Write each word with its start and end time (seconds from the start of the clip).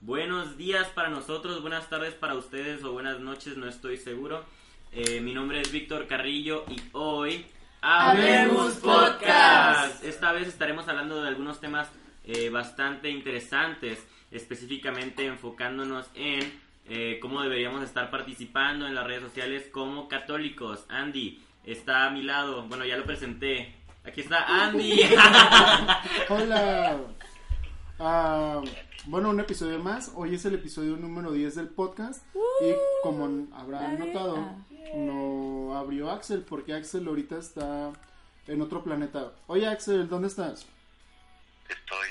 buenos 0.00 0.56
días 0.56 0.88
para 0.88 1.08
nosotros, 1.08 1.60
buenas 1.60 1.88
tardes 1.88 2.14
para 2.14 2.34
ustedes 2.34 2.82
o 2.84 2.92
buenas 2.92 3.20
noches, 3.20 3.56
no 3.56 3.68
estoy 3.68 3.96
seguro. 3.96 4.44
Eh, 4.92 5.20
mi 5.20 5.34
nombre 5.34 5.60
es 5.60 5.70
Víctor 5.70 6.06
Carrillo 6.06 6.64
y 6.68 6.80
hoy 6.92 7.46
Habemos 7.80 8.74
Podcast. 8.74 10.04
Esta 10.04 10.32
vez 10.32 10.48
estaremos 10.48 10.88
hablando 10.88 11.22
de 11.22 11.28
algunos 11.28 11.60
temas 11.60 11.88
eh, 12.24 12.50
bastante 12.50 13.10
interesantes, 13.10 14.06
específicamente 14.30 15.26
enfocándonos 15.26 16.06
en 16.14 16.60
eh, 16.88 17.18
cómo 17.20 17.42
deberíamos 17.42 17.82
estar 17.84 18.10
participando 18.10 18.86
en 18.86 18.94
las 18.94 19.06
redes 19.06 19.22
sociales 19.22 19.68
como 19.70 20.08
católicos. 20.08 20.86
Andy 20.88 21.42
está 21.64 22.06
a 22.06 22.10
mi 22.10 22.22
lado, 22.22 22.62
bueno 22.62 22.84
ya 22.84 22.96
lo 22.96 23.04
presenté. 23.04 23.74
Aquí 24.04 24.22
está 24.22 24.64
Andy. 24.64 25.00
Hola. 26.28 26.98
Ah, 27.98 28.62
bueno, 29.06 29.30
un 29.30 29.40
episodio 29.40 29.78
más. 29.78 30.12
Hoy 30.14 30.34
es 30.34 30.44
el 30.44 30.54
episodio 30.54 30.96
número 30.96 31.32
10 31.32 31.54
del 31.54 31.68
podcast. 31.68 32.24
y 32.60 32.74
como 33.02 33.48
habrán 33.54 33.98
notado, 33.98 34.56
no 34.94 35.76
abrió 35.76 36.10
Axel 36.10 36.42
porque 36.42 36.74
Axel 36.74 37.06
ahorita 37.08 37.38
está 37.38 37.92
en 38.46 38.60
otro 38.60 38.82
planeta. 38.82 39.32
Oye 39.46 39.66
Axel, 39.66 40.08
¿dónde 40.08 40.28
estás? 40.28 40.66
Estoy 41.68 42.08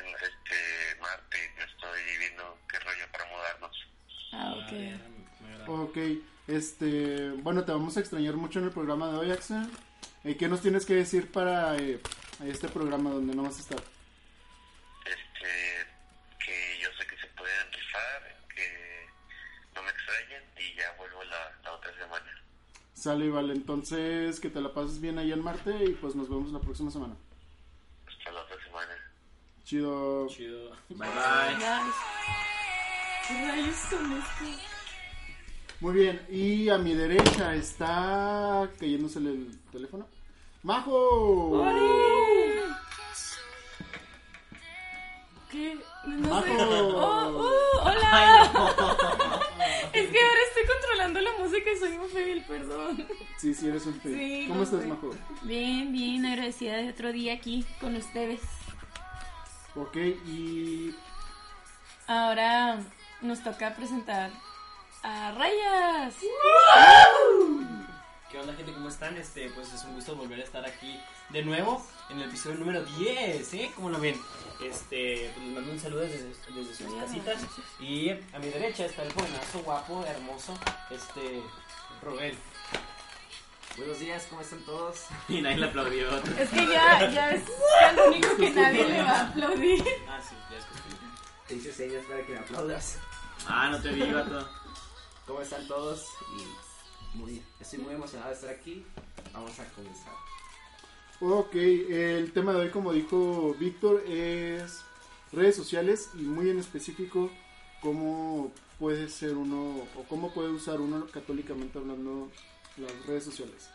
en 0.00 0.14
este 0.14 1.00
Marte, 1.00 1.38
estoy 1.66 2.18
viendo 2.18 2.58
qué 2.68 2.78
rollo 2.80 3.04
para 3.12 3.24
mudarnos. 3.30 3.76
Ah, 4.32 4.54
ok. 4.58 5.68
Ok, 5.68 5.98
este, 6.48 7.30
bueno, 7.42 7.64
te 7.64 7.72
vamos 7.72 7.96
a 7.96 8.00
extrañar 8.00 8.34
mucho 8.34 8.58
en 8.58 8.64
el 8.64 8.72
programa 8.72 9.10
de 9.12 9.18
hoy, 9.18 9.30
Axel. 9.30 9.68
Eh, 10.24 10.36
¿Qué 10.36 10.48
nos 10.48 10.60
tienes 10.60 10.86
que 10.86 10.94
decir 10.94 11.30
para 11.30 11.76
eh, 11.76 12.00
este 12.44 12.68
programa 12.68 13.10
donde 13.10 13.34
no 13.34 13.42
vas 13.42 13.58
a 13.58 13.60
estar? 13.60 13.91
Sale, 23.02 23.30
vale, 23.30 23.52
entonces 23.52 24.38
que 24.38 24.48
te 24.48 24.60
la 24.60 24.72
pases 24.72 25.00
bien 25.00 25.18
ahí 25.18 25.32
en 25.32 25.42
Marte 25.42 25.74
y 25.86 25.88
pues 25.94 26.14
nos 26.14 26.28
vemos 26.28 26.52
la 26.52 26.60
próxima 26.60 26.88
semana. 26.88 27.16
Hasta 28.06 28.30
la 28.30 28.44
semana. 28.64 28.92
Chido. 29.64 30.28
Chido. 30.28 30.70
Bye 30.88 30.98
bye. 30.98 31.56
¿Qué 33.26 33.44
rayos 33.44 33.76
con 33.90 34.12
esto? 34.12 34.62
Muy 35.80 35.94
bien, 35.94 36.24
y 36.30 36.68
a 36.68 36.78
mi 36.78 36.94
derecha 36.94 37.56
está 37.56 38.70
cayéndose 38.78 39.18
el 39.18 39.58
teléfono. 39.72 40.06
¡Majo! 40.62 41.60
¿Qué? 45.50 45.76
No 46.06 46.28
Majo. 46.28 46.44
sé. 46.44 46.56
Oh, 46.60 47.30
uh, 47.30 47.80
hola. 47.80 48.52
Es 49.92 50.08
que 50.08 50.18
ahora 50.20 50.40
estoy 50.48 50.66
controlando 50.92 51.20
la 51.20 51.32
música 51.38 51.70
y 51.70 51.78
soy 51.78 51.92
un 51.96 52.08
fail, 52.08 52.44
perdón. 52.44 53.06
Sí, 53.38 53.54
sí, 53.54 53.68
eres 53.68 53.86
un. 53.86 54.00
Sí, 54.02 54.44
¿Cómo 54.48 54.62
estás. 54.62 54.86
Majo? 54.86 55.10
Bien, 55.42 55.92
bien, 55.92 56.24
agradecida 56.26 56.76
de 56.76 56.90
otro 56.90 57.12
día 57.12 57.34
aquí 57.34 57.64
con 57.80 57.96
ustedes. 57.96 58.40
Ok, 59.74 59.96
y 59.96 60.94
Ahora 62.06 62.78
nos 63.22 63.42
toca 63.42 63.74
presentar 63.74 64.30
a 65.02 65.32
Rayas. 65.32 66.14
¿Qué 68.32 68.38
onda 68.38 68.54
gente? 68.54 68.72
¿Cómo 68.72 68.88
están? 68.88 69.14
Este, 69.18 69.50
pues 69.50 69.74
es 69.74 69.84
un 69.84 69.92
gusto 69.94 70.16
volver 70.16 70.40
a 70.40 70.42
estar 70.42 70.64
aquí 70.64 70.98
de 71.28 71.44
nuevo 71.44 71.86
en 72.08 72.18
el 72.18 72.30
episodio 72.30 72.56
número 72.56 72.82
10, 72.82 73.52
¿eh? 73.52 73.70
¿Cómo 73.76 73.90
lo 73.90 74.00
ven? 74.00 74.18
Este, 74.64 75.30
pues 75.34 75.46
les 75.46 75.54
mando 75.54 75.70
un 75.70 75.78
saludo 75.78 76.00
desde, 76.00 76.28
desde 76.28 76.74
sus 76.74 76.94
casitas 76.94 77.42
y 77.78 78.08
a 78.08 78.38
mi 78.38 78.48
derecha 78.48 78.86
está 78.86 79.02
el 79.02 79.12
jovenazo 79.12 79.58
guapo, 79.64 80.06
hermoso, 80.06 80.54
este, 80.90 81.42
Robel. 82.00 82.34
Buenos 83.76 83.98
días, 83.98 84.26
¿cómo 84.30 84.40
están 84.40 84.60
todos? 84.60 85.04
Y 85.28 85.42
nadie 85.42 85.58
le 85.58 85.66
aplaudió. 85.66 86.16
Es 86.38 86.48
que 86.48 86.66
ya, 86.66 87.10
ya 87.10 87.32
es 87.32 87.42
el 87.90 87.98
único 88.00 88.34
que 88.38 88.50
nadie 88.50 88.88
le 88.88 89.02
va 89.02 89.10
a 89.10 89.28
aplaudir. 89.28 89.84
Ah, 90.08 90.18
sí, 90.26 90.34
ya 90.50 90.56
es 90.56 90.64
costumbre. 90.64 90.98
Te 91.48 91.54
hice 91.56 91.70
señas 91.70 92.06
para 92.06 92.24
que 92.24 92.32
me 92.32 92.38
aplaudas. 92.38 92.98
Ah, 93.46 93.68
no 93.70 93.78
te 93.78 93.90
vi, 93.90 94.10
vato. 94.10 94.48
¿Cómo 95.26 95.42
están 95.42 95.68
todos? 95.68 96.06
Y 96.38 96.71
muy, 97.14 97.42
estoy 97.60 97.78
muy 97.80 97.94
emocionado 97.94 98.30
de 98.30 98.36
estar 98.36 98.50
aquí. 98.50 98.84
Vamos 99.32 99.58
a 99.58 99.66
comenzar. 99.70 100.12
Ok, 101.20 101.54
el 101.54 102.32
tema 102.32 102.52
de 102.52 102.60
hoy, 102.60 102.70
como 102.70 102.92
dijo 102.92 103.54
Víctor, 103.58 104.02
es 104.08 104.80
redes 105.32 105.56
sociales 105.56 106.10
y 106.14 106.22
muy 106.22 106.50
en 106.50 106.58
específico 106.58 107.30
cómo 107.80 108.52
puede 108.78 109.08
ser 109.08 109.36
uno 109.36 109.86
o 109.96 110.02
cómo 110.08 110.32
puede 110.32 110.50
usar 110.50 110.80
uno 110.80 111.06
católicamente 111.12 111.78
hablando 111.78 112.28
las 112.76 113.06
redes 113.06 113.24
sociales. 113.24 113.70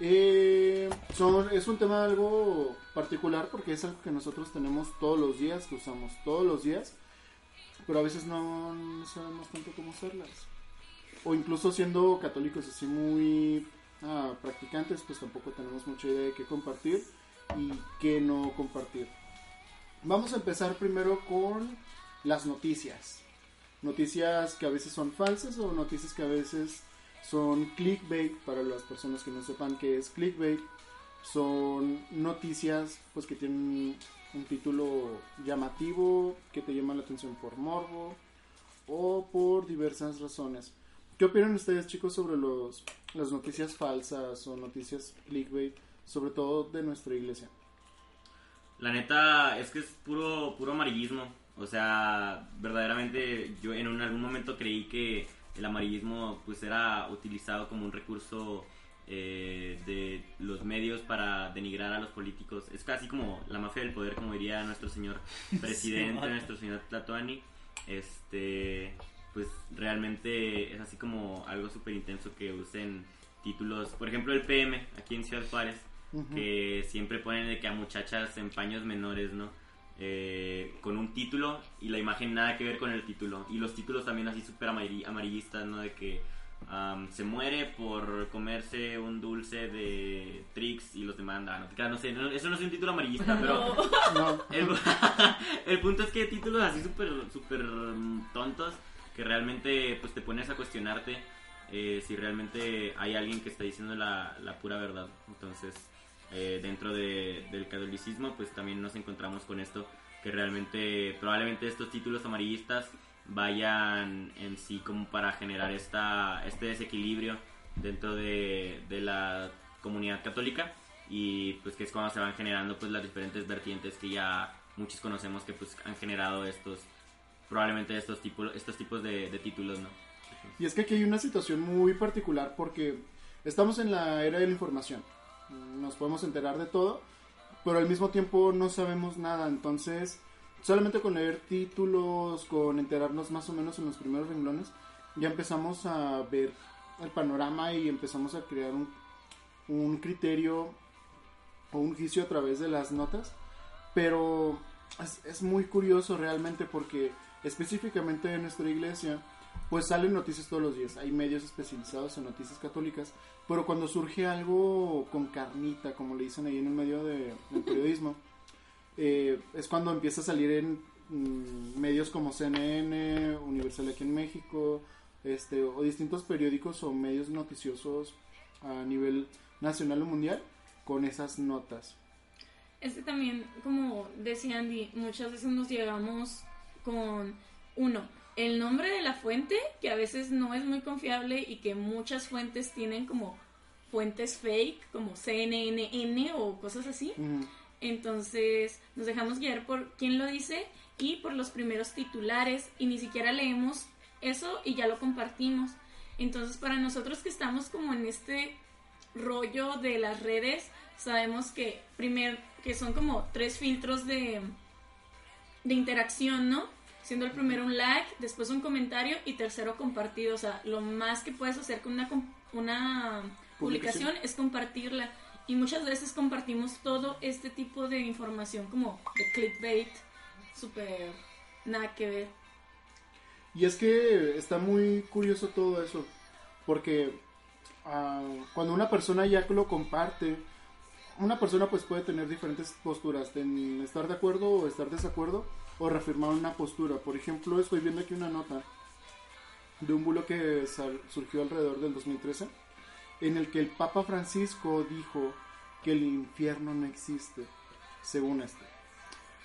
Eh, 0.00 0.90
son, 1.14 1.48
es 1.52 1.68
un 1.68 1.78
tema 1.78 2.04
algo 2.04 2.74
particular 2.94 3.48
porque 3.50 3.74
es 3.74 3.84
algo 3.84 4.00
que 4.02 4.10
nosotros 4.10 4.52
tenemos 4.52 4.88
todos 4.98 5.18
los 5.18 5.38
días, 5.38 5.66
que 5.66 5.76
usamos 5.76 6.12
todos 6.24 6.46
los 6.46 6.64
días, 6.64 6.94
pero 7.86 8.00
a 8.00 8.02
veces 8.02 8.24
no, 8.24 8.74
no 8.74 9.06
sabemos 9.06 9.48
tanto 9.48 9.70
cómo 9.76 9.90
usarlas. 9.90 10.30
O 11.24 11.34
incluso 11.34 11.72
siendo 11.72 12.18
católicos 12.20 12.66
así 12.68 12.86
muy 12.86 13.66
ah, 14.02 14.32
practicantes, 14.42 15.02
pues 15.06 15.18
tampoco 15.18 15.50
tenemos 15.50 15.86
mucha 15.86 16.06
idea 16.06 16.26
de 16.26 16.32
qué 16.34 16.44
compartir 16.44 17.02
y 17.56 17.72
qué 18.00 18.20
no 18.20 18.52
compartir. 18.56 19.08
Vamos 20.02 20.32
a 20.34 20.36
empezar 20.36 20.74
primero 20.76 21.20
con 21.26 21.76
las 22.24 22.44
noticias. 22.44 23.20
Noticias 23.80 24.54
que 24.54 24.66
a 24.66 24.70
veces 24.70 24.92
son 24.92 25.12
falsas 25.12 25.58
o 25.58 25.72
noticias 25.72 26.12
que 26.12 26.22
a 26.22 26.26
veces 26.26 26.82
son 27.22 27.66
clickbait 27.76 28.36
para 28.40 28.62
las 28.62 28.82
personas 28.82 29.22
que 29.22 29.30
no 29.30 29.42
sepan 29.42 29.78
qué 29.78 29.98
es 29.98 30.10
clickbait. 30.10 30.60
Son 31.22 32.04
noticias 32.10 32.98
pues 33.14 33.24
que 33.24 33.34
tienen 33.34 33.96
un 34.34 34.44
título 34.44 35.20
llamativo 35.44 36.36
que 36.52 36.60
te 36.60 36.74
llama 36.74 36.94
la 36.94 37.02
atención 37.02 37.34
por 37.36 37.56
morbo 37.56 38.14
o 38.86 39.26
por 39.32 39.66
diversas 39.66 40.20
razones. 40.20 40.72
¿Qué 41.24 41.30
opinan 41.30 41.54
ustedes 41.54 41.86
chicos 41.86 42.14
sobre 42.14 42.36
los, 42.36 42.84
las 43.14 43.32
noticias 43.32 43.74
falsas 43.74 44.46
o 44.46 44.58
noticias 44.58 45.14
clickbait, 45.26 45.74
sobre 46.04 46.30
todo 46.30 46.64
de 46.64 46.82
nuestra 46.82 47.14
iglesia? 47.14 47.48
La 48.78 48.92
neta 48.92 49.58
es 49.58 49.70
que 49.70 49.78
es 49.78 49.86
puro, 50.04 50.54
puro 50.58 50.72
amarillismo. 50.72 51.26
O 51.56 51.66
sea, 51.66 52.50
verdaderamente 52.60 53.54
yo 53.62 53.72
en 53.72 53.88
un- 53.88 54.02
algún 54.02 54.20
momento 54.20 54.58
creí 54.58 54.84
que 54.84 55.26
el 55.56 55.64
amarillismo 55.64 56.42
pues 56.44 56.62
era 56.62 57.08
utilizado 57.10 57.70
como 57.70 57.86
un 57.86 57.92
recurso 57.92 58.66
eh, 59.06 59.80
de 59.86 60.22
los 60.44 60.62
medios 60.62 61.00
para 61.00 61.48
denigrar 61.54 61.94
a 61.94 62.00
los 62.00 62.10
políticos. 62.10 62.66
Es 62.74 62.84
casi 62.84 63.08
como 63.08 63.42
la 63.48 63.58
mafia 63.58 63.82
del 63.82 63.94
poder, 63.94 64.14
como 64.14 64.34
diría 64.34 64.62
nuestro 64.64 64.90
señor 64.90 65.18
presidente, 65.62 66.20
man. 66.20 66.28
nuestro 66.32 66.58
señor 66.58 66.82
Tlatoani. 66.90 67.42
Este, 67.86 68.92
pues 69.34 69.48
realmente 69.76 70.72
es 70.74 70.80
así 70.80 70.96
como 70.96 71.44
algo 71.48 71.68
súper 71.68 71.94
intenso 71.94 72.34
que 72.36 72.52
usen 72.52 73.04
títulos. 73.42 73.90
Por 73.90 74.08
ejemplo, 74.08 74.32
el 74.32 74.42
PM 74.42 74.86
aquí 74.98 75.14
en 75.16 75.24
Ciudad 75.24 75.42
Juárez 75.50 75.76
que 76.34 76.86
siempre 76.88 77.18
ponen 77.18 77.48
de 77.48 77.58
que 77.58 77.66
a 77.66 77.72
muchachas 77.72 78.36
en 78.38 78.48
paños 78.50 78.84
menores, 78.84 79.32
¿no? 79.32 79.50
Eh, 79.98 80.74
con 80.80 80.96
un 80.96 81.12
título 81.14 81.60
y 81.80 81.88
la 81.88 81.98
imagen 81.98 82.34
nada 82.34 82.56
que 82.56 82.64
ver 82.64 82.78
con 82.78 82.90
el 82.92 83.04
título. 83.04 83.46
Y 83.50 83.58
los 83.58 83.74
títulos 83.74 84.04
también 84.04 84.28
así 84.28 84.40
súper 84.40 84.68
amari- 84.68 85.04
amarillistas, 85.06 85.66
¿no? 85.66 85.78
De 85.78 85.92
que 85.92 86.20
am, 86.68 87.10
se 87.10 87.24
muere 87.24 87.66
por 87.76 88.28
comerse 88.28 88.96
un 88.98 89.20
dulce 89.20 89.68
de 89.68 90.44
Trix 90.54 90.94
y 90.96 91.02
los 91.04 91.16
demanda. 91.16 91.58
No, 91.58 91.66
te 91.66 91.74
creas, 91.74 91.90
no 91.90 91.98
sé, 91.98 92.12
no- 92.12 92.30
eso 92.30 92.48
no 92.48 92.54
es 92.54 92.60
un 92.62 92.70
título 92.70 92.92
amarillista, 92.92 93.36
pero 93.40 93.74
No, 94.14 94.40
el, 94.52 94.68
el 95.66 95.80
punto 95.80 96.04
es 96.04 96.10
que 96.10 96.26
títulos 96.26 96.62
así 96.62 96.80
súper 96.82 97.10
súper 97.32 97.62
mm, 97.64 98.32
tontos 98.32 98.72
que 99.14 99.24
realmente 99.24 99.96
pues 100.00 100.12
te 100.14 100.20
pones 100.20 100.50
a 100.50 100.56
cuestionarte 100.56 101.16
eh, 101.72 102.02
si 102.06 102.16
realmente 102.16 102.94
hay 102.98 103.14
alguien 103.16 103.40
que 103.40 103.48
está 103.48 103.64
diciendo 103.64 103.94
la, 103.94 104.36
la 104.42 104.58
pura 104.58 104.76
verdad. 104.76 105.06
Entonces, 105.28 105.74
eh, 106.32 106.58
dentro 106.62 106.92
de- 106.92 107.46
del 107.52 107.68
catolicismo 107.68 108.34
pues 108.36 108.50
también 108.52 108.80
nos 108.82 108.96
encontramos 108.96 109.44
con 109.44 109.60
esto 109.60 109.86
que 110.22 110.30
realmente 110.30 111.16
probablemente 111.20 111.66
estos 111.66 111.90
títulos 111.90 112.24
amarillistas 112.24 112.90
vayan 113.26 114.32
en 114.38 114.56
sí 114.56 114.78
como 114.78 115.06
para 115.06 115.32
generar 115.32 115.70
esta, 115.72 116.44
este 116.46 116.66
desequilibrio 116.66 117.36
dentro 117.76 118.14
de, 118.14 118.82
de 118.88 119.00
la 119.00 119.50
comunidad 119.82 120.22
católica 120.22 120.72
y 121.10 121.54
pues 121.62 121.76
que 121.76 121.84
es 121.84 121.92
cuando 121.92 122.10
se 122.12 122.20
van 122.20 122.34
generando 122.34 122.78
pues 122.78 122.90
las 122.90 123.02
diferentes 123.02 123.46
vertientes 123.46 123.96
que 123.98 124.08
ya 124.08 124.54
muchos 124.76 125.00
conocemos 125.00 125.42
que 125.44 125.52
pues 125.52 125.76
han 125.84 125.96
generado 125.96 126.46
estos 126.46 126.80
probablemente 127.54 127.96
estos 127.96 128.20
tipos 128.20 128.50
estos 128.56 128.76
tipos 128.76 129.00
de, 129.00 129.30
de 129.30 129.38
títulos 129.38 129.78
no 129.78 129.88
Y 130.58 130.66
es 130.66 130.74
que 130.74 130.80
aquí 130.80 130.94
hay 130.94 131.04
una 131.04 131.20
situación 131.20 131.60
muy 131.60 131.94
particular 131.94 132.54
porque 132.56 132.98
estamos 133.44 133.78
en 133.78 133.92
la 133.92 134.24
era 134.24 134.40
de 134.40 134.46
la 134.46 134.52
información. 134.52 135.04
Nos 135.80 135.94
podemos 135.94 136.24
enterar 136.24 136.58
de 136.58 136.66
todo, 136.66 137.00
pero 137.64 137.78
al 137.78 137.88
mismo 137.88 138.08
tiempo 138.08 138.52
no 138.52 138.70
sabemos 138.70 139.18
nada. 139.18 139.46
Entonces, 139.46 140.18
solamente 140.62 140.98
con 141.00 141.14
leer 141.14 141.40
títulos, 141.48 142.44
con 142.46 142.80
enterarnos 142.80 143.30
más 143.30 143.48
o 143.48 143.52
menos 143.52 143.78
en 143.78 143.84
los 143.84 143.98
primeros 143.98 144.28
renglones, 144.28 144.72
ya 145.14 145.28
empezamos 145.28 145.86
a 145.86 146.22
ver 146.22 146.50
el 147.00 147.10
panorama 147.10 147.72
y 147.72 147.88
empezamos 147.88 148.34
a 148.34 148.42
crear 148.42 148.72
un, 148.72 148.92
un 149.68 149.98
criterio 149.98 150.70
o 151.70 151.78
un 151.78 151.94
juicio 151.94 152.24
a 152.24 152.26
través 152.26 152.58
de 152.58 152.66
las 152.66 152.90
notas. 152.90 153.32
Pero 153.94 154.58
es, 154.98 155.24
es 155.24 155.40
muy 155.40 155.66
curioso 155.66 156.16
realmente 156.16 156.64
porque 156.64 157.12
específicamente 157.44 158.32
en 158.32 158.42
nuestra 158.42 158.68
iglesia 158.68 159.22
pues 159.70 159.86
salen 159.88 160.12
noticias 160.12 160.48
todos 160.48 160.62
los 160.62 160.76
días. 160.76 160.96
Hay 160.96 161.10
medios 161.10 161.44
especializados 161.44 162.16
en 162.18 162.24
noticias 162.24 162.58
católicas, 162.58 163.12
pero 163.48 163.64
cuando 163.66 163.88
surge 163.88 164.26
algo 164.26 165.06
con 165.10 165.26
carnita, 165.26 165.94
como 165.94 166.14
le 166.14 166.24
dicen 166.24 166.46
ahí 166.46 166.58
en 166.58 166.66
el 166.66 166.72
medio 166.72 167.02
de, 167.04 167.32
del 167.50 167.62
periodismo, 167.62 168.14
eh, 168.96 169.40
es 169.54 169.68
cuando 169.68 169.92
empieza 169.92 170.20
a 170.20 170.24
salir 170.24 170.50
en 170.50 170.78
mm, 171.08 171.78
medios 171.78 172.10
como 172.10 172.32
CNN, 172.32 173.36
Universal 173.38 173.88
aquí 173.88 174.04
en 174.04 174.14
México, 174.14 174.82
este, 175.24 175.64
o 175.64 175.82
distintos 175.82 176.22
periódicos 176.22 176.82
o 176.82 176.92
medios 176.92 177.28
noticiosos 177.28 178.14
a 178.62 178.84
nivel 178.84 179.26
nacional 179.60 180.02
o 180.02 180.06
mundial 180.06 180.42
con 180.84 181.04
esas 181.04 181.38
notas. 181.38 181.96
Es 182.80 182.94
que 182.94 183.02
también, 183.02 183.46
como 183.62 184.06
decía 184.18 184.58
Andy, 184.58 184.90
muchas 184.94 185.32
veces 185.32 185.46
nos 185.50 185.68
llegamos 185.68 186.44
con 186.84 187.34
uno, 187.76 188.02
el 188.36 188.58
nombre 188.58 188.90
de 188.90 189.02
la 189.02 189.14
fuente, 189.14 189.56
que 189.80 189.90
a 189.90 189.94
veces 189.94 190.30
no 190.30 190.54
es 190.54 190.64
muy 190.64 190.80
confiable 190.80 191.44
y 191.46 191.56
que 191.56 191.74
muchas 191.74 192.28
fuentes 192.28 192.72
tienen 192.72 193.06
como 193.06 193.36
fuentes 193.90 194.36
fake, 194.38 194.90
como 194.90 195.14
CNN 195.14 196.32
o 196.34 196.60
cosas 196.60 196.86
así. 196.86 197.12
Entonces 197.80 198.80
nos 198.96 199.06
dejamos 199.06 199.38
guiar 199.38 199.66
por 199.66 199.92
quién 199.92 200.18
lo 200.18 200.26
dice 200.26 200.66
y 200.98 201.16
por 201.16 201.32
los 201.32 201.50
primeros 201.50 201.92
titulares 201.92 202.68
y 202.78 202.86
ni 202.86 202.98
siquiera 202.98 203.32
leemos 203.32 203.86
eso 204.20 204.60
y 204.64 204.74
ya 204.74 204.86
lo 204.88 204.98
compartimos. 204.98 205.70
Entonces 206.18 206.56
para 206.56 206.76
nosotros 206.76 207.18
que 207.18 207.28
estamos 207.28 207.68
como 207.68 207.92
en 207.92 208.06
este 208.06 208.56
rollo 209.14 209.76
de 209.76 209.98
las 209.98 210.22
redes, 210.22 210.68
sabemos 210.96 211.52
que 211.52 211.80
primero 211.96 212.36
que 212.64 212.74
son 212.74 212.94
como 212.94 213.28
tres 213.32 213.58
filtros 213.58 214.06
de, 214.06 214.40
de 215.64 215.74
interacción, 215.74 216.48
¿no? 216.50 216.64
Siendo 217.02 217.26
el 217.26 217.32
primero 217.32 217.64
un 217.64 217.76
like, 217.76 218.08
después 218.18 218.50
un 218.50 218.60
comentario 218.60 219.16
y 219.24 219.34
tercero 219.34 219.76
compartido. 219.76 220.34
O 220.34 220.38
sea, 220.38 220.60
lo 220.64 220.80
más 220.80 221.22
que 221.22 221.32
puedes 221.32 221.58
hacer 221.58 221.80
con 221.80 221.94
una, 221.94 222.08
una 222.52 223.22
publicación 223.58 224.08
Publicación. 224.08 224.12
es 224.22 224.34
compartirla. 224.34 225.10
Y 225.46 225.56
muchas 225.56 225.84
veces 225.84 226.12
compartimos 226.12 226.78
todo 226.78 227.18
este 227.20 227.50
tipo 227.50 227.88
de 227.88 228.00
información 228.00 228.66
como 228.66 228.98
de 229.16 229.24
clickbait, 229.34 229.88
súper 230.54 231.12
nada 231.66 231.94
que 231.94 232.08
ver. 232.08 232.28
Y 233.54 233.66
es 233.66 233.76
que 233.76 234.38
está 234.38 234.58
muy 234.58 235.02
curioso 235.10 235.48
todo 235.48 235.82
eso, 235.84 236.06
porque 236.66 237.12
ah, 237.84 238.22
cuando 238.54 238.72
una 238.72 238.88
persona 238.88 239.26
ya 239.26 239.46
lo 239.50 239.68
comparte, 239.68 240.36
una 241.18 241.38
persona 241.38 241.66
pues 241.66 241.82
puede 241.82 242.02
tener 242.02 242.28
diferentes 242.28 242.74
posturas, 242.82 243.30
en 243.36 243.82
estar 243.82 244.08
de 244.08 244.14
acuerdo 244.14 244.48
o 244.48 244.66
estar 244.66 244.90
desacuerdo, 244.90 245.44
o 245.78 245.88
reafirmar 245.88 246.30
una 246.30 246.54
postura. 246.54 246.96
Por 246.96 247.16
ejemplo, 247.16 247.60
estoy 247.60 247.80
viendo 247.80 248.00
aquí 248.00 248.14
una 248.14 248.28
nota 248.28 248.62
de 249.80 249.92
un 249.92 250.04
bulo 250.04 250.24
que 250.26 250.66
surgió 251.08 251.42
alrededor 251.42 251.80
del 251.80 251.94
2013, 251.94 252.48
en 253.20 253.36
el 253.36 253.50
que 253.50 253.60
el 253.60 253.68
Papa 253.68 254.02
Francisco 254.02 254.84
dijo 254.88 255.32
que 255.82 255.92
el 255.92 256.02
infierno 256.02 256.74
no 256.74 256.86
existe, 256.86 257.44
según 258.02 258.42
este. 258.42 258.64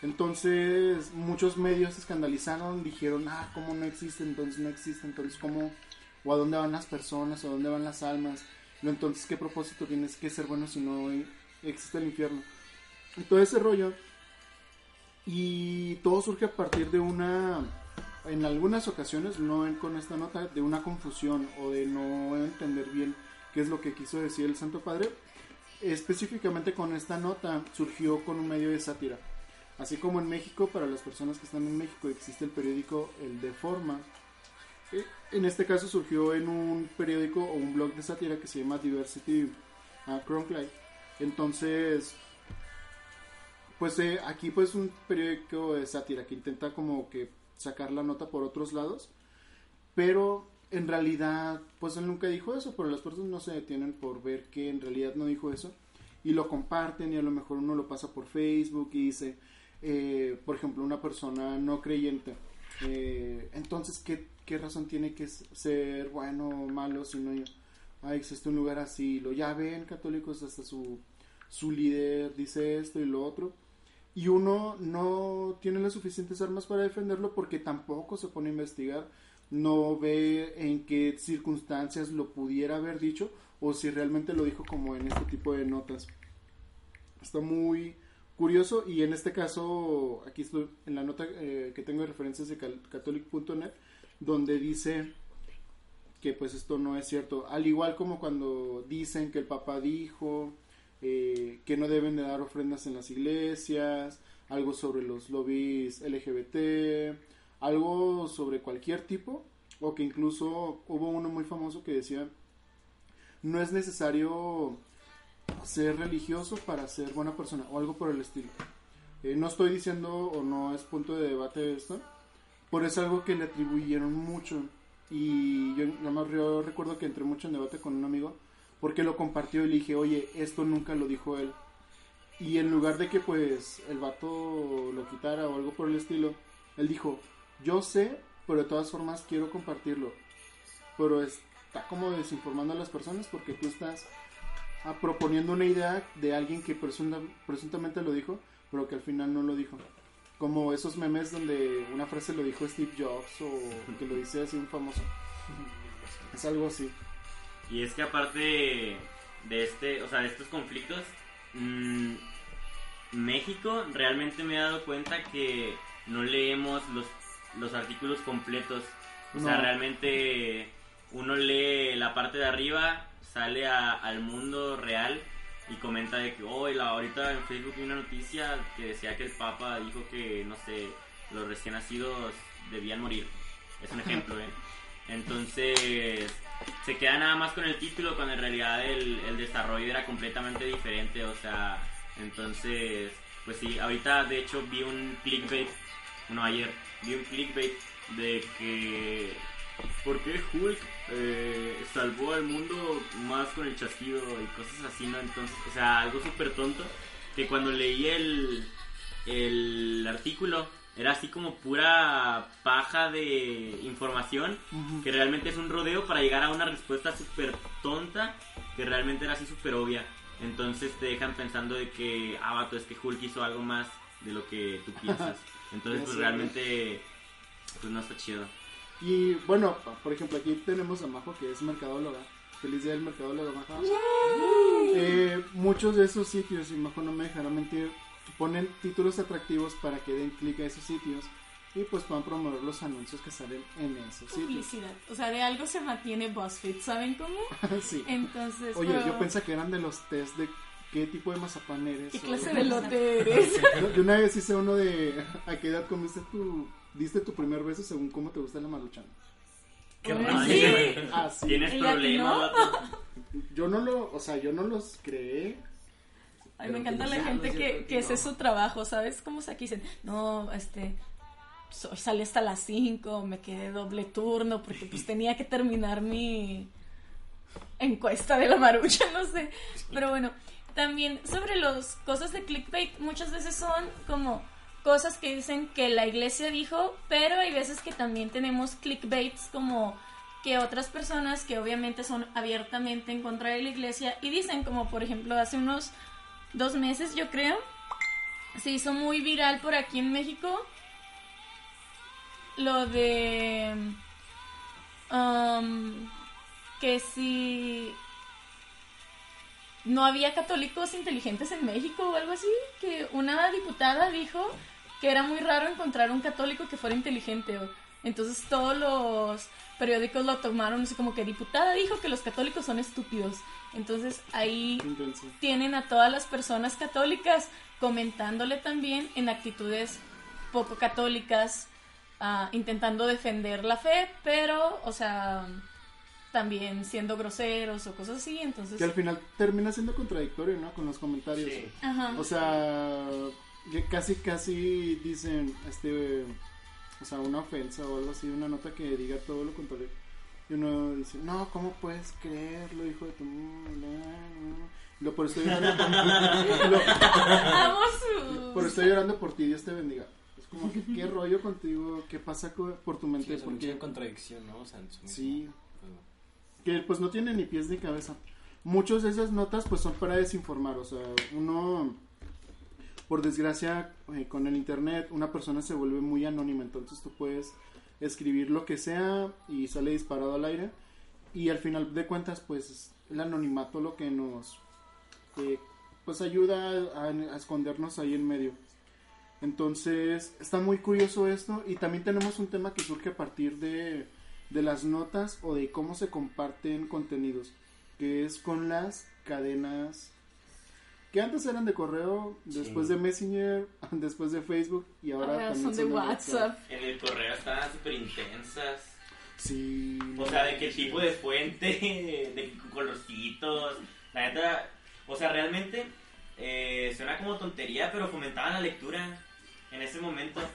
Entonces 0.01 1.12
muchos 1.13 1.57
medios 1.57 1.94
se 1.94 2.01
escandalizaron, 2.01 2.83
dijeron, 2.83 3.27
ah, 3.27 3.51
¿cómo 3.54 3.74
no 3.74 3.86
existe? 3.86 4.24
Entonces 4.24 4.60
no 4.60 4.69
existe, 4.69 5.06
entonces 5.06 5.38
¿cómo? 5.38 5.74
¿O 6.24 6.33
a 6.33 6.38
dónde 6.38 6.57
van 6.57 6.71
las 6.71 6.86
personas? 6.86 7.44
¿O 7.44 7.50
a 7.50 7.51
dónde 7.51 7.69
van 7.69 7.83
las 7.83 8.01
almas? 8.01 8.44
Entonces 8.81 9.25
¿qué 9.25 9.36
propósito 9.36 9.86
tienes 9.86 10.16
que 10.16 10.30
ser 10.30 10.45
bueno 10.45 10.68
si 10.68 10.80
no 10.80 11.12
existe 11.63 11.97
el 11.97 12.06
infierno? 12.06 12.41
Y 13.17 13.21
todo 13.23 13.41
ese 13.41 13.59
rollo. 13.59 13.94
Y 15.25 15.95
todo 15.97 16.21
surge 16.21 16.45
a 16.45 16.51
partir 16.51 16.89
de 16.89 17.00
una, 17.00 17.59
en 18.25 18.45
algunas 18.45 18.88
ocasiones, 18.88 19.39
no 19.39 19.67
con 19.79 19.97
esta 19.97 20.17
nota, 20.17 20.47
de 20.47 20.61
una 20.61 20.81
confusión 20.81 21.47
o 21.59 21.71
de 21.71 21.85
no 21.85 22.35
entender 22.35 22.89
bien 22.89 23.15
qué 23.53 23.61
es 23.61 23.69
lo 23.69 23.81
que 23.81 23.94
quiso 23.94 24.19
decir 24.19 24.45
el 24.45 24.56
Santo 24.56 24.79
Padre. 24.79 25.09
Específicamente 25.81 26.73
con 26.73 26.95
esta 26.95 27.17
nota 27.17 27.61
surgió 27.73 28.23
con 28.25 28.39
un 28.39 28.47
medio 28.47 28.69
de 28.69 28.79
sátira. 28.79 29.17
Así 29.77 29.97
como 29.97 30.19
en 30.19 30.27
México, 30.27 30.67
para 30.67 30.85
las 30.85 31.01
personas 31.01 31.38
que 31.38 31.45
están 31.45 31.65
en 31.65 31.77
México, 31.77 32.09
existe 32.09 32.45
el 32.45 32.51
periódico 32.51 33.11
El 33.21 33.39
de 33.39 33.53
Forma. 33.53 34.00
Eh, 34.91 35.06
En 35.31 35.45
este 35.45 35.65
caso 35.65 35.88
surgió 35.88 36.33
en 36.33 36.50
un 36.50 36.89
periódico 36.97 37.44
o 37.44 37.53
un 37.53 37.73
blog 37.73 37.94
de 37.94 38.01
sátira 38.01 38.38
que 38.38 38.47
se 38.47 38.59
llama 38.59 38.77
Diversity 38.79 39.44
uh. 39.44 40.88
Entonces, 41.19 42.13
pues 43.77 43.98
eh, 44.00 44.19
aquí 44.25 44.51
pues 44.51 44.75
un 44.75 44.92
periódico 45.07 45.74
de 45.74 45.86
sátira 45.86 46.25
que 46.25 46.36
intenta 46.36 46.74
como 46.74 47.10
que 47.10 47.30
sacar 47.57 47.92
la 47.92 48.04
nota 48.04 48.30
por 48.30 48.44
otros 48.44 48.74
lados. 48.74 49.10
Pero 49.95 50.48
en 50.71 50.88
realidad, 50.88 51.62
pues 51.80 51.98
él 51.98 52.07
nunca 52.07 52.27
dijo 52.27 52.56
eso, 52.56 52.75
pero 52.75 52.89
las 52.89 53.01
personas 53.01 53.30
no 53.30 53.39
se 53.39 53.54
detienen 53.54 53.94
por 53.94 54.21
ver 54.24 54.45
que 54.45 54.69
en 54.69 54.81
realidad 54.81 55.16
no 55.16 55.25
dijo 55.25 55.51
eso. 55.51 55.74
Y 56.24 56.33
lo 56.33 56.48
comparten 56.50 57.13
y 57.13 57.18
a 57.18 57.21
lo 57.21 57.31
mejor 57.31 57.57
uno 57.57 57.75
lo 57.75 57.88
pasa 57.88 58.13
por 58.13 58.25
Facebook 58.25 58.89
y 58.94 59.06
dice, 59.06 59.38
eh, 59.81 60.39
por 60.45 60.56
ejemplo, 60.56 60.83
una 60.83 61.01
persona 61.01 61.57
no 61.57 61.81
creyente. 61.81 62.36
eh, 62.81 63.50
entonces, 63.54 64.00
¿qué, 64.00 64.27
¿qué 64.45 64.57
razón 64.57 64.88
tiene 64.88 65.13
que 65.13 65.27
ser 65.27 66.10
bueno 66.10 66.50
o 66.50 66.68
malo 66.68 67.06
si 67.06 67.19
no 67.19 67.31
ah, 68.04 68.16
existe 68.16 68.50
un 68.50 68.56
lugar 68.56 68.80
así? 68.80 69.19
Lo 69.19 69.31
ya 69.31 69.54
ven 69.54 69.86
católicos, 69.86 70.44
hasta 70.44 70.63
su, 70.63 71.00
su 71.49 71.71
líder 71.71 72.35
dice 72.35 72.77
esto 72.77 72.99
y 72.99 73.05
lo 73.05 73.23
otro. 73.25 73.53
Y 74.15 74.27
uno 74.27 74.75
no 74.79 75.57
tiene 75.61 75.79
las 75.79 75.93
suficientes 75.93 76.41
armas 76.41 76.65
para 76.65 76.83
defenderlo 76.83 77.33
porque 77.33 77.59
tampoco 77.59 78.17
se 78.17 78.27
pone 78.27 78.49
a 78.49 78.53
investigar, 78.53 79.07
no 79.49 79.97
ve 79.97 80.53
en 80.57 80.85
qué 80.85 81.15
circunstancias 81.17 82.09
lo 82.09 82.33
pudiera 82.33 82.77
haber 82.77 82.99
dicho 82.99 83.31
o 83.59 83.73
si 83.73 83.89
realmente 83.89 84.33
lo 84.33 84.43
dijo 84.43 84.63
como 84.65 84.95
en 84.95 85.07
este 85.07 85.25
tipo 85.25 85.53
de 85.53 85.65
notas. 85.65 86.07
Está 87.21 87.39
muy 87.39 87.95
curioso 88.37 88.85
y 88.87 89.03
en 89.03 89.13
este 89.13 89.33
caso, 89.33 90.23
aquí 90.25 90.44
estoy 90.44 90.69
en 90.85 90.95
la 90.95 91.03
nota 91.03 91.25
eh, 91.27 91.73
que 91.75 91.81
tengo 91.81 92.01
de 92.01 92.07
referencias 92.07 92.47
de 92.47 92.57
catholic.net, 92.57 93.71
donde 94.19 94.59
dice 94.59 95.13
que 96.21 96.33
pues 96.33 96.53
esto 96.53 96.77
no 96.77 96.97
es 96.97 97.07
cierto. 97.07 97.47
Al 97.47 97.68
igual 97.68 97.95
como 97.95 98.19
cuando 98.19 98.85
dicen 98.87 99.31
que 99.31 99.39
el 99.39 99.45
Papa 99.45 99.79
dijo 99.81 100.53
eh, 101.01 101.61
que 101.65 101.77
no 101.77 101.87
deben 101.87 102.15
de 102.15 102.23
dar 102.23 102.41
ofrendas 102.41 102.87
en 102.87 102.95
las 102.95 103.09
iglesias, 103.11 104.19
algo 104.49 104.73
sobre 104.73 105.01
los 105.01 105.29
lobbies 105.29 106.01
LGBT, 106.01 107.15
algo 107.61 108.27
sobre 108.27 108.61
cualquier 108.61 109.01
tipo, 109.06 109.44
o 109.79 109.95
que 109.95 110.03
incluso 110.03 110.83
hubo 110.87 111.09
uno 111.09 111.29
muy 111.29 111.44
famoso 111.44 111.83
que 111.83 111.94
decía, 111.94 112.27
no 113.44 113.61
es 113.61 113.71
necesario 113.71 114.77
ser 115.63 115.97
religioso 115.97 116.57
para 116.57 116.87
ser 116.87 117.13
buena 117.13 117.35
persona, 117.35 117.65
o 117.71 117.79
algo 117.79 117.97
por 117.97 118.09
el 118.09 118.19
estilo. 118.21 118.49
Eh, 119.23 119.35
no 119.35 119.47
estoy 119.47 119.71
diciendo 119.71 120.09
o 120.09 120.44
no 120.44 120.73
es 120.73 120.81
punto 120.81 121.15
de 121.18 121.29
debate 121.29 121.73
esto, 121.73 121.99
pero 122.71 122.85
es 122.85 122.97
algo 122.97 123.23
que 123.23 123.35
le 123.35 123.45
atribuyeron 123.45 124.13
mucho. 124.13 124.61
Y 125.09 125.75
yo, 125.75 125.87
nada 125.87 126.11
más 126.11 126.29
yo 126.29 126.61
recuerdo 126.61 126.97
que 126.97 127.06
entré 127.06 127.23
mucho 127.23 127.47
en 127.47 127.53
debate 127.53 127.79
con 127.79 127.95
un 127.95 128.06
amigo 128.06 128.35
porque 128.80 129.04
lo 129.04 129.18
compartió 129.18 129.66
y 129.66 129.69
dije, 129.69 129.95
oye, 129.95 130.30
esto 130.36 130.64
nunca 130.64 130.95
lo 130.95 131.07
dijo 131.07 131.38
él. 131.38 131.52
Y 132.40 132.57
en 132.57 132.71
lugar 132.71 132.98
de 132.98 133.09
que 133.09 133.19
pues 133.19 133.81
el 133.90 133.98
vato 133.98 134.92
lo 134.94 135.09
quitara 135.09 135.48
o 135.48 135.56
algo 135.56 135.71
por 135.71 135.90
el 135.90 135.95
estilo, 135.98 136.33
él 136.78 136.88
dijo, 136.88 137.19
yo 137.64 137.81
sé, 137.81 138.18
pero 138.48 138.59
de 138.64 138.69
todas 138.69 138.90
formas 138.92 139.26
quiero 139.28 139.50
compartirlo. 139.50 140.14
Pero 140.98 141.21
está 141.21 141.88
como 141.90 142.12
desinformando 142.12 142.74
a 142.74 142.78
las 142.78 142.90
personas 142.90 143.28
porque 143.28 143.54
tú 143.54 143.68
estás 143.68 144.06
ah, 144.86 144.94
proponiendo 145.02 145.52
una 145.54 145.66
idea 145.66 146.07
de 146.16 146.33
alguien 146.33 146.64
que 146.64 146.76
presunta- 146.76 147.19
presuntamente 147.45 148.02
lo 148.02 148.12
dijo, 148.14 148.40
pero 148.71 148.88
que 148.88 148.95
al 148.95 149.02
final 149.02 149.33
no 149.33 149.42
lo 149.44 149.56
dijo. 149.56 149.78
Como 150.38 150.71
esos 150.71 150.95
memes 150.95 151.33
donde 151.33 151.86
una 151.94 152.06
frase 152.06 152.33
lo 152.33 152.44
dijo 152.44 152.66
Steve 152.66 152.92
Jobs 152.98 153.42
o 153.42 153.50
que 154.00 154.06
lo 154.06 154.16
dice 154.16 154.44
así 154.44 154.56
un 154.56 154.68
famoso. 154.68 155.02
Es 156.33 156.45
algo 156.45 156.68
así. 156.68 156.90
Y 157.71 157.83
es 157.83 157.94
que 157.94 158.02
aparte 158.04 158.97
de 159.45 159.64
este, 159.64 160.02
o 160.04 160.09
sea, 160.09 160.19
de 160.21 160.28
estos 160.28 160.47
conflictos, 160.47 161.04
mm, 161.54 162.16
México 163.11 163.85
realmente 163.94 164.44
me 164.44 164.56
he 164.56 164.59
dado 164.59 164.83
cuenta 164.85 165.23
que 165.31 165.73
no 166.07 166.23
leemos 166.23 166.88
los, 166.90 167.06
los 167.57 167.73
artículos 167.73 168.19
completos. 168.21 168.83
O 169.35 169.40
sea, 169.40 169.57
realmente 169.61 170.68
uno 171.11 171.35
lee 171.35 171.95
la 171.95 172.14
parte 172.14 172.38
de 172.40 172.45
arriba, 172.45 173.06
sale 173.21 173.68
a- 173.68 173.94
al 173.94 174.19
mundo 174.21 174.76
real 174.78 175.19
y 175.69 175.76
comenta 175.76 176.18
de 176.18 176.33
que, 176.35 176.44
oh, 176.44 176.68
la, 176.69 176.90
ahorita 176.90 177.31
en 177.31 177.44
Facebook 177.44 177.76
vi 177.78 177.83
una 177.83 177.95
noticia 177.95 178.57
que 178.76 178.85
decía 178.88 179.16
que 179.16 179.26
el 179.26 179.31
Papa 179.31 179.80
dijo 179.80 180.04
que, 180.09 180.44
no 180.45 180.56
sé, 180.66 180.88
los 181.31 181.47
recién 181.47 181.76
nacidos 181.76 182.33
debían 182.71 183.02
morir. 183.02 183.28
Es 183.83 183.92
un 183.92 183.99
ejemplo, 183.99 184.40
¿eh? 184.40 184.49
Entonces, 185.09 186.31
se 186.85 186.97
queda 186.97 187.18
nada 187.18 187.35
más 187.35 187.51
con 187.54 187.63
el 187.63 187.78
título 187.78 188.16
cuando 188.16 188.33
en 188.33 188.42
realidad 188.42 188.85
el, 188.85 189.19
el 189.28 189.37
desarrollo 189.37 189.85
era 189.85 190.06
completamente 190.06 190.66
diferente, 190.66 191.23
o 191.23 191.35
sea, 191.35 191.78
entonces, 192.18 193.11
pues 193.45 193.57
sí, 193.57 193.80
ahorita 193.80 194.25
de 194.25 194.39
hecho 194.39 194.61
vi 194.69 194.83
un 194.83 195.18
clickbait, 195.23 195.69
no 196.30 196.44
ayer, 196.44 196.71
vi 197.04 197.16
un 197.16 197.23
clickbait 197.23 197.73
de 198.18 198.44
que 198.57 199.33
¿por 200.04 200.19
qué 200.21 200.42
Hulk 200.54 200.80
eh, 201.09 201.85
salvó 201.94 202.33
al 202.33 202.44
mundo 202.44 203.01
más 203.28 203.47
con 203.49 203.68
el 203.68 203.75
chasquido 203.75 204.19
y 204.42 204.45
cosas 204.57 204.94
así, 204.94 205.07
no? 205.07 205.19
Entonces, 205.19 205.56
o 205.69 205.73
sea, 205.73 206.01
algo 206.01 206.21
súper 206.21 206.51
tonto 206.51 206.83
que 207.35 207.47
cuando 207.47 207.71
leí 207.71 208.07
el, 208.07 208.68
el 209.25 210.06
artículo 210.07 210.68
era 210.99 211.13
así 211.13 211.29
como 211.29 211.56
pura 211.56 212.49
paja 212.61 213.09
de 213.09 213.79
información 213.83 214.57
que 215.01 215.13
realmente 215.13 215.47
es 215.47 215.56
un 215.56 215.69
rodeo 215.69 216.06
para 216.06 216.21
llegar 216.21 216.44
a 216.44 216.49
una 216.49 216.65
respuesta 216.65 217.15
súper 217.15 217.56
tonta 217.81 218.35
que 218.75 218.83
realmente 218.83 219.23
era 219.23 219.33
así 219.33 219.45
súper 219.45 219.75
obvia. 219.75 220.06
Entonces 220.41 220.91
te 220.99 221.06
dejan 221.06 221.35
pensando 221.35 221.75
de 221.75 221.89
que, 221.91 222.37
ah, 222.44 222.53
vato, 222.53 222.75
es 222.75 222.83
que 222.83 222.97
Hulk 223.01 223.23
hizo 223.23 223.41
algo 223.41 223.61
más 223.61 223.87
de 224.25 224.33
lo 224.33 224.45
que 224.49 224.81
tú 224.85 224.91
piensas. 225.01 225.37
Entonces, 225.71 226.01
pues 226.03 226.18
realmente, 226.18 227.01
pues 227.79 227.94
no 227.94 228.01
está 228.01 228.18
chido. 228.18 228.44
Y 228.99 229.35
bueno, 229.47 229.77
por 230.03 230.11
ejemplo, 230.11 230.37
aquí 230.37 230.61
tenemos 230.65 231.01
a 231.01 231.07
Majo 231.07 231.33
que 231.39 231.49
es 231.49 231.61
mercadóloga. 231.61 232.19
Feliz 232.61 232.83
día 232.83 232.91
del 232.91 233.03
mercadólogo, 233.03 233.53
Majo. 233.53 233.81
Eh, 234.95 235.45
muchos 235.53 235.95
de 235.95 236.03
esos 236.03 236.27
sitios, 236.27 236.71
y 236.71 236.73
Majo 236.73 237.01
no 237.01 237.13
me 237.13 237.23
dejará 237.23 237.49
mentir, 237.49 237.89
ponen 238.39 238.67
títulos 238.81 239.19
atractivos 239.19 239.75
para 239.75 239.99
que 239.99 240.13
den 240.13 240.31
clic 240.31 240.59
a 240.61 240.65
esos 240.65 240.83
sitios 240.83 241.25
y 241.75 241.83
pues 241.83 242.03
puedan 242.05 242.23
promover 242.23 242.63
los 242.63 242.81
anuncios 242.81 243.21
que 243.21 243.29
salen 243.29 243.63
en 243.77 243.95
esos 243.97 244.27
sitios. 244.31 244.47
Publicidad. 244.47 244.91
O 245.11 245.13
sea, 245.13 245.29
de 245.29 245.41
algo 245.43 245.67
se 245.67 245.79
mantiene 245.81 246.29
BuzzFeed, 246.29 246.81
¿saben 246.81 247.13
cómo? 247.13 247.37
sí. 247.83 248.03
Entonces, 248.07 248.75
Oye, 248.75 248.93
pero- 248.93 249.05
yo 249.05 249.19
pensé 249.19 249.43
que 249.43 249.53
eran 249.53 249.69
de 249.69 249.77
los 249.79 249.99
test 250.09 250.35
de 250.37 250.49
qué 250.91 251.05
tipo 251.05 251.31
de 251.31 251.37
mazapán 251.39 251.87
eres. 251.87 252.11
¿qué 252.13 252.19
clase 252.19 252.51
de 252.51 252.63
lote 252.63 253.19
eres? 253.19 253.61
Yo- 253.95 254.01
una 254.01 254.17
vez 254.17 254.35
hice 254.35 254.55
uno 254.55 254.73
de 254.75 255.23
a 255.45 255.59
qué 255.59 255.67
edad 255.67 255.85
comiste 255.87 256.21
tu 256.31 256.67
diste 256.95 257.19
tu 257.19 257.33
primer 257.33 257.63
beso 257.63 257.83
según 257.83 258.09
cómo 258.09 258.31
te 258.31 258.39
gusta 258.39 258.59
la 258.59 258.67
maruchan. 258.67 259.05
Qué 260.01 260.13
sí. 260.47 261.09
Ah, 261.11 261.29
sí. 261.29 261.45
Tienes 261.45 261.79
vato. 261.81 262.79
Yo 263.53 263.67
no 263.67 263.79
lo, 263.79 264.11
o 264.11 264.19
sea, 264.19 264.37
yo 264.37 264.51
no 264.53 264.63
los 264.63 264.97
creé. 265.03 265.57
Ay, 266.59 266.68
me 266.68 266.80
Pero 266.80 266.89
encanta 266.89 267.07
la 267.07 267.23
gente 267.23 267.51
que, 267.51 267.85
que 267.85 267.99
ese 267.99 268.13
es 268.16 268.21
su 268.21 268.35
trabajo, 268.35 268.83
¿sabes? 268.83 269.21
Como 269.21 269.39
aquí 269.39 269.63
dicen, 269.66 269.81
no, 270.04 270.51
este, 270.51 270.94
salí 271.69 272.21
hasta 272.21 272.42
las 272.42 272.59
5, 272.59 273.25
me 273.25 273.39
quedé 273.39 273.71
doble 273.71 274.04
turno 274.04 274.61
porque 274.61 274.85
pues 274.85 275.06
tenía 275.07 275.37
que 275.37 275.45
terminar 275.45 276.01
mi 276.01 276.68
encuesta 277.80 278.37
de 278.37 278.47
la 278.47 278.57
marucha, 278.57 279.06
no 279.13 279.25
sé. 279.25 279.51
Pero 279.94 280.09
bueno, 280.09 280.31
también 280.75 281.21
sobre 281.25 281.56
las 281.56 281.95
cosas 282.06 282.33
de 282.33 282.44
clickbait, 282.44 282.99
muchas 282.99 283.31
veces 283.31 283.56
son 283.56 283.85
como 284.06 284.42
cosas 284.83 285.18
que 285.18 285.35
dicen 285.35 285.69
que 285.69 285.87
la 285.87 286.07
iglesia 286.07 286.51
dijo, 286.51 286.95
pero 287.07 287.35
hay 287.35 287.54
veces 287.54 287.81
que 287.81 287.94
también 287.94 288.30
tenemos 288.30 288.75
clickbaits 288.75 289.49
como 289.51 289.95
que 290.44 290.57
otras 290.57 290.87
personas 290.87 291.44
que 291.44 291.59
obviamente 291.59 292.04
son 292.04 292.25
abiertamente 292.33 293.11
en 293.11 293.21
contra 293.21 293.49
de 293.49 293.61
la 293.61 293.69
iglesia 293.69 294.18
y 294.21 294.30
dicen 294.30 294.63
como 294.63 294.89
por 294.89 295.04
ejemplo 295.04 295.37
hace 295.37 295.57
unos 295.57 295.92
dos 296.53 296.75
meses 296.75 297.15
yo 297.15 297.29
creo 297.29 297.57
se 298.61 298.71
hizo 298.71 298.94
muy 298.94 299.21
viral 299.21 299.59
por 299.59 299.75
aquí 299.75 299.99
en 299.99 300.11
México 300.11 300.65
lo 302.57 302.85
de 302.85 303.73
um, 305.11 306.09
que 306.81 306.99
si 306.99 307.94
no 309.85 310.06
había 310.06 310.33
católicos 310.33 310.94
inteligentes 310.94 311.51
en 311.51 311.65
México 311.65 312.09
o 312.09 312.15
algo 312.15 312.33
así, 312.33 312.47
que 312.81 313.07
una 313.11 313.49
diputada 313.51 314.09
dijo 314.09 314.51
que 315.01 315.09
era 315.09 315.23
muy 315.23 315.39
raro 315.39 315.68
encontrar 315.68 316.11
un 316.11 316.21
católico 316.21 316.68
que 316.68 316.77
fuera 316.77 316.95
inteligente. 316.95 317.57
Entonces 318.03 318.45
todos 318.49 318.77
los 318.77 319.47
periódicos 319.77 320.25
lo 320.25 320.37
tomaron 320.37 320.81
así 320.81 320.95
como 320.95 321.13
que 321.13 321.25
diputada 321.25 321.73
dijo 321.73 321.99
que 321.99 322.09
los 322.09 322.21
católicos 322.21 322.65
son 322.65 322.79
estúpidos. 322.79 323.37
Entonces 323.73 324.21
ahí 324.31 324.80
Intenso. 324.83 325.28
tienen 325.40 325.76
a 325.76 325.88
todas 325.88 326.11
las 326.11 326.26
personas 326.26 326.76
católicas 326.76 327.49
comentándole 327.80 328.57
también 328.57 329.09
en 329.16 329.30
actitudes 329.30 329.99
poco 330.52 330.76
católicas, 330.76 331.68
ah, 332.19 332.49
intentando 332.52 333.07
defender 333.07 333.64
la 333.64 333.78
fe, 333.78 334.09
pero, 334.23 334.80
o 334.83 334.92
sea, 334.92 335.47
también 336.31 336.85
siendo 336.85 337.18
groseros 337.18 337.88
o 337.88 337.94
cosas 337.95 338.18
así, 338.18 338.40
entonces... 338.40 338.78
Que 338.78 338.83
al 338.83 338.92
final 338.92 339.19
termina 339.38 339.71
siendo 339.71 339.95
contradictorio, 339.95 340.57
¿no? 340.57 340.73
Con 340.73 340.85
los 340.85 340.99
comentarios. 340.99 341.49
Sí. 341.49 341.71
Ajá. 341.81 342.14
O 342.18 342.23
sea, 342.23 343.07
que 343.71 343.85
casi, 343.85 344.16
casi 344.16 344.95
dicen, 344.95 345.56
este, 345.68 346.26
o 347.02 347.06
sea, 347.06 347.19
una 347.19 347.40
ofensa 347.40 347.83
o 347.88 347.97
algo 347.97 348.11
así, 348.11 348.28
una 348.28 348.47
nota 348.47 348.73
que 348.73 348.97
diga 348.97 349.18
todo 349.26 349.44
lo 349.44 349.54
contrario. 349.54 349.90
Y 350.49 350.53
uno 350.56 350.95
dice, 350.95 351.18
no, 351.19 351.47
¿cómo 351.53 351.71
puedes 351.73 352.11
creerlo, 352.21 352.85
hijo 352.87 353.06
de 353.06 353.11
tu... 353.13 353.25
Lo 355.01 355.13
por 355.15 355.27
estoy 355.27 355.45
llorando 355.45 355.77
por, 355.77 356.69
lo- 356.71 358.53
por 358.53 358.65
estoy 358.65 358.87
llorando 358.87 359.15
por 359.18 359.33
ti, 359.33 359.45
Dios 359.45 359.63
te 359.63 359.71
bendiga. 359.71 360.06
Es 360.37 360.45
como 360.47 360.71
que, 360.73 360.83
¿qué 360.83 361.06
rollo 361.06 361.41
contigo? 361.41 362.03
¿Qué 362.09 362.19
pasa 362.19 362.53
por 362.53 362.97
tu 362.99 363.06
Sí, 363.07 363.11
mente? 363.11 363.33
es 363.35 363.41
¿Por 363.44 363.53
mucha 363.53 363.68
qué? 363.68 363.77
contradicción, 363.77 364.45
¿no? 364.47 364.57
O 364.59 364.65
sea, 364.65 364.79
en 364.79 364.91
su 364.91 365.01
mismo- 365.01 365.15
Sí. 365.15 365.49
que 366.65 366.79
pues 366.79 366.99
no 366.99 367.09
tiene 367.09 367.33
ni 367.33 367.45
pies 367.45 367.69
ni 367.69 367.77
cabeza. 367.77 368.15
Muchas 368.65 369.03
de 369.03 369.09
esas 369.11 369.31
notas 369.31 369.65
pues 369.69 369.79
son 369.81 369.94
para 369.94 370.18
desinformar, 370.18 370.77
o 370.77 370.83
sea, 370.83 370.99
uno, 371.33 371.94
por 373.07 373.21
desgracia, 373.21 373.94
eh, 374.13 374.25
con 374.27 374.47
el 374.47 374.57
internet, 374.57 375.07
una 375.11 375.31
persona 375.31 375.61
se 375.61 375.73
vuelve 375.75 376.01
muy 376.01 376.25
anónima, 376.25 376.63
entonces 376.63 376.99
tú 377.01 377.09
puedes 377.11 377.53
escribir 377.99 378.49
lo 378.49 378.65
que 378.65 378.77
sea 378.77 379.33
y 379.47 379.68
sale 379.68 379.91
disparado 379.91 380.35
al 380.35 380.45
aire 380.45 380.69
y 381.33 381.49
al 381.49 381.59
final 381.59 381.94
de 381.94 382.06
cuentas 382.07 382.39
pues 382.39 382.91
el 383.09 383.19
anonimato 383.19 383.81
lo 383.81 383.95
que 383.95 384.09
nos 384.09 384.59
eh, 385.37 385.59
pues 386.06 386.21
ayuda 386.21 386.71
a, 386.95 387.06
a 387.06 387.37
escondernos 387.37 387.99
ahí 387.99 388.13
en 388.13 388.27
medio. 388.27 388.53
Entonces 389.41 390.35
está 390.39 390.59
muy 390.59 390.79
curioso 390.79 391.27
esto 391.27 391.63
y 391.65 391.75
también 391.75 392.03
tenemos 392.03 392.39
un 392.39 392.47
tema 392.47 392.73
que 392.73 392.83
surge 392.83 393.09
a 393.09 393.18
partir 393.18 393.57
de, 393.57 394.07
de 394.49 394.61
las 394.61 394.83
notas 394.83 395.39
o 395.41 395.56
de 395.56 395.71
cómo 395.71 395.95
se 395.95 396.09
comparten 396.09 396.87
contenidos, 396.87 397.53
que 397.97 398.25
es 398.25 398.37
con 398.37 398.68
las 398.68 399.07
cadenas 399.23 400.11
que 401.11 401.21
antes 401.21 401.45
eran 401.45 401.66
de 401.66 401.73
correo, 401.73 402.37
después 402.45 402.87
Sí. 402.87 402.94
de 402.94 402.99
Messenger, 402.99 403.68
después 403.92 404.31
de 404.31 404.42
Facebook 404.42 404.85
y 405.01 405.11
ahora, 405.11 405.33
Ahora 405.33 405.45
también 405.54 405.75
son 405.75 405.75
de 405.75 405.94
WhatsApp. 405.94 406.59
En 406.69 406.83
el 406.83 406.97
correo 406.99 407.33
estaban 407.33 407.71
súper 407.71 407.94
intensas. 407.94 408.95
Sí. 409.37 409.97
O 410.18 410.25
sea, 410.28 410.44
de 410.44 410.57
qué 410.57 410.69
tipo 410.69 410.99
de 410.99 411.11
fuente, 411.11 411.68
de 412.35 412.51
qué 412.54 412.69
colorcitos. 412.71 413.78
La 414.13 414.28
neta, 414.30 414.69
o 415.07 415.16
sea, 415.16 415.31
realmente 415.31 415.85
eh, 416.37 416.94
suena 416.95 417.18
como 417.18 417.37
tontería, 417.37 417.92
pero 417.92 418.07
fomentaban 418.09 418.54
la 418.54 418.61
lectura 418.61 419.19
en 419.71 419.81
ese 419.81 419.99
momento. 419.99 420.42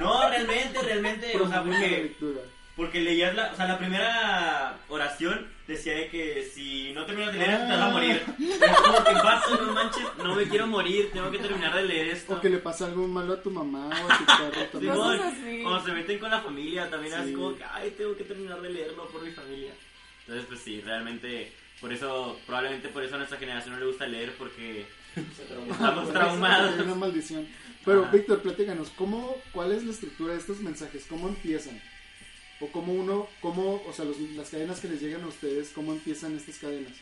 No, 0.00 0.26
realmente, 0.30 0.80
realmente, 0.80 1.36
o 1.38 1.46
sea, 1.48 1.62
porque, 1.62 1.88
lectura. 2.04 2.40
Porque 2.76 3.00
leías 3.00 3.34
la, 3.34 3.52
o 3.52 3.56
sea, 3.56 3.66
la 3.66 3.78
primera 3.78 4.78
oración 4.88 5.48
decía 5.66 5.94
de 5.94 6.08
que 6.10 6.48
si 6.54 6.92
no 6.92 7.06
terminas 7.06 7.32
de 7.32 7.38
leer 7.40 7.56
te 7.66 7.72
vas 7.72 7.80
a 7.80 7.88
morir. 7.90 8.22
Es 8.38 8.76
como 8.76 9.04
que 9.04 9.12
vato, 9.14 9.62
no 9.64 9.72
manches, 9.72 10.04
no 10.18 10.34
me 10.34 10.44
quiero 10.48 10.66
morir, 10.66 11.10
tengo 11.12 11.30
que 11.30 11.38
terminar 11.38 11.74
de 11.74 11.82
leer 11.84 12.08
esto. 12.08 12.34
O 12.34 12.40
que 12.40 12.50
le 12.50 12.58
pasa 12.58 12.84
algo 12.86 13.08
malo 13.08 13.32
a 13.32 13.42
tu 13.42 13.50
mamá 13.50 13.88
o 13.88 14.12
a 14.12 14.18
tu 14.18 14.24
perro 14.26 14.66
también. 14.72 14.92
Simón, 14.94 15.16
Cosas 15.16 15.32
así. 15.32 15.62
Cuando 15.62 15.84
se 15.86 15.92
meten 15.92 16.18
con 16.18 16.30
la 16.30 16.40
familia 16.40 16.90
también 16.90 17.14
Sí. 17.14 17.30
es 17.30 17.34
como 17.36 17.56
que, 17.56 17.64
ay, 17.64 17.94
tengo 17.96 18.14
que 18.16 18.24
terminar 18.24 18.60
de 18.60 18.70
leerlo 18.70 19.08
por 19.08 19.22
mi 19.22 19.30
familia. 19.32 19.72
Entonces, 20.20 20.44
pues 20.46 20.60
sí, 20.60 20.80
realmente, 20.82 21.52
por 21.80 21.92
eso, 21.92 22.38
probablemente 22.46 22.88
por 22.88 23.02
eso 23.02 23.14
a 23.14 23.18
nuestra 23.18 23.38
generación 23.38 23.74
no 23.74 23.80
le 23.80 23.86
gusta 23.86 24.06
leer 24.06 24.32
porque 24.36 24.84
estamos 25.70 26.12
traumados. 26.12 26.78
una 26.80 26.94
maldición. 26.94 27.48
Pero, 27.86 28.02
Ajá. 28.02 28.10
Víctor, 28.12 28.42
platícanos, 28.42 28.90
¿cómo, 28.90 29.36
¿cuál 29.52 29.72
es 29.72 29.82
la 29.84 29.92
estructura 29.92 30.34
de 30.34 30.40
estos 30.40 30.58
mensajes? 30.60 31.06
¿Cómo 31.08 31.28
empiezan? 31.28 31.80
O 32.60 32.68
cómo 32.72 32.92
uno, 32.94 33.28
cómo, 33.42 33.82
o 33.86 33.92
sea, 33.92 34.04
los- 34.06 34.18
las 34.34 34.48
cadenas 34.50 34.80
que 34.80 34.88
les 34.88 35.00
llegan 35.00 35.22
a 35.22 35.26
ustedes, 35.28 35.68
¿cómo 35.74 35.92
empiezan 35.92 36.34
estas 36.36 36.56
cadenas? 36.58 36.92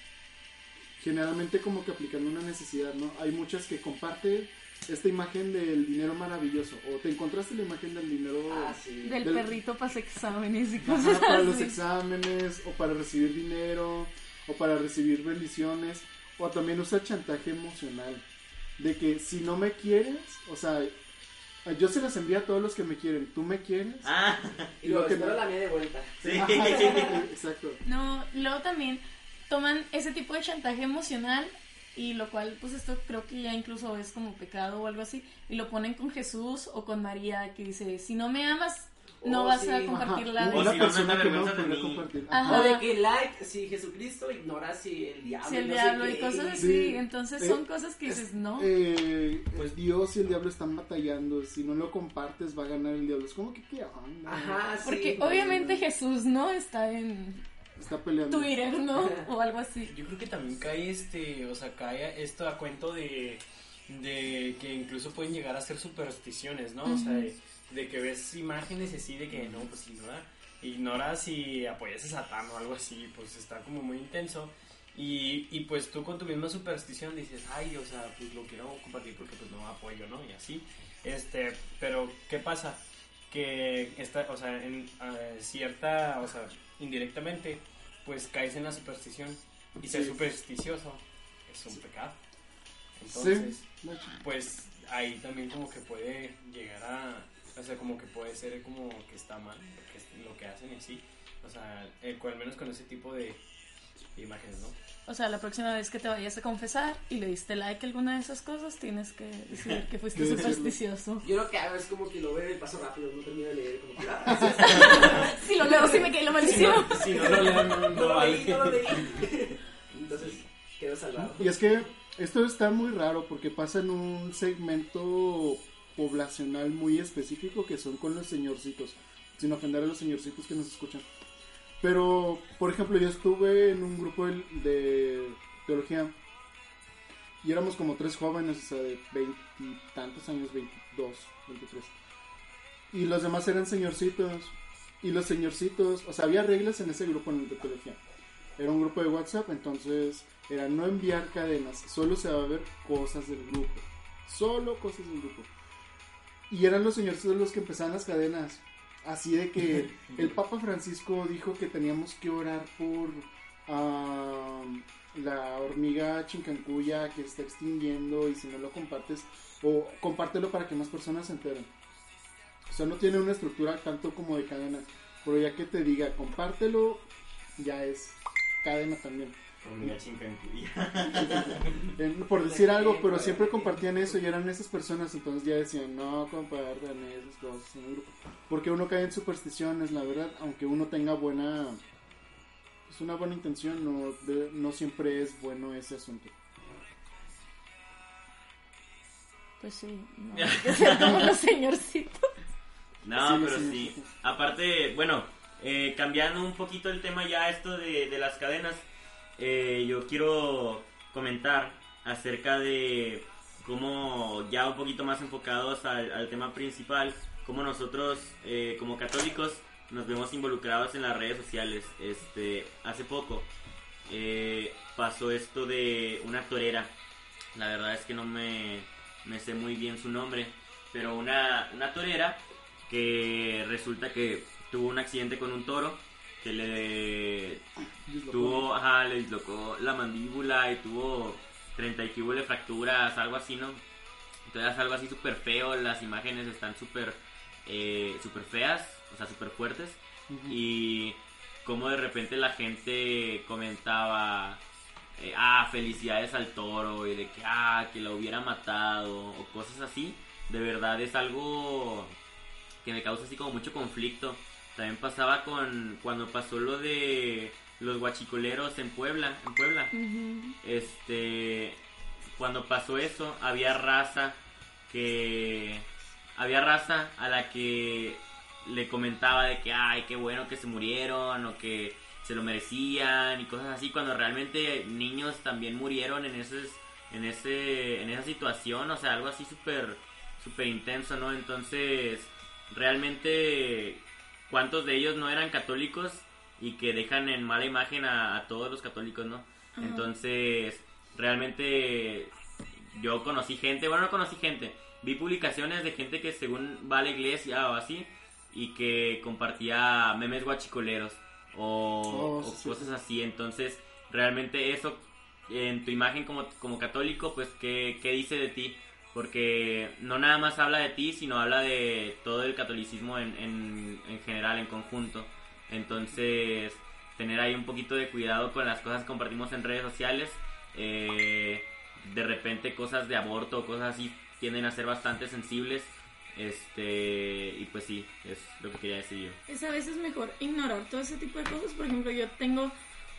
Generalmente 1.03 1.59
como 1.61 1.85
que 1.85 1.91
aplicando 1.93 2.31
una 2.31 2.41
necesidad, 2.41 2.95
¿no? 2.95 3.13
Hay 3.21 3.31
muchas 3.31 3.67
que 3.67 3.81
comparten 3.81 4.49
esta 4.89 5.09
imagen 5.09 5.53
del 5.53 5.87
dinero 5.87 6.15
maravilloso. 6.15 6.77
O 6.93 6.97
te 6.97 7.11
encontraste 7.11 7.55
la 7.55 7.63
imagen 7.63 7.95
del 7.95 8.09
dinero 8.09 8.49
Ah, 8.53 8.75
sí. 8.83 9.03
Del 9.09 9.25
del- 9.25 9.35
perrito 9.35 9.77
para 9.77 9.93
exámenes 9.99 10.73
y 10.73 10.77
Ajá, 10.77 10.87
cosas 10.87 11.19
para 11.19 11.39
los 11.43 11.61
exámenes, 11.61 12.63
o 12.65 12.71
para 12.73 12.95
recibir 12.95 13.35
dinero, 13.35 14.07
o 14.47 14.53
para 14.55 14.77
recibir 14.79 15.23
bendiciones, 15.23 16.01
o 16.39 16.49
también 16.51 16.81
usa 16.81 17.03
chantaje 17.05 17.51
emocional. 17.51 18.21
De 18.79 18.97
que 18.97 19.19
si 19.21 19.37
no 19.41 19.57
me 19.57 19.73
quieres, 19.73 20.17
o 20.51 20.57
sea, 20.57 20.83
Yo 21.79 21.89
se 21.89 22.01
las 22.03 22.17
envío 22.17 22.39
a 22.39 22.43
todos 22.43 22.61
los 22.61 22.75
que 22.75 22.85
me 22.85 22.97
quieren. 22.97 23.27
¿Tú 23.35 23.43
me 23.43 23.61
quieres? 23.63 23.95
Ah, 24.05 24.39
Y 24.83 24.89
luego 24.89 25.03
Lo 25.03 25.09
que 25.09 25.15
espero 25.15 25.33
no- 25.33 25.37
la 25.39 25.47
mía 25.47 25.61
de 25.61 25.69
vuelta. 25.69 25.99
sí. 26.23 26.31
Exacto. 27.31 27.71
No, 27.87 28.25
luego 28.35 28.61
también 28.61 29.01
toman 29.49 29.85
ese 29.93 30.13
tipo 30.13 30.35
de 30.35 30.41
chantaje 30.43 30.83
emocional 30.83 31.47
y 31.97 32.15
lo 32.15 32.29
cual 32.31 32.57
pues 32.61 32.73
esto 32.73 32.99
creo 33.07 33.27
que 33.27 33.41
ya 33.43 33.55
incluso 33.55 33.97
es 33.97 34.11
como 34.13 34.35
pecado 34.35 34.83
o 34.83 34.87
algo 34.87 35.03
así 35.03 35.25
y 35.49 35.55
lo 35.55 35.69
ponen 35.71 35.95
con 35.95 36.11
Jesús 36.11 36.69
o 36.73 36.85
con 36.85 37.03
María 37.03 37.55
que 37.55 37.65
dice, 37.65 37.99
si 37.99 38.15
no 38.15 38.29
me 38.29 38.45
amas 38.47 38.89
no 39.25 39.43
Oh, 39.43 39.45
vas 39.47 39.61
sí. 39.63 39.71
a 39.71 39.87
compartir 39.87 40.27
la 40.29 40.49
O 40.51 40.61
Una 40.61 40.73
si 40.73 40.79
no, 40.79 40.85
no 40.85 40.93
persona 40.93 41.17
te 41.17 41.23
que 41.23 41.31
no 41.31 41.45
de 41.47 41.67
mí. 41.67 41.81
compartir. 41.83 42.27
Ajá. 42.31 42.61
O 42.61 42.63
de 42.63 42.79
que 42.79 42.95
like 43.01 43.45
si 43.45 43.69
Jesucristo 43.69 44.31
ignora 44.31 44.75
si 44.75 45.07
el 45.07 45.25
diablo. 45.25 45.49
si 45.49 45.57
el 45.57 45.69
no 45.69 45.75
sé 45.75 45.81
diablo 45.83 46.09
y 46.09 46.13
qué. 46.15 46.21
cosas 46.21 46.47
así, 46.47 46.61
Sí. 46.61 46.97
entonces 46.97 47.43
Eh, 47.43 47.49
son 47.49 47.65
cosas 47.65 47.97
que 47.97 48.07
dices, 48.07 48.35
no. 48.35 48.61
Eh, 48.63 49.43
pues 49.57 49.75
Dios 49.75 50.17
y 50.17 50.21
el 50.21 50.29
diablo 50.29 50.49
están 50.51 50.77
batallando. 50.77 51.43
Si 51.45 51.65
no 51.65 51.75
lo 51.75 51.91
compartes, 51.91 52.59
va 52.59 52.65
a 52.65 52.69
ganar 52.69 52.95
el 52.95 53.07
diablo. 53.07 53.25
Es 53.27 53.35
como 53.35 53.53
que, 53.55 53.63
¿qué 53.63 53.85
onda? 53.85 54.31
Ajá, 54.33 54.77
sí. 54.79 54.83
Porque 54.85 55.19
obviamente 55.21 55.77
Jesús 55.77 56.25
no 56.25 56.51
está 56.51 56.91
en 56.91 57.43
Está 57.81 57.99
peleando. 58.03 58.39
Twitter, 58.39 58.79
¿no? 58.79 59.09
O 59.29 59.41
algo 59.41 59.59
así. 59.59 59.91
Yo 59.97 60.05
creo 60.07 60.19
que 60.19 60.27
también 60.27 60.59
cae 60.59 60.91
este, 60.91 61.45
o 61.47 61.55
sea, 61.55 61.75
cae 61.75 62.23
esto 62.23 62.49
a 62.49 62.57
cuento 62.57 62.93
de, 62.95 63.39
de 63.89 64.57
que 64.61 64.73
incluso 64.73 65.11
pueden 65.11 65.33
llegar 65.35 65.57
a 65.57 65.61
ser 65.61 65.77
supersticiones, 65.79 66.75
¿no? 66.75 66.85
O 66.85 66.97
sea, 66.97 67.13
de, 67.13 67.35
de 67.75 67.89
que 67.89 68.01
ves 68.01 68.35
imágenes 68.37 68.93
y 68.93 68.97
así 68.97 69.17
de 69.17 69.29
que 69.29 69.49
no, 69.49 69.61
pues 69.61 69.87
ignora, 69.89 70.23
ignora 70.63 71.17
si 71.17 71.67
apoyas 71.67 72.05
a 72.05 72.09
Satán 72.09 72.49
o 72.51 72.57
algo 72.59 72.75
así, 72.75 73.11
pues 73.17 73.37
está 73.37 73.59
como 73.61 73.83
muy 73.83 73.99
intenso. 73.99 74.51
Y, 74.97 75.49
y 75.51 75.61
pues 75.65 75.91
tú 75.91 76.05
con 76.05 76.19
tu 76.19 76.25
misma 76.25 76.49
superstición 76.49 77.17
dices, 77.17 77.43
ay, 77.53 77.77
o 77.77 77.85
sea, 77.85 78.15
pues 78.17 78.33
lo 78.33 78.43
quiero 78.47 78.79
compartir 78.83 79.17
porque 79.17 79.35
pues 79.37 79.51
no 79.51 79.67
apoyo, 79.67 80.07
¿no? 80.07 80.25
Y 80.25 80.33
así. 80.33 80.63
Este, 81.03 81.53
pero 81.81 82.11
¿qué 82.31 82.39
pasa? 82.39 82.79
Que 83.33 83.93
esta, 83.99 84.25
o 84.31 84.37
sea, 84.37 84.65
en 84.65 84.89
eh, 85.03 85.39
cierta, 85.41 86.21
o 86.21 86.29
sea, 86.29 86.47
indirectamente, 86.79 87.59
pues 88.07 88.29
caes 88.29 88.55
en 88.55 88.63
la 88.65 88.73
superstición. 88.73 89.37
Y 89.83 89.89
ser 89.89 90.03
Sí. 90.05 90.11
supersticioso 90.11 90.97
es 91.53 91.67
un 91.67 91.77
pecado. 91.79 92.13
Entonces, 93.05 93.57
Sí. 93.83 93.89
pues 94.23 94.67
ahí 94.91 95.19
también 95.19 95.51
como 95.51 95.69
que 95.69 95.81
puede 95.81 96.33
llegar 96.53 96.83
a, 96.85 97.25
o 97.59 97.63
sea, 97.63 97.77
como 97.77 97.97
que 97.99 98.07
puede 98.07 98.35
ser 98.35 98.63
como 98.63 98.89
que 99.09 99.15
está 99.17 99.39
mal 99.39 99.57
lo 99.57 99.93
que, 99.93 99.99
es- 99.99 100.25
lo 100.27 100.37
que 100.37 100.47
hacen 100.47 100.73
y 100.73 100.77
así. 100.77 101.01
O 101.47 101.51
sea, 101.51 101.87
eh, 102.03 102.19
al 102.23 102.37
menos 102.39 102.57
con 102.57 102.71
ese 102.71 102.85
tipo 102.85 103.13
de, 103.13 103.35
de 104.17 104.23
imágenes, 104.23 104.59
¿no? 104.61 104.69
O 105.07 105.13
sea, 105.13 105.29
la 105.29 105.39
próxima 105.39 105.75
vez 105.75 105.91
que 105.91 105.99
te 105.99 106.09
vayas 106.09 106.39
a 106.39 106.41
confesar 106.41 106.97
y 107.11 107.17
le 107.17 107.27
diste 107.27 107.57
like 107.57 107.85
a 107.85 107.87
alguna 107.89 108.15
de 108.15 108.21
esas 108.21 108.41
cosas, 108.41 108.77
tienes 108.77 109.13
que 109.13 109.27
decir 109.51 109.87
que 109.91 109.99
fuiste 109.99 110.27
supersticioso. 110.27 111.23
Yo 111.27 111.37
lo 111.37 111.51
que 111.51 111.59
hago 111.59 111.75
es 111.77 111.85
como 111.85 112.09
que 112.09 112.23
lo 112.23 112.33
veo 112.33 112.51
y 112.51 112.55
paso 112.59 112.79
rápido, 112.83 113.13
no 113.13 113.23
termino 113.23 113.49
de 113.49 113.55
leer. 113.55 113.81
Como 113.81 114.01
que, 114.01 114.07
ah, 114.09 115.35
Si 115.47 115.57
lo 115.57 115.65
leo, 115.67 115.87
sí 115.89 115.99
me 115.99 116.11
cae 116.11 116.25
la 116.25 116.31
maldición. 116.31 116.87
Si 117.05 117.13
no 117.13 117.29
lo 117.29 117.43
lean, 117.43 117.69
no, 117.69 117.77
no 117.77 117.89
no 117.91 118.09
lo 118.09 118.21
leí, 118.25 118.45
no 118.49 118.65
lo 118.65 118.71
leí. 118.71 118.85
Entonces, 120.01 120.33
quedo 120.81 120.97
salvado. 120.97 121.35
Y 121.39 121.49
es 121.49 121.59
que 121.59 121.83
esto 122.17 122.43
está 122.47 122.71
muy 122.71 122.91
raro 122.93 123.27
porque 123.29 123.51
pasa 123.51 123.81
en 123.81 123.91
un 123.91 124.33
segmento 124.33 125.59
poblacional 125.97 126.71
muy 126.71 126.99
específico 126.99 127.67
que 127.67 127.79
son 127.79 127.97
con 127.97 128.15
los 128.15 128.27
señorcitos, 128.27 128.95
sin 129.39 129.53
ofender 129.53 129.83
a 129.83 129.87
los 129.87 129.99
señorcitos 129.99 130.47
que 130.47 130.55
nos 130.55 130.67
escuchan. 130.67 131.03
Pero, 131.83 132.39
por 132.59 132.71
ejemplo, 132.71 132.99
yo 132.99 133.09
estuve 133.09 133.71
en 133.71 133.83
un 133.83 133.99
grupo 133.99 134.27
de, 134.27 134.43
de 134.63 135.29
teología 135.67 136.11
y 137.45 137.53
éramos 137.53 137.77
como 137.77 137.95
tres 137.95 138.17
jóvenes, 138.17 138.57
o 138.57 138.67
sea, 138.69 138.79
de 138.79 138.99
veintitantos 139.13 140.29
años, 140.29 140.53
22, 140.53 141.17
23. 141.49 141.85
Y 142.95 143.05
los 143.05 143.23
demás 143.23 143.47
eran 143.49 143.67
señorcitos. 143.67 144.43
Y 145.03 145.11
los 145.11 145.27
señorcitos, 145.27 146.03
o 146.09 146.13
sea, 146.15 146.25
había 146.25 146.43
reglas 146.43 146.81
en 146.81 146.89
ese 146.89 147.07
grupo 147.07 147.31
en 147.31 147.47
de 147.47 147.57
teología. 147.57 147.95
Era 148.59 148.71
un 148.71 148.81
grupo 148.81 149.03
de 149.03 149.09
WhatsApp, 149.09 149.51
entonces 149.51 150.25
era 150.49 150.69
no 150.69 150.87
enviar 150.87 151.29
cadenas, 151.35 151.85
solo 151.89 152.17
se 152.17 152.31
va 152.31 152.45
a 152.45 152.47
ver 152.47 152.63
cosas 152.89 153.29
del 153.29 153.45
grupo. 153.51 153.75
Solo 154.27 154.79
cosas 154.79 155.07
del 155.07 155.21
grupo. 155.21 155.43
Y 156.55 156.67
eran 156.67 156.85
los 156.85 156.95
señorcitos 156.95 157.37
los 157.37 157.51
que 157.51 157.59
empezaban 157.59 157.95
las 157.95 158.05
cadenas. 158.05 158.61
Así 159.05 159.37
de 159.37 159.51
que 159.51 159.91
el 160.19 160.31
Papa 160.31 160.61
Francisco 160.61 161.27
dijo 161.29 161.53
que 161.55 161.67
teníamos 161.67 162.15
que 162.15 162.31
orar 162.31 162.65
por 162.79 163.11
ah, 163.67 164.63
la 165.17 165.59
hormiga 165.59 166.25
chincancuya 166.27 167.09
que 167.09 167.23
está 167.23 167.43
extinguiendo 167.43 168.29
y 168.29 168.37
si 168.37 168.47
no 168.47 168.59
lo 168.59 168.71
compartes, 168.71 169.25
o 169.63 169.89
compártelo 170.01 170.53
para 170.53 170.69
que 170.69 170.77
más 170.77 170.87
personas 170.87 171.27
se 171.27 171.33
enteren. 171.33 171.67
O 172.71 172.73
sea, 172.73 172.87
no 172.87 172.97
tiene 172.97 173.19
una 173.19 173.33
estructura 173.33 173.77
tanto 173.83 174.15
como 174.15 174.37
de 174.37 174.47
cadena, 174.47 174.79
pero 175.25 175.39
ya 175.39 175.57
que 175.57 175.65
te 175.65 175.83
diga 175.83 176.15
compártelo, 176.17 177.01
ya 177.59 177.85
es 177.85 178.11
cadena 178.63 178.97
también. 179.03 179.33
Por 182.29 182.45
decir 182.45 182.71
algo, 182.71 182.99
pero 183.03 183.19
siempre 183.19 183.49
compartían 183.49 183.99
eso 183.99 184.19
y 184.19 184.27
eran 184.27 184.49
esas 184.49 184.69
personas, 184.69 185.15
entonces 185.15 185.45
ya 185.45 185.55
decían, 185.57 185.95
no 185.97 186.29
compartan 186.31 187.03
esas 187.05 187.35
cosas 187.41 187.77
en 187.77 187.85
el 187.85 187.93
grupo. 187.93 188.11
Porque 188.49 188.71
uno 188.71 188.89
cae 188.89 189.03
en 189.05 189.13
supersticiones, 189.13 189.91
la 189.91 190.03
verdad, 190.03 190.31
aunque 190.41 190.67
uno 190.67 190.87
tenga 190.87 191.15
buena, 191.15 191.67
pues 192.89 193.01
una 193.01 193.15
buena 193.15 193.35
intención, 193.35 193.85
no, 193.85 194.13
de- 194.27 194.51
no 194.53 194.73
siempre 194.73 195.23
es 195.23 195.41
bueno 195.41 195.75
ese 195.75 195.97
asunto. 195.97 196.29
Pues 199.61 199.75
sí, 199.75 199.99
no. 200.17 200.35
que 200.37 201.05
como 201.05 201.19
los 201.21 201.37
señorcitos. 201.39 202.21
No, 203.07 203.37
Sí, 203.39 203.43
pero 203.45 203.59
sí, 203.59 203.71
sí. 203.71 203.93
sí. 203.97 204.03
Aparte, 204.23 204.95
bueno, 204.95 205.25
eh, 205.63 205.95
cambiando 205.97 206.43
un 206.45 206.53
poquito 206.53 206.91
el 206.91 207.01
tema 207.03 207.27
ya 207.29 207.49
esto 207.51 207.77
de, 207.79 208.09
de 208.11 208.19
las 208.19 208.37
cadenas, 208.39 208.75
eh, 209.39 209.85
yo 209.89 210.07
quiero 210.07 210.83
comentar 211.13 211.73
acerca 212.05 212.59
de 212.59 213.23
cómo 213.67 214.47
ya 214.51 214.69
un 214.69 214.77
poquito 214.77 215.05
más 215.05 215.21
enfocados 215.21 215.85
al, 215.85 216.29
tema 216.29 216.53
principal, 216.53 217.15
cómo 217.47 217.63
nosotros 217.63 218.19
eh, 218.45 218.77
como 218.79 218.97
católicos 218.97 219.55
nos 219.91 220.07
vemos 220.07 220.33
involucrados 220.33 220.95
en 220.95 221.03
las 221.03 221.17
redes 221.17 221.39
sociales. 221.39 221.85
Este, 222.01 222.67
hace 222.85 223.05
poco 223.05 223.43
eh, 224.11 224.73
pasó 224.97 225.31
esto 225.31 225.67
de 225.67 226.21
una 226.25 226.43
torera, 226.43 226.87
la 227.57 227.69
verdad 227.69 227.95
es 227.95 228.01
que 228.05 228.15
no 228.15 228.25
me, 228.25 228.81
me 229.25 229.41
sé 229.41 229.55
muy 229.55 229.77
bien 229.77 229.99
su 229.99 230.09
nombre, 230.09 230.47
pero 230.93 231.15
una, 231.15 231.71
una 231.73 231.93
torera 231.93 232.37
que 232.91 233.65
resulta 233.69 234.13
que 234.13 234.45
tuvo 234.71 234.89
un 234.89 234.99
accidente 234.99 235.39
con 235.39 235.53
un 235.53 235.65
toro 235.65 235.97
que 236.45 236.53
le 236.53 237.61
tuvo, 238.31 238.75
ajá, 238.75 239.05
le 239.05 239.17
dislocó 239.17 239.77
la 239.81 239.95
mandíbula 239.95 240.71
y 240.71 240.77
tuvo 240.77 241.35
30 241.77 242.05
y 242.05 242.09
de 242.09 242.43
fracturas, 242.43 243.19
algo 243.19 243.37
así, 243.37 243.57
¿no? 243.57 243.71
Entonces 244.47 244.79
algo 244.79 244.95
así 244.95 245.09
súper 245.09 245.35
feo, 245.35 245.75
las 245.75 246.03
imágenes 246.03 246.47
están 246.47 246.77
súper 246.77 247.13
eh, 247.67 248.19
súper 248.23 248.43
feas, 248.43 248.87
o 249.13 249.17
sea, 249.17 249.27
súper 249.27 249.49
fuertes. 249.49 249.91
Y 250.51 251.15
como 251.65 251.89
de 251.89 251.97
repente 251.97 252.37
la 252.37 252.51
gente 252.51 253.43
comentaba, 253.49 254.59
eh, 255.23 255.35
ah, 255.37 255.69
felicidades 255.73 256.35
al 256.35 256.49
toro, 256.49 257.07
y 257.07 257.15
de 257.17 257.29
que, 257.31 257.43
ah, 257.45 257.87
que 257.93 258.01
lo 258.01 258.17
hubiera 258.17 258.41
matado, 258.41 259.31
o 259.31 259.45
cosas 259.53 259.81
así. 259.81 260.15
De 260.51 260.61
verdad 260.61 261.01
es 261.01 261.15
algo 261.15 262.07
que 262.85 262.93
me 262.93 263.03
causa 263.03 263.25
así 263.25 263.35
como 263.37 263.51
mucho 263.53 263.73
conflicto. 263.73 264.37
También 264.77 264.97
pasaba 264.97 265.45
con 265.45 265.99
cuando 266.03 266.27
pasó 266.29 266.59
lo 266.59 266.79
de 266.79 267.53
los 267.81 267.99
guachicoleros 267.99 268.79
en 268.79 268.91
Puebla, 268.91 269.37
en 269.47 269.55
Puebla. 269.55 269.89
Este, 270.67 271.75
cuando 272.39 272.67
pasó 272.67 272.99
eso, 272.99 273.37
había 273.41 273.75
raza 273.75 274.35
que 274.91 275.79
había 276.37 276.61
raza 276.61 277.09
a 277.19 277.29
la 277.29 277.51
que 277.51 278.17
le 278.69 278.89
comentaba 278.89 279.45
de 279.45 279.61
que 279.61 279.73
ay, 279.73 280.05
qué 280.09 280.17
bueno 280.17 280.49
que 280.49 280.57
se 280.57 280.67
murieron 280.67 281.45
o 281.47 281.59
que 281.59 281.95
se 282.25 282.35
lo 282.35 282.43
merecían 282.43 283.41
y 283.41 283.45
cosas 283.45 283.67
así 283.67 283.91
cuando 283.91 284.17
realmente 284.17 284.85
niños 284.89 285.37
también 285.43 285.77
murieron 285.77 286.25
en 286.25 286.35
ese 286.41 286.63
en 287.13 287.25
ese 287.25 288.03
en 288.03 288.11
esa 288.11 288.23
situación, 288.23 288.91
o 288.91 288.97
sea, 288.97 289.15
algo 289.15 289.29
así 289.29 289.45
súper 289.45 289.97
súper 290.43 290.67
intenso, 290.67 291.17
¿no? 291.17 291.33
Entonces, 291.33 292.21
realmente 292.75 293.99
cuántos 294.55 294.87
de 294.87 294.95
ellos 294.95 295.17
no 295.17 295.29
eran 295.29 295.51
católicos 295.51 296.13
y 296.61 296.75
que 296.77 296.93
dejan 296.93 297.29
en 297.29 297.43
mala 297.43 297.65
imagen 297.65 298.05
a, 298.05 298.37
a 298.37 298.47
todos 298.47 298.71
los 298.71 298.81
católicos, 298.83 299.27
¿no? 299.27 299.45
Entonces, 299.83 300.81
realmente 301.17 302.31
yo 303.03 303.25
conocí 303.25 303.57
gente, 303.57 303.89
bueno, 303.89 304.05
no 304.05 304.11
conocí 304.11 304.37
gente, 304.37 304.77
vi 305.03 305.17
publicaciones 305.17 305.83
de 305.83 305.93
gente 305.93 306.21
que 306.21 306.33
según 306.33 306.79
va 306.91 306.99
a 307.01 307.03
la 307.03 307.11
iglesia 307.11 307.69
o 307.71 307.75
así 307.75 308.07
y 308.53 308.75
que 308.75 309.21
compartía 309.25 310.15
memes 310.17 310.45
guachicoleros 310.45 311.13
o, 311.55 312.39
Oh, 312.41 312.41
o 312.41 312.55
sí, 312.55 312.69
cosas 312.69 312.89
sí. 312.89 312.95
así. 312.95 313.23
Entonces, 313.23 313.83
realmente 314.11 314.73
eso 314.73 314.97
en 315.51 315.85
tu 315.85 315.91
imagen 315.91 316.25
como, 316.25 316.47
como 316.61 316.79
católico, 316.79 317.35
pues, 317.35 317.49
¿qué, 317.61 317.99
qué 318.03 318.13
dice 318.13 318.37
de 318.39 318.49
ti? 318.49 318.77
Porque 319.15 319.91
no 320.01 320.19
nada 320.19 320.39
más 320.39 320.59
habla 320.59 320.79
de 320.79 320.91
ti, 320.91 321.13
sino 321.13 321.41
habla 321.41 321.61
de 321.61 322.17
todo 322.25 322.43
el 322.43 322.55
catolicismo 322.55 323.17
en, 323.19 323.35
en, 323.39 324.01
en 324.09 324.21
general, 324.25 324.59
en 324.59 324.67
conjunto. 324.67 325.25
Entonces, 325.71 326.73
tener 327.17 327.41
ahí 327.41 327.55
un 327.55 327.65
poquito 327.65 327.95
de 327.95 328.11
cuidado 328.11 328.53
con 328.53 328.67
las 328.67 328.81
cosas 328.81 329.03
que 329.03 329.07
compartimos 329.07 329.53
en 329.53 329.63
redes 329.63 329.83
sociales. 329.83 330.31
Eh, 330.77 331.63
de 332.13 332.23
repente 332.25 332.75
cosas 332.75 333.09
de 333.09 333.17
aborto, 333.17 333.65
cosas 333.65 333.95
así, 333.95 334.13
tienden 334.41 334.65
a 334.65 334.73
ser 334.73 334.87
bastante 334.87 335.29
sensibles. 335.29 335.85
Este, 336.37 337.55
y 337.57 337.69
pues 337.71 337.85
sí, 337.85 338.05
es 338.25 338.39
lo 338.61 338.73
que 338.73 338.79
quería 338.79 338.97
decir 338.97 339.19
yo. 339.27 339.31
Es 339.47 339.63
a 339.63 339.71
veces 339.71 339.97
mejor 339.97 340.33
ignorar 340.41 340.83
todo 340.91 341.01
ese 341.01 341.17
tipo 341.17 341.39
de 341.39 341.45
cosas. 341.45 341.73
Por 341.73 341.87
ejemplo, 341.87 342.11
yo 342.11 342.29
tengo 342.31 342.73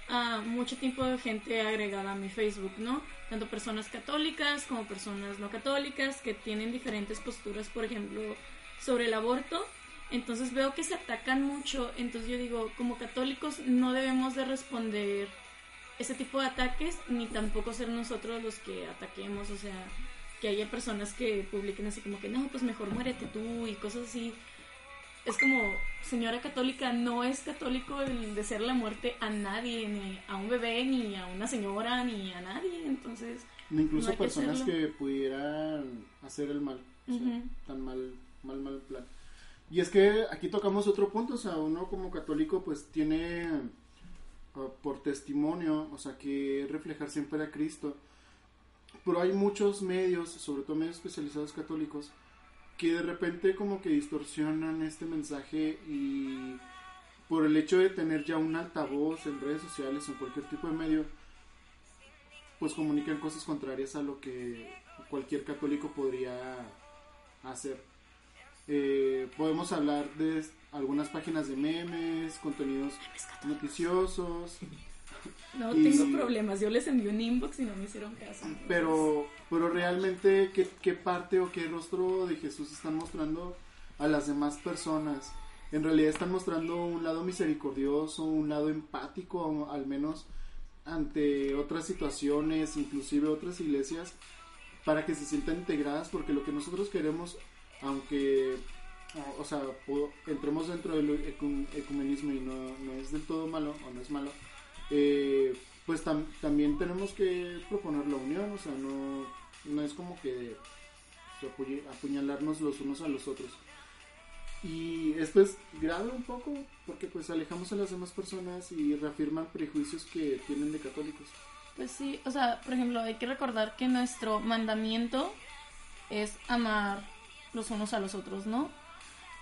a 0.08 0.42
mucho 0.42 0.76
tipo 0.78 1.04
de 1.04 1.18
gente 1.18 1.62
agregada 1.62 2.12
a 2.12 2.16
mi 2.16 2.30
Facebook, 2.30 2.74
¿no? 2.78 3.02
Tanto 3.30 3.48
personas 3.48 3.88
católicas 3.90 4.66
como 4.66 4.86
personas 4.86 5.40
no 5.40 5.50
católicas 5.50 6.22
que 6.22 6.34
tienen 6.34 6.72
diferentes 6.72 7.20
posturas, 7.20 7.70
por 7.70 7.86
ejemplo, 7.86 8.22
sobre 8.80 9.06
el 9.06 9.14
aborto. 9.14 9.66
Entonces 10.12 10.54
veo 10.54 10.76
que 10.76 10.84
se 10.84 10.94
atacan 10.94 11.42
mucho, 11.42 11.92
entonces 11.98 12.30
yo 12.30 12.38
digo, 12.38 12.72
como 12.78 12.98
católicos 12.98 13.60
no 13.66 13.92
debemos 13.92 14.36
de 14.36 14.46
responder 14.46 15.28
ese 15.98 16.14
tipo 16.14 16.40
de 16.40 16.48
ataques, 16.48 17.00
ni 17.08 17.26
tampoco 17.26 17.74
ser 17.74 17.90
nosotros 17.90 18.44
los 18.44 18.60
que 18.60 18.86
ataquemos, 18.88 19.50
o 19.50 19.58
sea, 19.58 19.74
que 20.42 20.50
haya 20.50 20.70
personas 20.70 21.14
que 21.14 21.48
publiquen 21.50 21.88
así 21.88 22.02
como 22.02 22.20
que 22.20 22.30
no, 22.30 22.48
pues 22.50 22.62
mejor 22.62 22.92
muérete 22.94 23.26
tú 23.26 23.66
y 23.66 23.74
cosas 23.76 24.04
así 24.10 24.34
es 25.26 25.38
como, 25.38 25.74
señora 26.04 26.42
católica, 26.42 26.94
no 26.94 27.24
es 27.24 27.42
católico 27.42 28.02
el 28.02 28.36
desear 28.36 28.62
la 28.62 28.74
muerte 28.74 29.16
a 29.20 29.30
nadie, 29.30 29.88
ni 29.88 30.20
a 30.28 30.36
un 30.36 30.50
bebé, 30.50 30.86
ni 30.86 31.16
a 31.16 31.26
una 31.28 31.48
señora, 31.48 32.04
ni 32.04 32.32
a 32.32 32.42
nadie. 32.42 32.86
Entonces, 32.86 33.42
Incluso 33.72 34.08
No 34.08 34.12
hay 34.12 34.18
que 34.18 34.24
personas 34.24 34.62
que 34.62 34.88
pudieran 34.88 36.06
hacer 36.24 36.50
el 36.50 36.62
mal. 36.62 36.80
o 37.08 37.14
sea, 37.14 37.44
tan 37.66 37.82
mal, 37.82 38.14
mal, 38.44 38.60
mal 38.60 38.78
plan. 38.88 39.06
Y 39.72 39.80
es 39.80 39.90
que 39.90 40.26
aquí 40.32 40.50
tocamos 40.50 40.88
otro 40.88 41.10
punto, 41.10 41.34
o 41.34 41.38
sea, 41.38 41.58
uno 41.58 41.88
como 41.88 42.12
católico 42.12 42.64
pues 42.64 42.86
tiene 42.92 43.48
ah, 44.56 44.68
por 44.84 45.02
testimonio, 45.02 45.90
o 45.92 45.98
sea, 45.98 46.18
que 46.18 46.68
reflejar 46.70 47.10
siempre 47.10 47.42
a 47.44 47.50
Cristo. 47.50 47.96
Pero 49.04 49.22
hay 49.22 49.34
muchos 49.34 49.82
medios, 49.82 50.30
sobre 50.30 50.64
todo 50.64 50.76
medios 50.76 50.98
especializados 50.98 51.52
católicos, 51.52 52.12
que 52.78 52.94
de 52.94 53.02
repente 53.02 53.56
como 53.56 53.82
que 53.82 53.90
distorsionan 53.90 54.82
este 54.82 55.06
mensaje 55.06 55.80
y 55.88 56.58
por 57.30 57.46
el 57.46 57.56
hecho 57.58 57.78
de 57.80 57.90
tener 57.90 58.24
ya 58.26 58.38
un 58.38 58.56
altavoz 58.56 59.26
en 59.26 59.40
redes 59.40 59.62
sociales 59.62 60.08
o 60.08 60.12
en 60.12 60.18
cualquier 60.18 60.46
tipo 60.50 60.68
de 60.68 60.74
medio, 60.74 61.06
pues 62.60 62.74
comunican 62.74 63.18
cosas 63.20 63.44
contrarias 63.44 63.96
a 63.96 64.02
lo 64.04 64.20
que 64.20 64.70
cualquier 65.10 65.44
católico 65.44 65.90
podría 65.92 66.56
hacer. 67.44 67.82
Eh, 68.68 69.28
podemos 69.38 69.72
hablar 69.72 70.10
de 70.16 70.44
algunas 70.72 71.10
páginas 71.10 71.48
de 71.48 71.56
memes, 71.56 72.34
contenidos 72.40 72.94
noticiosos, 73.46 74.58
no 75.58 75.76
Y- 75.76 75.84
tengo 75.84 76.18
problemas. 76.20 76.60
Yo 76.60 76.70
les 76.70 76.88
envié 76.88 77.10
un 77.10 77.22
inbox 77.22 77.60
y 77.60 77.66
no 77.66 77.76
me 77.76 77.86
hicieron 77.86 78.14
caso. 78.16 78.46
pero, 78.68 79.28
pero 79.50 79.70
realmente 79.70 80.52
¿qué, 80.54 80.68
qué 80.82 80.94
parte 80.94 81.40
o 81.40 81.52
qué 81.52 81.68
rostro 81.68 82.26
de 82.28 82.36
Jesús 82.36 82.72
están 82.72 82.96
mostrando 82.96 83.56
a 84.00 84.08
las 84.08 84.28
demás 84.28 84.58
personas. 84.58 85.32
En 85.72 85.84
realidad 85.84 86.10
están 86.10 86.32
mostrando 86.32 86.76
un 86.86 87.04
lado 87.04 87.24
misericordioso, 87.24 88.24
un 88.24 88.50
lado 88.50 88.70
empático, 88.70 89.68
al 89.72 89.86
menos 89.88 90.26
ante 90.86 91.56
otras 91.56 91.86
situaciones, 91.86 92.78
inclusive 92.78 93.28
otras 93.28 93.60
iglesias, 93.60 94.14
para 94.84 95.06
que 95.06 95.16
se 95.16 95.26
sientan 95.26 95.58
integradas, 95.58 96.10
porque 96.10 96.34
lo 96.34 96.44
que 96.44 96.52
nosotros 96.52 96.90
queremos, 96.90 97.38
aunque, 97.82 98.56
o- 99.40 99.44
sea, 99.44 99.62
entremos 100.28 100.68
dentro 100.68 100.96
del 100.96 101.10
ecu- 101.38 101.66
ecumenismo 101.76 102.32
y 102.34 102.40
no, 102.40 102.54
no 102.80 102.94
es 102.94 103.12
del 103.12 103.24
todo 103.24 103.48
malo, 103.48 103.74
o 103.88 103.94
no 103.94 104.02
es 104.02 104.12
malo, 104.12 104.30
eh, 104.92 105.56
pues 105.86 106.04
tam- 106.06 106.26
también 106.42 106.78
tenemos 106.78 107.12
que 107.12 107.62
proponer 107.70 108.08
la 108.08 108.16
unión, 108.18 108.52
o 108.52 108.58
sea, 108.58 108.72
no, 108.74 109.26
no 109.66 109.82
es 109.82 109.94
como 109.94 110.20
que 110.22 110.56
apuñalarnos 111.92 112.62
los 112.62 112.80
unos 112.82 113.02
a 113.02 113.08
los 113.08 113.28
otros. 113.28 113.52
Y 114.64 115.14
esto 115.20 115.42
es 115.42 115.58
grave 115.80 116.10
un 116.10 116.24
poco, 116.24 116.54
porque 116.88 117.06
pues 117.08 117.30
alejamos 117.30 117.72
a 117.72 117.76
las 117.76 117.92
demás 117.92 118.12
personas 118.12 118.72
y 118.72 118.96
reafirman 118.96 119.46
prejuicios 119.48 120.06
que 120.06 120.42
tienen 120.48 120.72
de 120.72 120.80
católicos. 120.80 121.28
Pues 121.76 121.92
sí, 121.92 122.20
o 122.26 122.32
sea, 122.32 122.62
por 122.62 122.74
ejemplo, 122.74 123.02
hay 123.02 123.16
que 123.16 123.28
recordar 123.28 123.76
que 123.76 123.88
nuestro 123.88 124.40
mandamiento 124.40 125.32
es 126.10 126.34
amar 126.48 127.04
los 127.54 127.70
unos 127.70 127.94
a 127.94 128.00
los 128.00 128.16
otros, 128.16 128.48
¿no? 128.48 128.70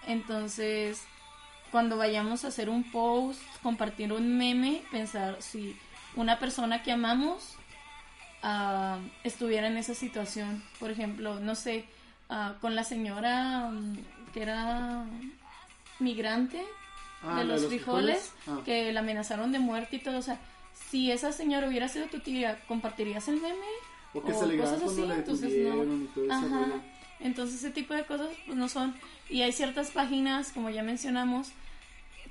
Entonces, 0.08 1.04
cuando 1.72 1.96
vayamos 1.96 2.44
a 2.44 2.50
hacer 2.50 2.70
un 2.70 2.92
post, 2.92 3.40
compartir 3.62 4.12
un 4.12 4.38
meme, 4.38 4.84
pensar 4.92 5.42
si 5.42 5.78
una 6.16 6.40
persona 6.40 6.84
que 6.84 6.92
amamos 6.92 7.56
ah, 8.42 9.00
estuviera 9.24 9.68
en 9.68 9.78
esa 9.78 9.94
situación. 9.94 10.64
Por 10.80 10.92
ejemplo, 10.92 11.40
no 11.40 11.56
sé, 11.56 11.86
ah, 12.30 12.56
con 12.62 12.76
la 12.76 12.84
señora 12.84 13.70
mm, 13.72 13.98
que 14.34 14.42
era 14.42 15.06
migrante 16.00 16.62
Ah, 17.26 17.40
de 17.40 17.46
¿la 17.46 17.54
los 17.54 17.68
frijoles, 17.68 18.34
Ah. 18.48 18.60
que 18.66 18.92
la 18.92 19.00
amenazaron 19.00 19.52
de 19.54 19.60
muerte 19.60 19.96
y 19.96 20.00
todo. 20.00 20.18
O 20.18 20.22
sea, 20.22 20.40
si 20.90 21.10
esa 21.10 21.32
señora 21.32 21.68
hubiera 21.70 21.88
sido 21.88 22.08
tu 22.08 22.20
tía, 22.20 22.60
¿compartirías 22.68 23.30
el 23.30 23.36
meme? 23.40 23.56
O 24.14 24.22
que 24.22 24.34
o 24.34 24.38
se 24.38 24.44
alegraba 24.44 24.74
cosas 24.74 24.92
así, 24.92 25.06
la 25.06 25.16
entonces 25.16 25.52
ese 25.52 26.30
Ajá. 26.30 26.66
Entonces 27.22 27.56
ese 27.60 27.70
tipo 27.72 27.94
de 27.94 28.04
cosas 28.06 28.28
pues 28.46 28.58
no 28.58 28.68
son. 28.68 28.94
Y 29.30 29.42
hay 29.42 29.54
ciertas 29.54 29.92
páginas, 29.92 30.52
como 30.52 30.70
ya 30.70 30.84
mencionamos, 30.84 31.54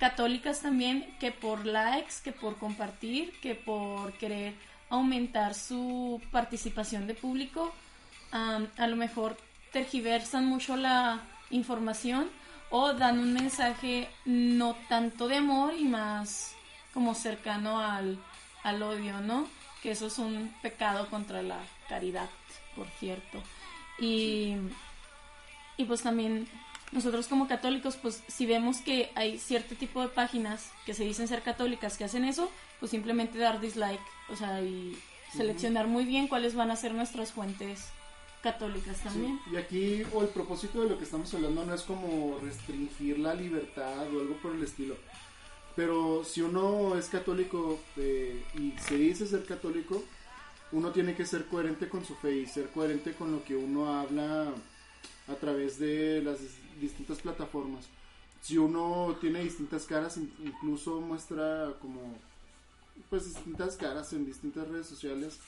católicas 0.02 0.62
también, 0.62 1.14
que 1.20 1.30
por 1.30 1.64
likes, 1.64 2.14
que 2.24 2.32
por 2.32 2.58
compartir, 2.58 3.38
que 3.40 3.54
por 3.54 4.12
querer 4.14 4.52
aumentar 4.90 5.54
su 5.54 6.20
participación 6.32 7.06
de 7.06 7.14
público, 7.14 7.72
a 8.32 8.86
lo 8.88 8.96
mejor 8.96 9.36
tergiversan 9.70 10.44
mucho 10.44 10.76
la 10.76 11.20
información 11.50 12.28
o 12.70 12.94
dan 12.94 13.20
un 13.20 13.32
mensaje 13.32 14.08
no 14.24 14.74
tanto 14.88 15.28
de 15.28 15.36
amor 15.36 15.72
y 15.78 15.84
más 15.84 16.52
como 16.92 17.14
cercano 17.14 17.78
al, 17.78 18.18
al 18.64 18.82
odio, 18.82 19.20
¿no? 19.20 19.46
Que 19.84 19.92
eso 19.92 20.08
es 20.08 20.18
un 20.18 20.52
pecado 20.62 21.08
contra 21.10 21.42
la 21.42 21.60
caridad, 21.88 22.28
por 22.74 22.88
cierto. 22.98 23.40
Y, 24.00 24.56
y 25.76 25.84
pues 25.84 26.02
también 26.02 26.48
nosotros 26.92 27.26
como 27.26 27.48
católicos, 27.48 27.96
pues 28.00 28.22
si 28.28 28.46
vemos 28.46 28.78
que 28.78 29.10
hay 29.14 29.38
cierto 29.38 29.74
tipo 29.74 30.02
de 30.02 30.08
páginas 30.08 30.70
que 30.84 30.94
se 30.94 31.04
dicen 31.04 31.26
ser 31.26 31.42
católicas 31.42 31.96
que 31.96 32.04
hacen 32.04 32.24
eso, 32.24 32.50
pues 32.78 32.90
simplemente 32.90 33.38
dar 33.38 33.60
dislike, 33.60 34.00
o 34.28 34.36
sea, 34.36 34.60
y 34.62 34.96
seleccionar 35.34 35.86
muy 35.86 36.04
bien 36.04 36.28
cuáles 36.28 36.54
van 36.54 36.70
a 36.70 36.76
ser 36.76 36.92
nuestras 36.92 37.32
fuentes 37.32 37.86
católicas 38.42 38.98
también. 39.02 39.40
Sí, 39.44 39.50
Y 39.54 39.56
aquí, 39.56 40.02
o 40.12 40.22
el 40.22 40.28
propósito 40.28 40.82
de 40.82 40.90
lo 40.90 40.98
que 40.98 41.04
estamos 41.04 41.32
hablando 41.32 41.64
no 41.64 41.74
es 41.74 41.82
como 41.82 42.38
restringir 42.42 43.18
la 43.18 43.34
libertad 43.34 44.14
o 44.14 44.20
algo 44.20 44.36
por 44.42 44.54
el 44.54 44.62
estilo. 44.62 44.96
Pero 45.74 46.22
si 46.24 46.42
uno 46.42 46.98
es 46.98 47.06
católico 47.06 47.80
eh, 47.96 48.44
y 48.54 48.74
se 48.78 48.96
dice 48.96 49.26
ser 49.26 49.44
católico, 49.44 50.02
uno 50.72 50.90
tiene 50.90 51.14
que 51.14 51.24
ser 51.24 51.46
coherente 51.46 51.88
con 51.88 52.04
su 52.04 52.14
fe 52.16 52.36
y 52.36 52.46
ser 52.46 52.68
coherente 52.68 53.12
con 53.12 53.32
lo 53.32 53.42
que 53.44 53.56
uno 53.56 53.94
habla 53.94 54.52
a 55.28 55.34
través 55.36 55.78
de 55.78 56.20
las 56.22 56.40
distintas 56.82 57.18
plataformas. 57.20 57.88
Si 58.42 58.58
uno 58.58 59.16
tiene 59.20 59.42
distintas 59.42 59.86
caras, 59.86 60.16
in- 60.18 60.32
incluso 60.44 61.00
muestra 61.00 61.74
como 61.80 62.00
pues 63.08 63.24
distintas 63.24 63.76
caras 63.76 64.12
en 64.12 64.26
distintas 64.26 64.68
redes 64.68 64.86
sociales, 64.86 65.38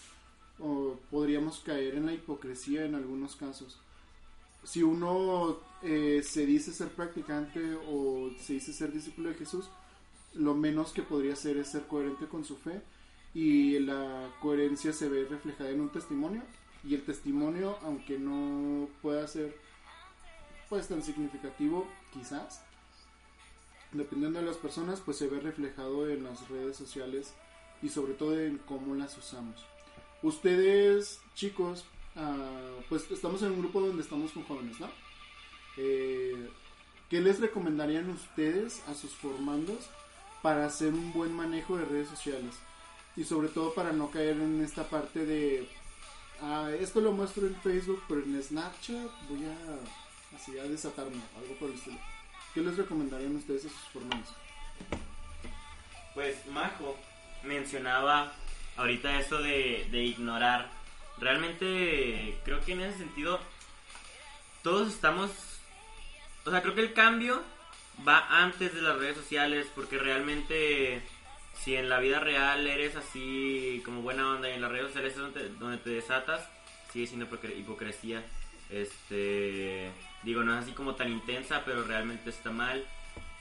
podríamos 1.11 1.59
caer 1.61 1.97
en 1.97 2.07
la 2.07 2.15
hipocresía 2.15 2.85
en 2.85 2.95
algunos 2.95 3.37
casos. 3.37 3.79
Si 4.63 4.83
uno 4.83 5.59
eh, 5.83 6.23
se 6.25 6.47
dice 6.47 6.73
ser 6.73 6.89
practicante 6.89 7.77
o 7.89 8.31
se 8.41 8.55
dice 8.55 8.73
ser 8.73 8.93
discípulo 8.93 9.29
de 9.29 9.35
Jesús, 9.35 9.69
lo 10.35 10.55
menos 10.55 10.93
que 10.93 11.03
podría 11.03 11.35
hacer 11.35 11.57
es 11.59 11.69
ser 11.69 11.87
coherente 11.87 12.27
con 12.27 12.45
su 12.45 12.57
fe 12.57 12.81
y 13.35 13.79
la 13.81 14.31
coherencia 14.41 14.93
se 14.93 15.09
ve 15.09 15.27
reflejada 15.29 15.71
en 15.71 15.81
un 15.81 15.91
testimonio 15.91 16.43
y 16.83 16.95
el 16.95 17.03
testimonio, 17.03 17.77
aunque 17.83 18.19
no 18.19 18.89
pueda 19.03 19.27
ser 19.27 19.55
pues 20.75 20.89
tan 20.89 21.05
significativo 21.05 21.87
quizás, 22.13 22.61
dependiendo 23.93 24.41
de 24.41 24.45
las 24.45 24.57
personas, 24.57 25.01
pues 25.01 25.17
se 25.17 25.29
ve 25.29 25.39
reflejado 25.39 26.11
en 26.11 26.25
las 26.25 26.49
redes 26.49 26.77
sociales 26.77 27.33
y 27.81 27.91
sobre 27.91 28.15
todo 28.15 28.41
en 28.41 28.59
cómo 28.59 28.97
las 28.97 29.17
usamos. 29.17 29.65
Ustedes, 30.21 31.21
chicos, 31.37 31.85
ah, 32.17 32.73
pues 32.89 33.09
estamos 33.13 33.41
en 33.43 33.53
un 33.53 33.61
grupo 33.61 33.83
donde 33.83 34.03
estamos 34.03 34.33
con 34.33 34.43
jóvenes, 34.43 34.81
¿no? 34.81 34.89
Eh, 35.77 36.51
¿Qué 37.09 37.21
les 37.21 37.39
recomendarían 37.39 38.11
ustedes 38.11 38.83
a 38.89 38.95
sus 38.95 39.13
formandos 39.13 39.89
para 40.43 40.67
hacer 40.67 40.93
un 40.93 41.13
buen 41.13 41.33
manejo 41.37 41.77
de 41.77 41.85
redes 41.85 42.09
sociales? 42.09 42.57
Y 43.15 43.23
sobre 43.23 43.47
todo 43.47 43.75
para 43.75 43.93
no 43.93 44.11
caer 44.11 44.41
en 44.41 44.61
esta 44.61 44.91
parte 44.91 45.25
de 45.25 45.69
ah, 46.43 46.73
esto 46.81 47.01
lo 47.01 47.13
muestro 47.13 47.47
en 47.47 47.55
Facebook, 47.61 48.03
pero 48.09 48.25
en 48.25 48.43
Snapchat 48.43 49.29
voy 49.29 49.45
a, 49.45 50.04
así, 50.35 50.59
a 50.59 50.65
desatarme, 50.65 51.21
algo 51.37 51.55
por 51.55 51.71
el 51.71 51.77
estilo. 51.77 51.99
¿Qué 52.53 52.61
les 52.61 52.77
recomendarían 52.77 53.37
ustedes 53.37 53.67
a 53.67 53.69
sus 53.69 54.03
hermanos? 54.03 54.29
Pues 56.15 56.47
Majo 56.47 56.97
mencionaba 57.43 58.33
ahorita 58.77 59.19
eso 59.19 59.39
de, 59.39 59.89
de 59.91 60.05
ignorar. 60.05 60.71
Realmente 61.19 62.39
creo 62.45 62.61
que 62.65 62.73
en 62.73 62.83
ese 62.83 62.99
sentido 62.99 63.41
todos 64.63 64.89
estamos... 64.89 65.31
O 66.45 66.51
sea, 66.51 66.63
creo 66.63 66.75
que 66.75 66.83
el 66.83 66.93
cambio 66.93 67.43
va 68.07 68.43
antes 68.43 68.75
de 68.75 68.83
las 68.83 68.99
redes 68.99 69.17
sociales 69.17 69.67
porque 69.75 69.99
realmente 69.99 71.03
si 71.63 71.77
en 71.77 71.89
la 71.89 71.99
vida 72.01 72.21
real 72.21 72.67
eres 72.67 72.97
así 72.97 73.81
como 73.85 74.03
buena 74.03 74.29
onda 74.29 74.51
y 74.51 74.55
en 74.55 74.61
las 74.61 74.71
redes 74.71 74.89
sociales 74.89 75.13
es 75.15 75.19
donde, 75.19 75.49
donde 75.51 75.79
te 75.79 75.91
desatas, 75.91 76.49
sigue 76.93 77.07
siendo 77.07 77.27
hipocre- 77.27 77.57
hipocresía. 77.59 78.25
Este, 78.71 79.91
digo, 80.25 80.43
no 80.43 80.53
es 80.59 80.65
así 80.65 80.73
como 80.73 80.95
tan 80.95 81.11
intensa, 81.11 81.63
pero 81.65 81.85
realmente 81.85 82.31
está 82.31 82.51
mal. 82.51 82.85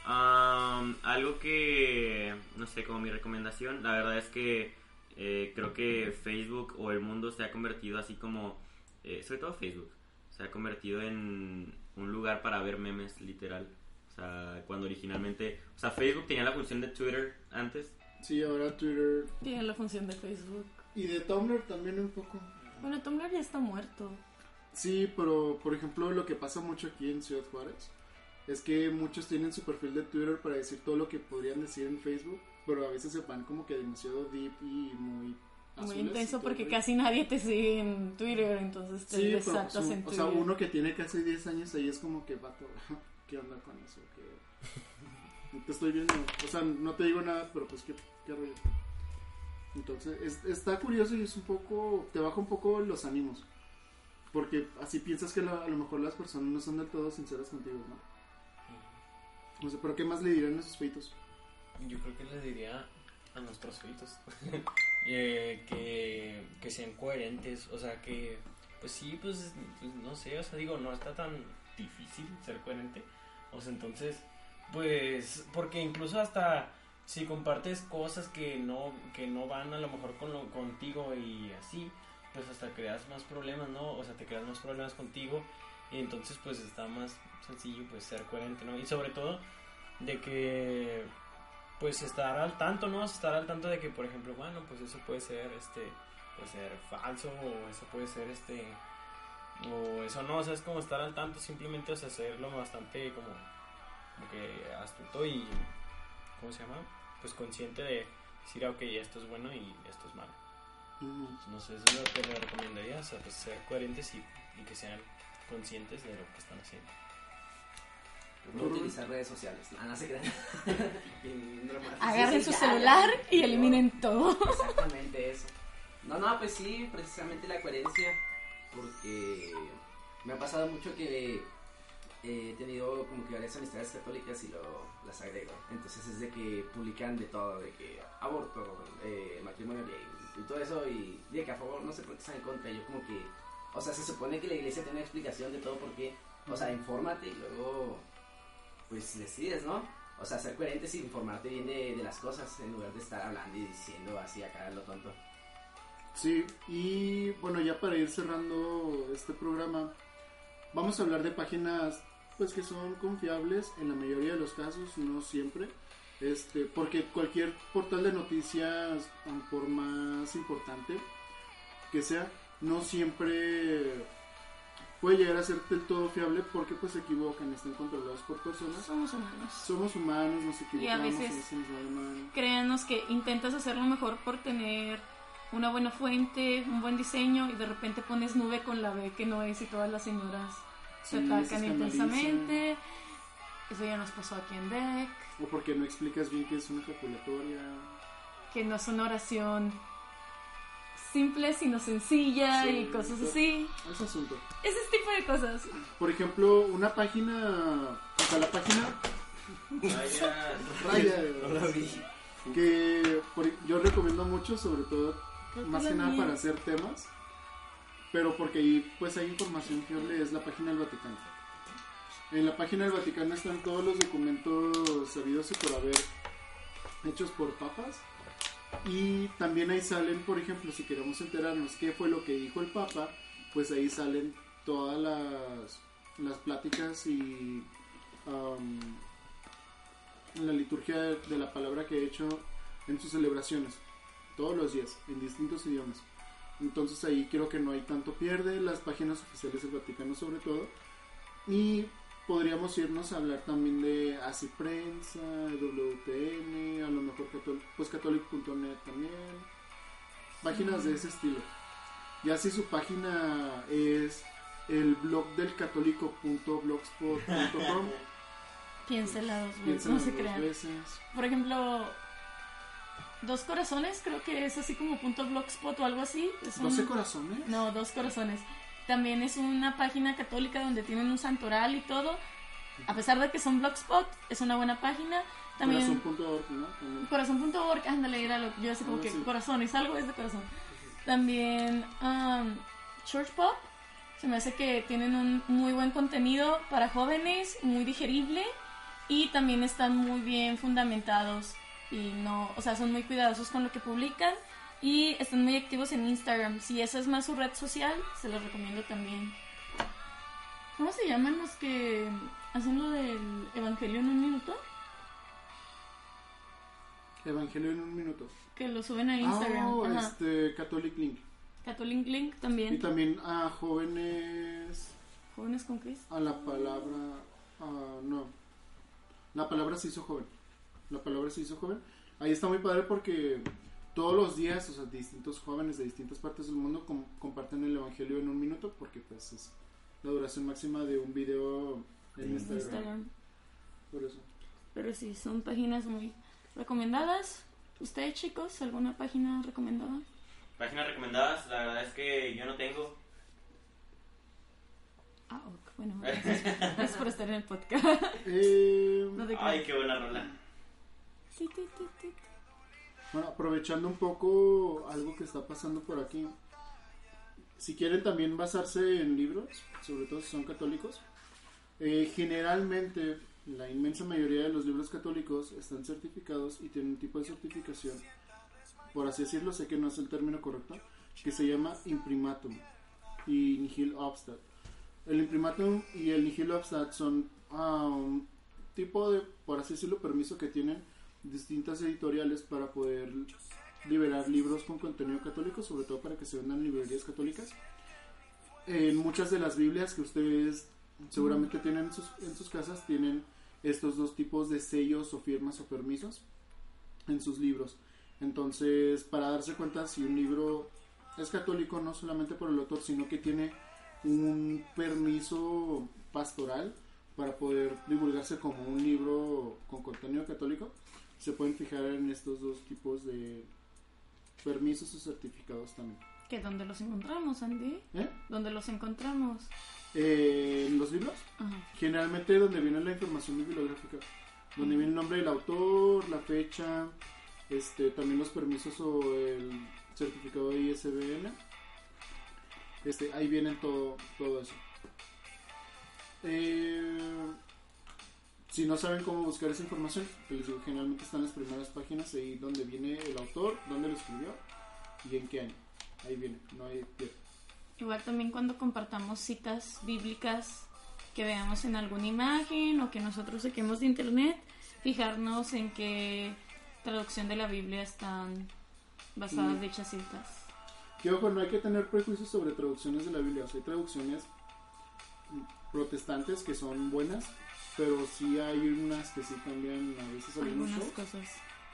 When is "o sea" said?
14.09-14.63, 15.75-15.91, 46.43-46.61, 67.69-68.01, 70.37-70.57, 73.51-73.71, 83.93-84.13, 100.37-100.53, 101.91-102.07, 112.99-113.19, 143.73-143.93, 146.49-146.71, 150.19-150.37, 208.17-208.39, 302.55-302.75, 334.69-334.85, 473.45-473.57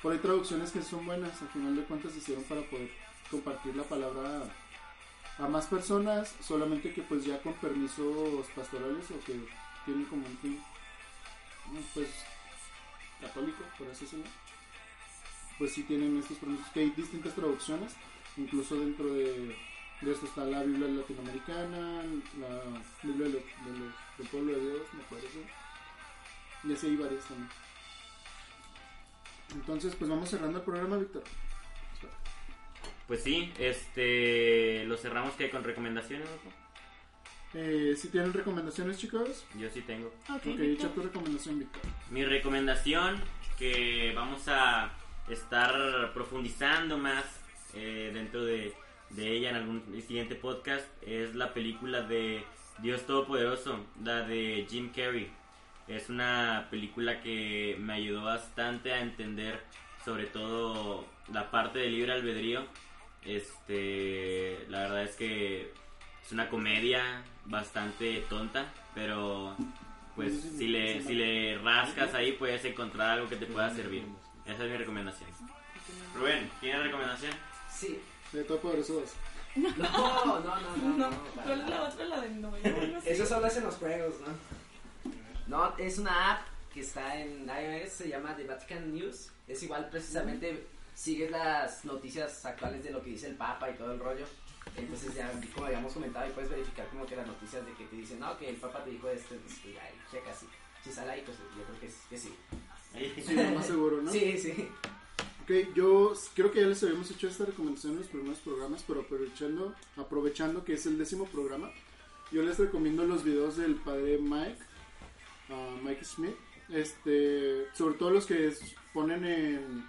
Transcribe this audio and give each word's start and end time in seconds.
Hay 0.03 0.17
traducciones 0.19 0.71
que 0.71 0.81
son 0.81 1.05
buenas, 1.05 1.41
al 1.41 1.49
final 1.49 1.75
de 1.75 1.83
cuentas 1.83 2.13
se 2.13 2.19
hicieron 2.19 2.43
para 2.45 2.61
poder 2.61 2.89
compartir 3.29 3.75
la 3.75 3.83
palabra 3.83 4.43
a 5.37 5.47
más 5.47 5.65
personas, 5.67 6.33
solamente 6.41 6.93
que 6.93 7.01
pues 7.01 7.25
ya 7.25 7.41
con 7.41 7.53
permisos 7.55 8.45
pastorales 8.55 9.05
o 9.11 9.19
que 9.25 9.39
tienen 9.85 10.05
como 10.05 10.25
un 10.25 10.37
fin, 10.37 10.59
pues 11.93 12.07
católico, 13.21 13.63
por 13.77 13.87
así 13.89 14.05
decirlo. 14.05 14.25
Pues 15.57 15.73
sí 15.73 15.83
tienen 15.83 16.17
estos 16.17 16.37
permisos, 16.37 16.67
que 16.73 16.79
hay 16.79 16.89
distintas 16.91 17.35
traducciones, 17.35 17.91
incluso 18.37 18.79
dentro 18.79 19.13
de, 19.13 19.55
de 20.01 20.11
esto 20.11 20.25
está 20.25 20.45
la 20.45 20.63
Biblia 20.63 20.87
latinoamericana, 20.87 22.03
la 22.39 22.61
Biblia 23.03 23.27
de 23.27 23.33
los- 23.33 23.43
de 23.65 23.79
los- 23.79 23.93
del 24.17 24.27
pueblo 24.27 24.53
de 24.53 24.59
Dios, 24.61 24.81
me 24.93 25.03
parece. 25.03 25.39
Y 26.63 26.73
así 26.73 26.87
hay 26.87 26.95
varias 26.95 27.23
también. 27.25 27.49
Entonces, 29.55 29.95
pues 29.95 30.09
vamos 30.09 30.29
cerrando 30.29 30.59
el 30.59 30.63
programa, 30.65 30.97
Víctor. 30.97 31.23
Pues 33.07 33.23
sí, 33.23 33.51
este. 33.57 34.85
Lo 34.85 34.95
cerramos 34.95 35.33
que 35.33 35.49
con 35.49 35.63
recomendaciones, 35.63 36.29
loco? 36.29 36.53
Eh, 37.55 37.95
si 37.97 38.09
tienen 38.09 38.31
recomendaciones, 38.31 38.99
chicos, 38.99 39.43
Yo 39.57 39.67
sí 39.71 39.81
tengo. 39.81 40.09
Ok, 40.29 40.35
ok, 40.35 40.43
Víctor. 40.45 40.65
echa 40.67 40.93
tu 40.93 41.01
recomendación, 41.01 41.57
Víctor. 41.59 41.81
Mi 42.11 42.23
recomendación, 42.23 43.19
que 43.57 44.13
vamos 44.15 44.47
a 44.47 44.91
estar 45.27 46.13
profundizando 46.13 46.97
más 46.99 47.25
eh, 47.73 48.11
dentro 48.13 48.43
de, 48.45 48.73
de 49.11 49.31
ella 49.31 49.49
en 49.49 49.55
algún 49.55 49.83
siguiente 50.05 50.35
podcast, 50.35 50.85
es 51.03 51.35
la 51.35 51.53
película 51.53 52.01
de 52.01 52.43
Dios 52.81 53.05
Todopoderoso, 53.05 53.85
la 54.03 54.21
de 54.21 54.65
Jim 54.69 54.91
Carrey. 54.91 55.31
Es 55.87 56.09
una 56.09 56.67
película 56.69 57.21
que 57.21 57.75
me 57.79 57.93
ayudó 57.93 58.23
bastante 58.23 58.93
a 58.93 59.01
entender 59.01 59.63
sobre 60.05 60.25
todo 60.25 61.05
la 61.31 61.49
parte 61.51 61.79
del 61.79 61.93
libre 61.93 62.13
albedrío. 62.13 62.65
Este, 63.25 64.65
la 64.69 64.81
verdad 64.81 65.03
es 65.03 65.15
que 65.15 65.73
es 66.23 66.31
una 66.31 66.47
comedia 66.47 67.23
bastante 67.45 68.23
tonta, 68.29 68.71
pero 68.93 69.55
pues 70.15 70.33
si 70.57 70.67
le, 70.67 71.01
si 71.01 71.15
le 71.15 71.57
rascas 71.57 72.13
ahí 72.13 72.33
puedes 72.33 72.63
encontrar 72.65 73.11
algo 73.11 73.29
que 73.29 73.35
te 73.35 73.45
pueda 73.45 73.73
servir. 73.73 74.03
Esa 74.45 74.65
es 74.65 74.71
mi 74.71 74.77
recomendación. 74.77 75.29
Rubén, 76.15 76.49
¿tienes 76.59 76.83
recomendación? 76.83 77.33
Sí, 77.71 77.99
De 78.31 78.43
todo 78.43 78.59
poderoso 78.59 78.93
dos. 79.01 79.09
No, 79.55 79.69
no, 79.77 80.39
no, 80.39 80.77
no. 80.77 81.09
No, 81.09 81.09
¿cuál 81.43 81.61
es 81.61 81.69
la 81.69 81.83
otra? 81.83 82.05
La 82.05 82.21
de 82.21 82.29
no. 82.29 82.51
Eso 83.05 83.25
solo 83.25 83.47
hacen 83.47 83.63
los 83.63 83.75
juegos, 83.75 84.15
¿no? 84.21 85.11
No, 85.47 85.75
es 85.77 85.97
una 85.97 86.33
app 86.33 86.41
que 86.73 86.81
está 86.81 87.19
en 87.19 87.49
iOS, 87.49 87.91
se 87.91 88.09
llama 88.09 88.35
The 88.35 88.45
Vatican 88.45 88.93
News. 88.93 89.29
Es 89.47 89.63
igual, 89.63 89.89
precisamente, 89.89 90.67
sigues 90.93 91.31
las 91.31 91.83
noticias 91.85 92.45
actuales 92.45 92.83
de 92.83 92.91
lo 92.91 93.01
que 93.01 93.09
dice 93.09 93.27
el 93.27 93.35
Papa 93.35 93.71
y 93.71 93.73
todo 93.73 93.93
el 93.93 93.99
rollo. 93.99 94.25
Entonces 94.75 95.15
ya, 95.15 95.31
como 95.55 95.65
habíamos 95.65 95.91
comentado, 95.93 96.27
y 96.27 96.31
puedes 96.31 96.51
verificar 96.51 96.87
como 96.89 97.07
que 97.07 97.15
las 97.15 97.25
noticias 97.25 97.65
de 97.65 97.73
que 97.73 97.85
te 97.85 97.95
dicen, 97.95 98.19
no, 98.19 98.37
que 98.37 98.49
el 98.49 98.57
Papa 98.57 98.83
te 98.83 98.91
dijo 98.91 99.09
esto, 99.09 99.33
entonces 99.33 99.59
pues, 99.63 99.73
ya, 99.73 99.81
checa 100.11 100.31
si, 100.31 100.45
si 100.83 100.91
sale 100.95 101.11
ahí, 101.13 101.23
pues 101.25 101.37
yo 101.57 101.63
creo 101.63 101.79
que, 101.79 101.87
es- 101.87 102.01
que 102.07 102.17
sí. 102.17 102.35
Sí, 103.25 103.33
lo 103.35 103.51
más 103.51 103.65
seguro, 103.65 104.01
¿no? 104.03 104.11
Sí, 104.11 104.37
sí. 104.37 104.69
Ok, 105.49 105.73
yo 105.73 106.13
creo 106.35 106.51
que 106.51 106.61
ya 106.61 106.67
les 106.67 106.83
habíamos 106.83 107.09
hecho 107.09 107.27
esta 107.27 107.43
recomendación 107.43 107.93
en 107.93 107.99
los 107.99 108.07
primeros 108.07 108.37
programas, 108.37 108.83
pero 108.87 109.01
aprovechando, 109.01 109.73
aprovechando 109.97 110.63
que 110.63 110.73
es 110.73 110.85
el 110.85 110.99
décimo 110.99 111.25
programa, 111.25 111.71
yo 112.31 112.43
les 112.43 112.59
recomiendo 112.59 113.03
los 113.03 113.23
videos 113.23 113.57
del 113.57 113.73
padre 113.73 114.19
Mike, 114.19 114.59
ah, 115.49 115.75
Mike 115.83 116.05
Smith, 116.05 116.35
este, 116.69 117.65
sobre 117.73 117.95
todo 117.95 118.11
los 118.11 118.27
que 118.27 118.53
ponen 118.93 119.25
en 119.25 119.85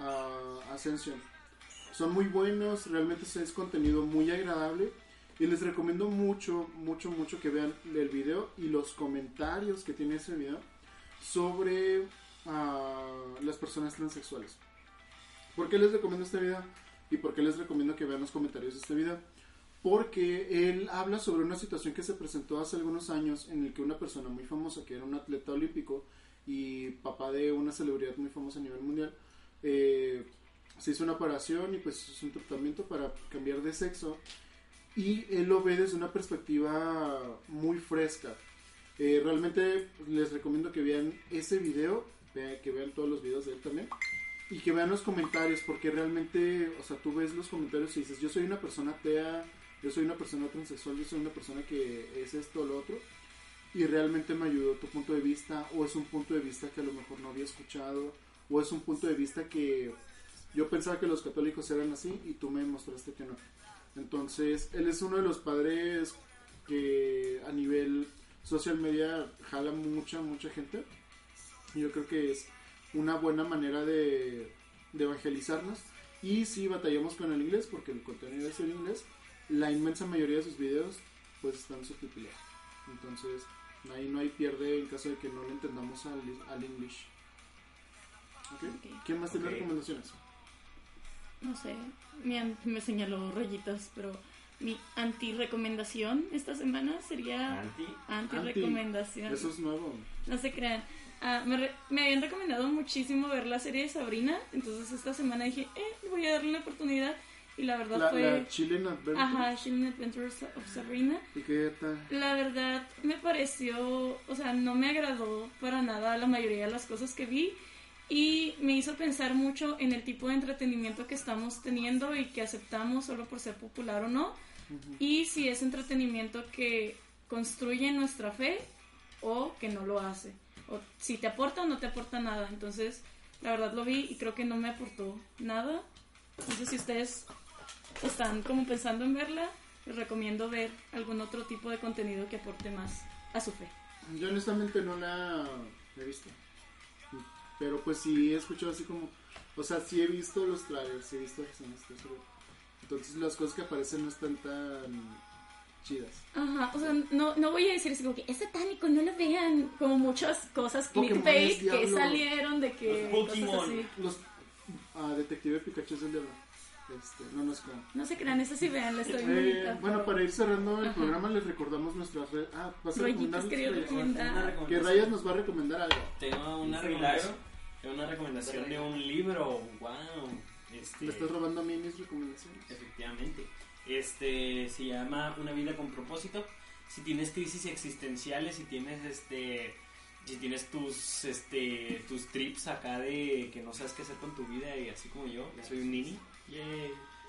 ah, 0.00 0.60
Ascension. 0.74 1.18
Son 1.94 2.12
muy 2.12 2.26
buenos, 2.26 2.86
realmente 2.86 3.24
es 3.24 3.52
contenido 3.52 4.04
muy 4.04 4.30
agradable 4.30 4.92
y 5.38 5.46
les 5.46 5.62
recomiendo 5.62 6.10
mucho, 6.10 6.68
mucho, 6.74 7.10
mucho 7.10 7.40
que 7.40 7.48
vean 7.48 7.72
el 7.86 8.10
video 8.10 8.50
y 8.58 8.68
los 8.68 8.92
comentarios 8.92 9.82
que 9.82 9.94
tiene 9.94 10.16
ese 10.16 10.36
video 10.36 10.60
sobre 11.22 12.06
ah, 12.44 13.10
las 13.40 13.56
personas 13.56 13.94
transexuales. 13.94 14.58
¿Por 15.56 15.68
qué 15.68 15.78
les 15.78 15.92
recomiendo 15.92 16.24
este 16.24 16.40
video? 16.40 16.62
¿Y 17.10 17.16
por 17.16 17.32
qué 17.32 17.42
les 17.42 17.56
recomiendo 17.56 17.94
que 17.94 18.04
vean 18.04 18.20
los 18.20 18.32
comentarios 18.32 18.74
de 18.74 18.80
este 18.80 18.94
video? 18.94 19.18
Porque 19.82 20.68
él 20.68 20.88
habla 20.90 21.20
sobre 21.20 21.44
una 21.44 21.54
situación 21.54 21.94
que 21.94 22.02
se 22.02 22.14
presentó 22.14 22.58
hace 22.58 22.76
algunos 22.76 23.08
años 23.08 23.48
en 23.50 23.64
el 23.64 23.72
que 23.72 23.82
una 23.82 23.98
persona 23.98 24.28
muy 24.28 24.44
famosa, 24.44 24.84
que 24.84 24.96
era 24.96 25.04
un 25.04 25.14
atleta 25.14 25.52
olímpico 25.52 26.04
y 26.46 26.90
papá 26.90 27.30
de 27.30 27.52
una 27.52 27.70
celebridad 27.70 28.16
muy 28.16 28.30
famosa 28.30 28.58
a 28.58 28.62
nivel 28.62 28.80
mundial, 28.80 29.14
eh, 29.62 30.24
se 30.78 30.90
hizo 30.90 31.04
una 31.04 31.12
operación 31.12 31.72
y 31.74 31.78
pues 31.78 32.08
es 32.08 32.22
un 32.24 32.32
tratamiento 32.32 32.82
para 32.84 33.14
cambiar 33.28 33.62
de 33.62 33.72
sexo 33.72 34.18
y 34.96 35.24
él 35.30 35.44
lo 35.44 35.62
ve 35.62 35.76
desde 35.76 35.96
una 35.96 36.12
perspectiva 36.12 37.38
muy 37.46 37.78
fresca. 37.78 38.34
Eh, 38.98 39.20
realmente 39.22 39.88
les 40.08 40.32
recomiendo 40.32 40.72
que 40.72 40.82
vean 40.82 41.14
ese 41.30 41.58
video, 41.58 42.04
que 42.32 42.72
vean 42.72 42.90
todos 42.92 43.08
los 43.08 43.22
videos 43.22 43.46
de 43.46 43.52
él 43.52 43.60
también 43.60 43.88
y 44.54 44.60
que 44.60 44.70
vean 44.70 44.88
los 44.88 45.02
comentarios 45.02 45.62
porque 45.66 45.90
realmente, 45.90 46.72
o 46.80 46.84
sea, 46.84 46.96
tú 46.98 47.12
ves 47.12 47.34
los 47.34 47.48
comentarios 47.48 47.96
y 47.96 48.00
dices, 48.00 48.20
yo 48.20 48.28
soy 48.28 48.44
una 48.44 48.60
persona 48.60 48.92
atea, 48.92 49.44
yo 49.82 49.90
soy 49.90 50.04
una 50.04 50.14
persona 50.14 50.46
transexual, 50.46 50.96
yo 50.96 51.04
soy 51.04 51.18
una 51.22 51.30
persona 51.30 51.62
que 51.62 52.22
es 52.22 52.34
esto 52.34 52.60
o 52.60 52.64
lo 52.64 52.78
otro 52.78 52.96
y 53.74 53.84
realmente 53.84 54.32
me 54.32 54.46
ayudó 54.46 54.74
tu 54.74 54.86
punto 54.86 55.12
de 55.12 55.20
vista 55.20 55.68
o 55.74 55.84
es 55.84 55.96
un 55.96 56.04
punto 56.04 56.34
de 56.34 56.40
vista 56.40 56.68
que 56.70 56.82
a 56.82 56.84
lo 56.84 56.92
mejor 56.92 57.18
no 57.18 57.30
había 57.30 57.42
escuchado 57.42 58.14
o 58.48 58.60
es 58.60 58.70
un 58.70 58.82
punto 58.82 59.08
de 59.08 59.14
vista 59.14 59.48
que 59.48 59.92
yo 60.54 60.70
pensaba 60.70 61.00
que 61.00 61.08
los 61.08 61.22
católicos 61.22 61.68
eran 61.72 61.92
así 61.92 62.20
y 62.24 62.34
tú 62.34 62.48
me 62.48 62.62
mostraste 62.62 63.12
que 63.12 63.24
no. 63.24 63.34
Entonces, 63.96 64.70
él 64.72 64.86
es 64.86 65.02
uno 65.02 65.16
de 65.16 65.22
los 65.22 65.38
padres 65.38 66.14
que 66.68 67.42
a 67.48 67.50
nivel 67.50 68.06
social 68.44 68.78
media 68.78 69.32
jala 69.50 69.72
mucha, 69.72 70.20
mucha 70.20 70.48
gente. 70.50 70.84
Yo 71.74 71.90
creo 71.90 72.06
que 72.06 72.30
es 72.30 72.46
una 72.94 73.16
buena 73.16 73.44
manera 73.44 73.84
de, 73.84 74.52
de 74.92 75.04
evangelizarnos. 75.04 75.80
Y 76.22 76.46
si 76.46 76.68
batallamos 76.68 77.14
con 77.16 77.32
el 77.32 77.42
inglés, 77.42 77.66
porque 77.70 77.92
el 77.92 78.02
contenido 78.02 78.48
es 78.48 78.58
en 78.60 78.70
inglés, 78.70 79.04
la 79.50 79.70
inmensa 79.70 80.06
mayoría 80.06 80.38
de 80.38 80.44
sus 80.44 80.56
videos 80.56 80.98
pues 81.42 81.56
están 81.56 81.84
subtitulados. 81.84 82.38
Entonces, 82.90 83.42
ahí 83.94 84.08
no 84.08 84.20
hay 84.20 84.28
pierde 84.30 84.78
en 84.80 84.86
caso 84.86 85.10
de 85.10 85.16
que 85.16 85.28
no 85.28 85.42
le 85.42 85.50
entendamos 85.50 86.06
al, 86.06 86.22
al 86.48 86.64
English. 86.64 87.04
¿Ok? 88.54 88.62
Ok. 88.74 89.04
¿Quién 89.04 89.20
más 89.20 89.30
tiene 89.32 89.46
Ok. 89.48 89.52
recomendaciones? 89.54 90.12
No 91.42 91.54
sé, 91.56 91.74
me, 92.24 92.56
me 92.64 92.80
señaló 92.80 93.30
rayitas, 93.32 93.90
pero 93.94 94.12
mi 94.60 94.78
anti-recomendación 94.96 96.24
esta 96.32 96.54
semana 96.54 97.00
sería 97.02 97.60
Anti. 97.60 97.86
anti-recomendación. 98.08 99.32
Eso 99.32 99.50
es 99.50 99.58
nuevo. 99.58 99.94
No 100.26 100.38
se 100.38 100.52
crean. 100.52 100.82
Ah, 101.24 101.42
me, 101.46 101.56
re- 101.56 101.72
me 101.90 102.04
habían 102.04 102.20
recomendado 102.22 102.68
muchísimo 102.68 103.28
ver 103.28 103.46
la 103.46 103.58
serie 103.58 103.82
de 103.84 103.88
Sabrina, 103.88 104.38
entonces 104.52 104.92
esta 104.92 105.12
semana 105.14 105.46
dije, 105.46 105.62
eh, 105.74 106.08
voy 106.10 106.26
a 106.26 106.34
darle 106.34 106.50
una 106.50 106.58
oportunidad. 106.60 107.16
Y 107.56 107.62
la 107.62 107.76
verdad 107.76 107.98
La, 107.98 108.08
fue... 108.10 108.22
la 108.22 108.48
Chilean 108.48 108.86
Adventure. 108.86 109.20
Ajá, 109.20 109.54
Chilling 109.56 109.86
Adventures 109.86 110.42
of 110.42 110.66
Sabrina. 110.74 111.16
¿Y 111.36 111.40
qué 111.40 111.72
tal? 111.80 111.96
La 112.10 112.34
verdad 112.34 112.86
me 113.04 113.14
pareció, 113.14 114.18
o 114.28 114.34
sea, 114.36 114.52
no 114.54 114.74
me 114.74 114.90
agradó 114.90 115.48
para 115.60 115.80
nada 115.80 116.18
la 116.18 116.26
mayoría 116.26 116.66
de 116.66 116.72
las 116.72 116.86
cosas 116.86 117.14
que 117.14 117.26
vi 117.26 117.52
y 118.08 118.54
me 118.60 118.72
hizo 118.76 118.94
pensar 118.96 119.34
mucho 119.34 119.76
en 119.78 119.92
el 119.92 120.02
tipo 120.02 120.26
de 120.28 120.34
entretenimiento 120.34 121.06
que 121.06 121.14
estamos 121.14 121.62
teniendo 121.62 122.14
y 122.16 122.26
que 122.26 122.42
aceptamos 122.42 123.06
solo 123.06 123.24
por 123.24 123.38
ser 123.40 123.54
popular 123.54 124.02
o 124.04 124.08
no 124.08 124.34
y 124.98 125.24
si 125.26 125.48
es 125.48 125.62
entretenimiento 125.62 126.44
que 126.50 126.96
construye 127.28 127.92
nuestra 127.92 128.30
fe 128.32 128.58
o 129.22 129.54
que 129.60 129.68
no 129.68 129.86
lo 129.86 130.00
hace 130.00 130.32
o 130.68 130.80
si 130.98 131.18
te 131.18 131.26
aporta 131.26 131.62
o 131.62 131.66
no 131.66 131.78
te 131.78 131.86
aporta 131.86 132.20
nada 132.20 132.48
entonces 132.48 133.02
la 133.42 133.50
verdad 133.52 133.72
lo 133.74 133.84
vi 133.84 134.06
y 134.10 134.16
creo 134.16 134.34
que 134.34 134.44
no 134.44 134.56
me 134.56 134.70
aportó 134.70 135.18
nada 135.38 135.82
entonces 136.38 136.68
si 136.68 136.76
ustedes 136.76 137.26
están 138.02 138.42
como 138.42 138.66
pensando 138.66 139.04
en 139.04 139.14
verla 139.14 139.48
les 139.86 139.96
recomiendo 139.96 140.48
ver 140.48 140.70
algún 140.92 141.20
otro 141.20 141.44
tipo 141.44 141.70
de 141.70 141.78
contenido 141.78 142.28
que 142.28 142.36
aporte 142.36 142.70
más 142.70 143.02
a 143.32 143.40
su 143.40 143.52
fe 143.52 143.68
Yo 144.18 144.28
honestamente 144.28 144.80
no 144.80 144.96
la 144.96 145.46
he 145.96 146.04
visto. 146.04 146.28
Pero 147.58 147.80
pues 147.82 147.98
sí 147.98 148.32
he 148.32 148.36
escuchado 148.36 148.72
así 148.72 148.84
como... 148.84 149.08
O 149.56 149.62
sea, 149.62 149.80
sí 149.80 150.02
he 150.02 150.06
visto 150.06 150.44
los 150.44 150.66
trailers, 150.66 151.06
sí 151.06 151.16
he 151.16 151.20
visto 151.20 151.44
seguro. 151.86 152.22
Entonces 152.82 153.16
las 153.16 153.36
cosas 153.36 153.54
que 153.54 153.62
aparecen 153.62 154.02
no 154.02 154.08
están 154.08 154.36
tan 154.36 155.16
chidas. 155.84 156.10
Ajá, 156.34 156.72
o 156.74 156.78
sea, 156.80 156.92
no, 157.12 157.36
no 157.36 157.50
voy 157.52 157.68
a 157.68 157.74
decir 157.74 157.92
así 157.92 158.02
como 158.02 158.14
que 158.16 158.24
es 158.26 158.38
satánico, 158.38 158.88
no 158.88 159.02
lo 159.02 159.14
vean. 159.16 159.70
Como 159.78 159.98
muchas 159.98 160.46
cosas 160.54 160.88
clickbait 160.88 161.60
que 161.70 161.86
salieron 161.88 162.60
de 162.60 162.72
que. 162.72 163.08
Los 163.12 163.28
Pokémon. 163.28 163.60
así. 163.70 163.86
Los 163.98 164.16
ah, 164.96 165.14
Detective 165.16 165.60
Pikachu 165.60 165.94
es 165.94 166.02
el 166.02 166.12
diablo. 166.12 166.30
Este, 166.98 167.24
no 167.34 167.44
nos 167.44 167.60
como. 167.60 167.82
No 167.94 168.04
se 168.04 168.16
crean, 168.16 168.40
eso 168.40 168.56
sí 168.56 168.68
vean, 168.68 168.96
la 168.96 169.02
estoy 169.02 169.22
Eh, 169.22 169.24
bonita. 169.26 169.78
bueno, 169.80 170.04
para 170.04 170.22
ir 170.22 170.30
cerrando 170.30 170.80
el 170.80 170.86
Ajá. 170.88 170.94
programa 170.94 171.30
les 171.30 171.44
recordamos 171.46 171.94
nuestras 171.96 172.30
redes. 172.30 172.48
Ah, 172.54 172.72
vas 172.82 172.98
a 172.98 173.02
recomendar 173.02 173.48
Que. 174.68 174.78
Rayas 174.80 175.08
nos 175.08 175.26
va 175.26 175.30
a 175.30 175.34
recomendar 175.34 175.80
algo. 175.82 175.96
Tengo 176.20 176.58
una 176.62 176.76
¿Dice 176.80 176.88
recomendación. 176.88 177.34
Tengo 177.80 177.94
una 177.94 178.06
recomendación 178.06 178.68
de 178.68 178.80
un 178.80 178.98
libro. 179.06 179.60
Wow. 179.80 179.90
Este, 180.72 181.04
Me 181.04 181.12
estás 181.12 181.30
robando 181.30 181.60
a 181.60 181.64
mí 181.64 181.76
mis 181.76 181.98
recomendaciones. 181.98 182.70
Efectivamente. 182.70 183.46
Este 183.86 184.68
se 184.68 184.86
llama 184.86 185.36
Una 185.40 185.52
vida 185.52 185.76
con 185.76 185.90
propósito. 185.90 186.46
Si 186.88 187.02
tienes 187.02 187.30
crisis 187.30 187.66
existenciales, 187.66 188.56
si 188.56 188.64
tienes 188.64 189.04
este 189.04 189.74
si 190.24 190.36
tienes 190.36 190.70
tus 190.70 191.24
este 191.24 192.02
tus 192.08 192.26
trips 192.28 192.66
acá 192.68 192.98
de 192.98 193.50
que 193.52 193.62
no 193.62 193.74
sabes 193.74 193.92
qué 193.92 194.02
hacer 194.02 194.16
con 194.16 194.34
tu 194.34 194.46
vida 194.46 194.74
y 194.76 194.88
así 194.88 195.08
como 195.08 195.26
yo, 195.26 195.50
yo 195.56 195.64
soy 195.64 195.80
un 195.80 195.90
nini. 195.90 196.18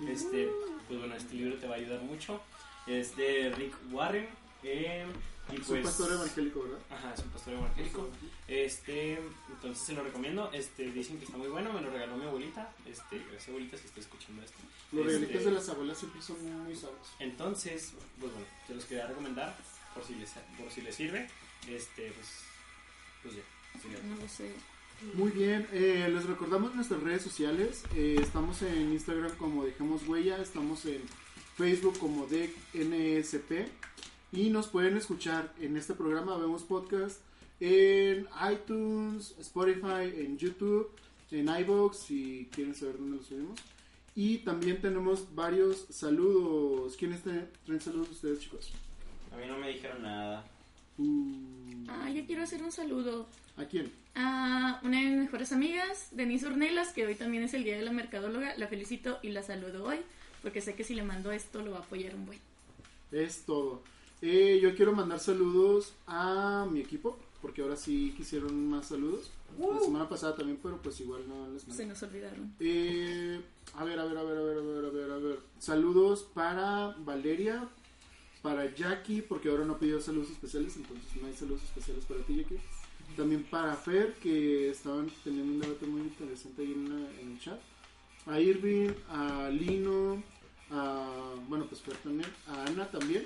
Este, 0.08 0.50
pues 0.88 1.00
bueno, 1.00 1.16
este 1.16 1.36
libro 1.36 1.56
te 1.58 1.68
va 1.68 1.76
a 1.76 1.78
ayudar 1.78 2.02
mucho. 2.02 2.42
Es 2.88 3.16
de 3.16 3.54
Rick 3.56 3.74
Warren. 3.92 4.28
eh, 4.64 5.06
y 5.52 5.56
Es 5.56 5.60
un 5.62 5.66
pues, 5.68 5.84
pastor 5.84 6.12
evangélico, 6.14 6.64
¿verdad? 6.64 6.80
Ajá, 6.90 7.14
es 7.14 7.20
un 7.20 7.30
pastor 7.30 7.54
evangélico. 7.54 8.10
Este, 8.48 9.20
entonces 9.50 9.86
se 9.86 9.94
lo 9.94 10.04
recomiendo. 10.04 10.52
Este, 10.54 10.92
dicen 10.92 11.18
que 11.20 11.26
está 11.26 11.38
muy 11.38 11.48
bueno, 11.48 11.72
me 11.72 11.82
lo 11.82 11.92
regaló 11.92 12.18
mi 12.18 12.26
abuelita. 12.26 12.74
Este, 12.86 13.20
gracias 13.20 13.50
abuelita 13.50 13.78
si 13.78 13.86
está 13.86 14.00
escuchando 14.00 14.42
esto. 14.42 14.58
Los 14.92 15.06
Este, 15.06 15.20
regalitos 15.20 15.46
de 15.46 15.52
las 15.52 15.70
abuelas 15.70 15.98
siempre 16.00 16.22
son 16.22 16.64
muy 16.64 16.76
sabios. 16.76 17.08
Entonces, 17.20 17.94
pues 18.20 18.32
bueno, 18.32 18.48
se 18.68 18.76
los 18.76 18.86
quería 18.86 19.08
recomendar 19.08 19.56
por 19.94 20.04
si 20.04 20.16
les, 20.16 20.32
por 20.58 20.72
si 20.72 20.82
les 20.82 20.96
sirve. 20.96 21.30
Este, 21.70 22.12
pues, 22.12 22.28
pues 23.24 23.36
ya. 23.36 24.02
No 24.04 24.16
lo 24.16 24.28
sé. 24.28 24.52
Muy 25.14 25.30
bien, 25.32 25.68
eh, 25.74 26.10
les 26.12 26.26
recordamos 26.26 26.74
nuestras 26.74 27.04
redes 27.04 27.22
sociales. 27.22 27.84
Eh, 27.96 28.18
estamos 28.22 28.62
en 28.62 28.94
Instagram 28.94 29.36
como 29.38 29.66
Dejemos 29.66 30.08
Huella, 30.08 30.42
estamos 30.42 30.86
en 30.86 31.02
Facebook 31.58 32.00
como 32.00 32.26
DNSP 32.28 33.68
y 34.36 34.50
nos 34.50 34.68
pueden 34.68 34.98
escuchar 34.98 35.54
en 35.60 35.78
este 35.78 35.94
programa, 35.94 36.38
vemos 36.38 36.64
podcast 36.64 37.22
en 37.60 38.28
iTunes, 38.52 39.34
Spotify, 39.40 40.12
en 40.18 40.38
YouTube, 40.38 40.90
en 41.32 41.48
iVoox 41.48 41.98
si 41.98 42.50
quieren 42.52 42.76
saber 42.76 42.98
dónde 42.98 43.18
lo 43.18 43.24
subimos. 43.24 43.60
Y 44.16 44.40
también 44.40 44.82
tenemos 44.82 45.34
varios 45.36 45.86
saludos. 45.90 46.96
¿Quiénes 46.98 47.22
traen 47.22 47.82
saludos 47.82 48.10
ustedes, 48.12 48.40
chicos? 48.40 48.72
A 49.34 49.38
mí 49.38 49.44
no 49.48 49.58
me 49.58 49.70
dijeron 49.70 50.04
nada. 50.04 50.46
Uh, 50.98 51.86
Ah, 51.90 52.10
yo 52.10 52.26
quiero 52.26 52.42
hacer 52.44 52.64
un 52.64 52.72
saludo 52.72 53.28
¿A 53.58 53.66
quién? 53.66 53.92
a 54.16 54.80
una 54.84 55.02
de 55.02 55.10
mis 55.10 55.20
mejores 55.20 55.52
amigas, 55.52 56.08
Denise 56.12 56.48
Ornelas, 56.48 56.94
que 56.94 57.06
hoy 57.06 57.16
también 57.16 57.44
es 57.44 57.54
el 57.54 57.64
día 57.66 57.76
de 57.76 57.84
la 57.84 57.92
mercadóloga. 57.92 58.56
La 58.58 58.68
felicito 58.68 59.20
y 59.22 59.30
la 59.30 59.44
saludo 59.44 59.84
hoy 59.84 59.98
porque 60.42 60.62
sé 60.62 60.74
que 60.76 60.84
si 60.84 60.96
le 60.96 61.04
mando 61.04 61.32
esto 61.32 61.62
lo 61.62 61.72
va 61.72 61.78
a 61.80 61.82
apoyar 61.82 62.16
un 62.16 62.26
buen. 62.26 62.40
Es 63.12 63.44
todo. 63.46 63.82
Eh, 64.28 64.60
yo 64.62 64.74
quiero 64.76 64.92
mandar 64.94 65.20
saludos 65.20 65.94
a 66.08 66.68
mi 66.72 66.80
equipo, 66.80 67.18
porque 67.42 67.62
ahora 67.62 67.76
sí 67.76 68.14
quisieron 68.18 68.68
más 68.70 68.88
saludos. 68.88 69.30
La 69.60 69.80
semana 69.80 70.10
pasada 70.10 70.36
también, 70.36 70.60
pero 70.62 70.82
pues 70.82 71.00
igual 71.00 71.22
no 71.28 71.48
les 71.52 71.68
mandé. 71.68 71.84
Se 71.84 71.86
nos 71.88 72.02
olvidaron. 72.04 72.54
Eh, 72.60 73.40
a 73.76 73.84
ver, 73.84 74.00
a 74.00 74.06
ver, 74.06 74.18
a 74.18 74.24
ver, 74.24 74.38
a 74.38 74.42
ver, 74.42 74.58
a 74.58 74.62
ver, 74.62 74.86
a 74.86 74.90
ver, 74.90 75.12
a 75.12 75.18
ver. 75.18 75.40
Saludos 75.60 76.26
para 76.34 76.96
Valeria, 77.06 77.70
para 78.42 78.74
Jackie, 78.74 79.22
porque 79.22 79.50
ahora 79.50 79.64
no 79.64 79.78
pidió 79.78 80.02
saludos 80.02 80.32
especiales, 80.32 80.76
entonces 80.76 81.06
no 81.22 81.28
hay 81.28 81.34
saludos 81.36 81.62
especiales 81.64 82.04
para 82.06 82.22
ti, 82.22 82.36
Jackie. 82.38 82.58
También 83.16 83.44
para 83.44 83.76
Fer, 83.76 84.14
que 84.16 84.72
estaban 84.72 85.08
teniendo 85.24 85.54
un 85.54 85.60
debate 85.62 85.86
muy 85.86 86.02
interesante 86.02 86.64
ahí 86.64 86.72
en, 86.74 86.90
la- 86.90 87.12
en 87.22 87.32
el 87.34 87.40
chat. 87.40 87.60
A 88.26 88.40
Irving, 88.40 88.90
a 89.08 89.50
Lino, 89.52 90.22
a, 90.72 91.36
bueno, 91.48 91.66
pues 91.70 91.80
Fer 91.82 91.96
también, 91.98 92.28
a 92.48 92.66
Ana 92.66 92.90
también. 92.90 93.26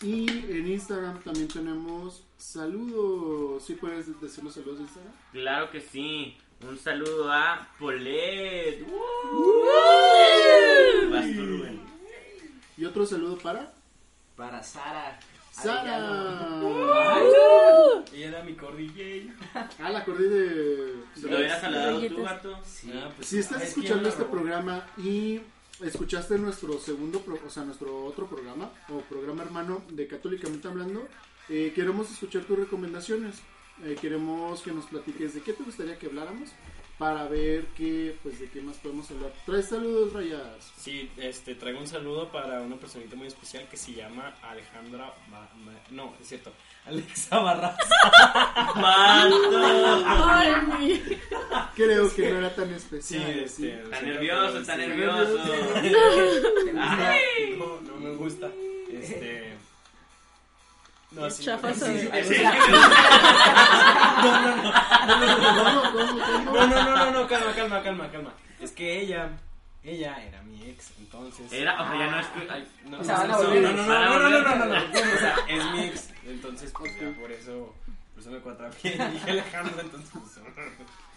Y 0.00 0.28
en 0.28 0.68
Instagram 0.68 1.20
también 1.22 1.48
tenemos 1.48 2.22
saludos. 2.36 3.64
¿Sí 3.64 3.74
puedes 3.74 4.20
decir 4.20 4.44
los 4.44 4.54
saludos 4.54 4.78
de 4.78 4.84
Instagram? 4.84 5.12
Claro 5.32 5.70
que 5.70 5.80
sí. 5.80 6.36
Un 6.68 6.78
saludo 6.78 7.30
a 7.32 7.68
Polet. 7.78 8.84
Y 12.76 12.84
otro 12.84 13.06
saludo 13.06 13.38
para 13.38 13.72
Para 14.36 14.62
Sara. 14.62 15.18
Sara. 15.50 16.60
Ella 18.12 18.28
era 18.28 18.44
mi 18.44 18.54
cordillera. 18.54 19.34
Ah, 19.80 19.90
la 19.90 19.98
acordé 20.00 20.28
de... 20.28 20.94
¿Lo 21.22 21.36
hubieras 21.36 21.60
saludado 21.60 22.00
tú. 22.06 22.18
Marto? 22.18 22.58
Sí. 22.64 22.92
Ah, 22.94 23.10
pues, 23.16 23.28
Si 23.28 23.38
estás 23.40 23.62
escuchando 23.62 24.08
este 24.08 24.24
programa 24.24 24.86
y 24.96 25.40
escuchaste 25.82 26.38
nuestro 26.38 26.78
segundo, 26.78 27.20
pro- 27.20 27.38
o 27.46 27.50
sea, 27.50 27.64
nuestro 27.64 28.04
otro 28.04 28.26
programa, 28.26 28.70
o 28.88 29.00
programa 29.02 29.42
hermano 29.42 29.82
de 29.92 30.06
Católicamente 30.06 30.68
Hablando, 30.68 31.06
eh, 31.48 31.72
queremos 31.74 32.10
escuchar 32.10 32.44
tus 32.44 32.58
recomendaciones. 32.58 33.36
Eh, 33.84 33.96
queremos 34.00 34.60
que 34.62 34.72
nos 34.72 34.86
platiques 34.86 35.34
de 35.34 35.40
qué 35.40 35.52
te 35.52 35.62
gustaría 35.62 35.96
que 35.98 36.06
habláramos 36.06 36.50
para 36.98 37.28
ver 37.28 37.66
qué, 37.76 38.16
pues, 38.22 38.40
de 38.40 38.48
qué 38.50 38.60
más 38.60 38.76
podemos 38.78 39.08
hablar. 39.12 39.32
Traes 39.46 39.68
saludos, 39.68 40.12
Rayas. 40.12 40.72
Sí, 40.76 41.08
este, 41.16 41.54
traigo 41.54 41.78
un 41.78 41.86
saludo 41.86 42.30
para 42.32 42.60
una 42.60 42.76
personita 42.76 43.14
muy 43.14 43.28
especial 43.28 43.68
que 43.70 43.76
se 43.76 43.92
llama 43.92 44.34
Alejandra. 44.42 45.14
Ba- 45.30 45.48
Ma- 45.58 45.72
no, 45.90 46.14
es 46.20 46.26
cierto. 46.28 46.52
Alexa 46.86 47.38
Barraza. 47.38 47.78
Ay, 48.74 50.52
mi- 50.78 51.02
Creo 51.76 52.12
que 52.14 52.30
no 52.32 52.38
era 52.38 52.54
tan 52.54 52.68
Sí, 52.68 52.74
especial. 52.74 53.30
este. 53.38 53.48
sí. 53.48 53.68
Está 53.68 54.00
sí, 54.00 54.06
nervioso, 54.06 54.58
está 54.58 54.74
sí. 54.74 54.80
nervioso. 54.80 55.38
Ay, 56.80 57.56
no, 57.58 57.80
no 57.82 57.96
me 58.00 58.10
gusta. 58.16 58.50
Este. 58.90 59.54
No, 61.10 61.30
sí. 61.30 61.44
Chafa 61.44 61.72
sí, 61.72 61.80
sí, 61.80 62.08
sí. 62.24 62.42
¿Cómo, 64.18 65.82
cómo, 65.92 66.20
cómo? 66.20 66.52
No, 66.52 66.66
no, 66.66 66.82
no, 66.84 66.96
no, 66.96 67.10
no, 67.12 67.26
calma, 67.28 67.52
calma, 67.54 67.82
calma, 67.82 68.10
calma. 68.10 68.32
Es 68.60 68.72
que 68.72 69.00
ella, 69.00 69.30
ella 69.82 70.22
era 70.24 70.42
mi 70.42 70.62
ex, 70.68 70.92
entonces. 70.98 71.50
Era, 71.52 71.80
o 71.80 71.86
sea, 71.88 71.98
ya 71.98 72.10
no 72.10 72.20
es 72.20 72.26
que. 72.26 72.88
No, 72.90 72.98
O 73.00 73.04
sea, 73.04 73.14
van 73.18 73.30
a 73.30 73.34
no, 73.34 73.38
volver. 73.44 73.62
no, 73.62 73.72
no, 73.72 73.86
no, 73.86 74.18
no, 74.18 74.18
no, 74.18 74.28
no, 74.40 74.56
no, 74.56 74.66
no, 74.66 74.66
no, 74.66 74.76
o 74.76 75.18
sea, 75.18 75.36
es 75.48 75.64
mi 75.72 75.80
ex, 75.84 76.08
entonces 76.26 76.72
pues 76.76 77.00
ya 77.00 77.10
por 77.18 77.30
eso, 77.32 77.74
por 78.14 78.20
eso 78.22 78.30
me 78.30 78.38
cuatrapié 78.40 78.94
y 78.96 79.12
dije 79.12 79.30
Alejandro, 79.30 79.80
entonces 79.80 80.10
pues, 80.12 80.40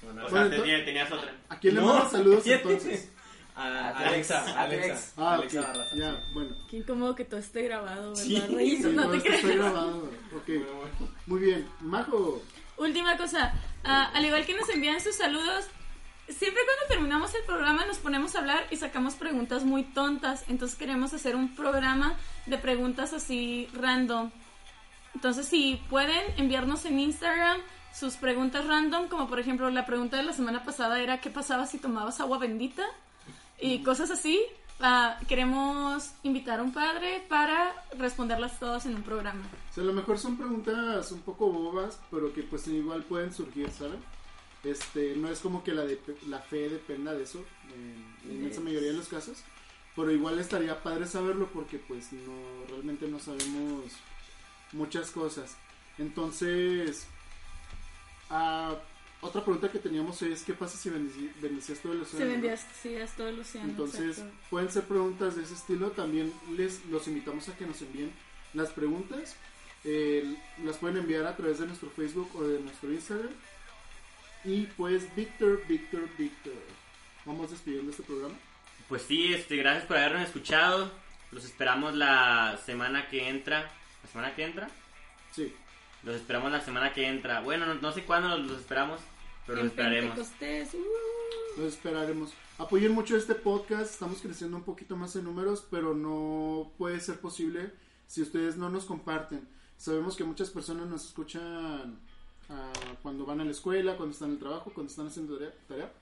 bueno, 0.04 0.26
O 0.26 0.30
sea, 0.30 0.50
tenía- 0.50 0.86
tenías 0.86 1.12
otra. 1.12 1.34
¿A 1.50 1.58
quién 1.60 1.76
le 1.76 1.82
No, 1.82 1.88
mandas 1.88 2.12
saludos 2.12 2.48
entonces? 2.48 3.10
A 3.56 3.90
Alexa, 3.90 4.44
Alexa, 4.62 4.88
ex. 4.94 5.14
Ah, 5.18 5.34
Alexa 5.34 5.60
ok. 5.62 5.68
Barraza, 5.68 5.96
Ya, 5.96 6.12
sí. 6.12 6.18
bueno. 6.34 6.56
Qué 6.70 6.78
incómodo 6.78 7.16
que 7.16 7.26
todo 7.26 7.40
esté 7.40 7.64
grabado, 7.64 8.12
¿verdad, 8.12 8.16
Sí. 8.24 8.36
Sí, 8.38 8.80
No 8.94 9.10
te 9.10 9.22
creas. 9.22 9.44
está 9.44 9.56
grabado. 9.56 9.98
Ok, 10.36 10.48
Bueno, 10.48 10.66
bueno. 10.76 11.12
muy 11.28 11.40
bien. 11.40 11.68
Majo. 11.82 12.42
Última 12.78 13.18
cosa, 13.18 13.54
ah, 13.84 14.10
al 14.14 14.26
igual 14.26 14.46
que 14.46 14.56
nos 14.56 14.68
envían 14.70 15.00
sus 15.02 15.16
saludos, 15.16 15.66
siempre 16.28 16.62
cuando 16.66 16.88
terminamos 16.88 17.36
el 17.36 17.44
programa 17.44 17.86
nos 17.86 17.98
ponemos 17.98 18.36
a 18.36 18.40
hablar 18.40 18.66
y 18.72 18.78
sacamos 18.78 19.16
preguntas 19.16 19.64
muy 19.64 19.84
tontas, 19.84 20.46
entonces 20.48 20.78
queremos 20.78 21.14
hacer 21.14 21.36
un 21.36 21.56
programa 21.56 22.16
de 22.48 22.58
preguntas 22.58 23.14
así 23.14 23.68
random. 23.74 24.32
Entonces 25.14 25.46
si 25.46 25.76
pueden 25.90 26.22
enviarnos 26.38 26.86
en 26.86 27.00
Instagram 27.00 27.60
sus 27.94 28.16
preguntas 28.16 28.66
random, 28.66 29.10
como 29.10 29.28
por 29.28 29.40
ejemplo 29.40 29.70
la 29.70 29.86
pregunta 29.86 30.16
de 30.18 30.24
la 30.24 30.32
semana 30.34 30.64
pasada 30.64 31.02
era 31.02 31.20
¿qué 31.20 31.30
pasaba 31.30 31.68
si 31.68 31.78
tomabas 31.78 32.20
agua 32.22 32.38
bendita? 32.40 32.84
Y 33.62 33.84
cosas 33.84 34.12
así. 34.12 34.42
ah, 34.80 35.20
queremos 35.28 36.12
invitar 36.24 36.60
a 36.60 36.64
un 36.64 36.74
padre 36.74 37.24
para 37.30 37.86
responderlas 37.98 38.60
todas 38.60 38.86
en 38.88 38.96
un 38.96 39.04
programa. 39.04 39.44
O 39.70 39.74
sea, 39.74 39.84
a 39.84 39.88
lo 39.88 39.94
mejor 39.94 40.18
son 40.18 40.38
preguntas 40.38 41.12
un 41.12 41.22
poco 41.22 41.52
bobas, 41.52 42.00
pero 42.10 42.34
que 42.34 42.42
pues 42.42 42.68
igual 42.68 43.04
pueden 43.04 43.32
surgir, 43.32 43.70
¿saben? 43.70 44.00
Este, 44.64 45.16
no 45.16 45.30
es 45.30 45.40
como 45.40 45.64
que 45.64 45.74
la, 45.74 45.84
de, 45.84 46.00
la 46.28 46.40
fe 46.40 46.70
dependa 46.70 47.14
de 47.14 47.24
eso, 47.24 47.44
en 47.74 48.28
la 48.28 48.34
inmensa 48.34 48.62
mayoría 48.62 48.92
de 48.92 48.98
los 48.98 49.08
casos, 49.08 49.38
pero 49.96 50.12
igual 50.12 50.40
estaría 50.40 50.82
padre 50.82 51.08
saberlo 51.08 51.48
porque 51.48 51.78
pues 51.78 52.12
no, 52.14 52.66
realmente 52.70 53.08
no 53.08 53.20
sabemos 53.20 53.92
muchas 54.72 55.12
cosas. 55.12 55.56
Entonces, 55.98 57.08
ah, 58.30 58.76
otra 59.22 59.44
pregunta 59.44 59.70
que 59.70 59.80
teníamos 59.80 60.22
es, 60.24 60.44
¿qué 60.44 60.54
pasa 60.54 60.78
si 60.78 60.90
bendecías 60.90 61.80
todo 61.80 61.94
el 61.94 62.02
océano? 62.02 62.58
Sí, 62.82 62.96
es 62.96 63.12
todo 63.12 63.28
el 63.28 63.40
océano. 63.40 63.70
Entonces, 63.70 64.18
exacto. 64.18 64.34
pueden 64.50 64.72
ser 64.72 64.84
preguntas 64.84 65.36
de 65.36 65.44
ese 65.44 65.54
estilo. 65.54 65.92
También 65.92 66.34
les 66.56 66.84
los 66.86 67.08
invitamos 67.08 67.48
a 67.48 67.56
que 67.56 67.66
nos 67.66 67.82
envíen 67.82 68.12
las 68.54 68.70
preguntas. 68.72 69.36
Eh, 69.84 70.36
las 70.64 70.78
pueden 70.78 70.98
enviar 70.98 71.26
a 71.26 71.36
través 71.36 71.60
de 71.60 71.68
nuestro 71.68 71.90
Facebook 71.92 72.30
o 72.36 72.44
de 72.44 72.60
nuestro 72.60 72.92
Instagram. 72.92 73.32
Y 74.44 74.66
pues, 74.78 75.16
Víctor, 75.16 75.62
Víctor, 75.68 76.10
Víctor. 76.18 76.54
Vamos 77.26 77.52
despidiendo 77.52 77.92
este 77.92 78.04
programa. 78.04 78.36
Pues 78.90 79.04
sí, 79.04 79.34
este, 79.34 79.56
gracias 79.56 79.86
por 79.86 79.98
habernos 79.98 80.24
escuchado. 80.24 80.92
Los 81.32 81.46
esperamos 81.46 81.96
la 81.96 82.60
semana 82.66 83.08
que 83.08 83.30
entra. 83.30 83.72
¿La 84.04 84.10
semana 84.10 84.36
que 84.36 84.44
entra? 84.44 84.70
Sí, 85.32 85.54
Los 86.04 86.16
esperamos 86.16 86.52
la 86.52 86.62
semana 86.62 86.92
que 86.92 87.08
entra. 87.08 87.42
Bueno, 87.42 87.68
no, 87.68 87.76
no 87.76 87.92
sé 87.92 88.04
cuándo 88.04 88.30
los, 88.30 88.48
los 88.48 88.60
esperamos, 88.60 89.00
pero 89.46 89.62
esperaremos. 89.62 90.16
Pentecostés, 90.16 90.74
uh. 90.74 91.62
los 91.62 91.74
esperaremos. 91.74 92.34
Apoyen 92.58 92.92
mucho 92.92 93.18
este 93.18 93.36
podcast. 93.36 93.94
Estamos 93.94 94.22
creciendo 94.22 94.58
un 94.58 94.64
poquito 94.64 94.96
más 94.96 95.16
en 95.16 95.24
números, 95.24 95.66
pero 95.70 95.96
no 95.96 96.72
puede 96.78 97.00
ser 97.00 97.20
posible 97.20 97.72
si 98.08 98.22
ustedes 98.22 98.58
no 98.58 98.70
nos 98.70 98.86
comparten. 98.86 99.48
Sabemos 99.78 100.16
que 100.16 100.24
muchas 100.24 100.50
personas 100.50 100.88
nos 100.88 101.06
escuchan 101.06 102.00
ah, 102.50 102.74
cuando 103.02 103.26
van 103.26 103.42
a 103.42 103.46
la 103.46 103.52
escuela, 103.52 103.98
cuando 103.98 104.14
están 104.14 104.30
en 104.30 104.36
el 104.36 104.40
trabajo, 104.40 104.72
cuando 104.74 104.92
están 104.92 105.08
haciendo 105.08 105.38
tarea, 105.38 105.54
tarea. 105.68 105.94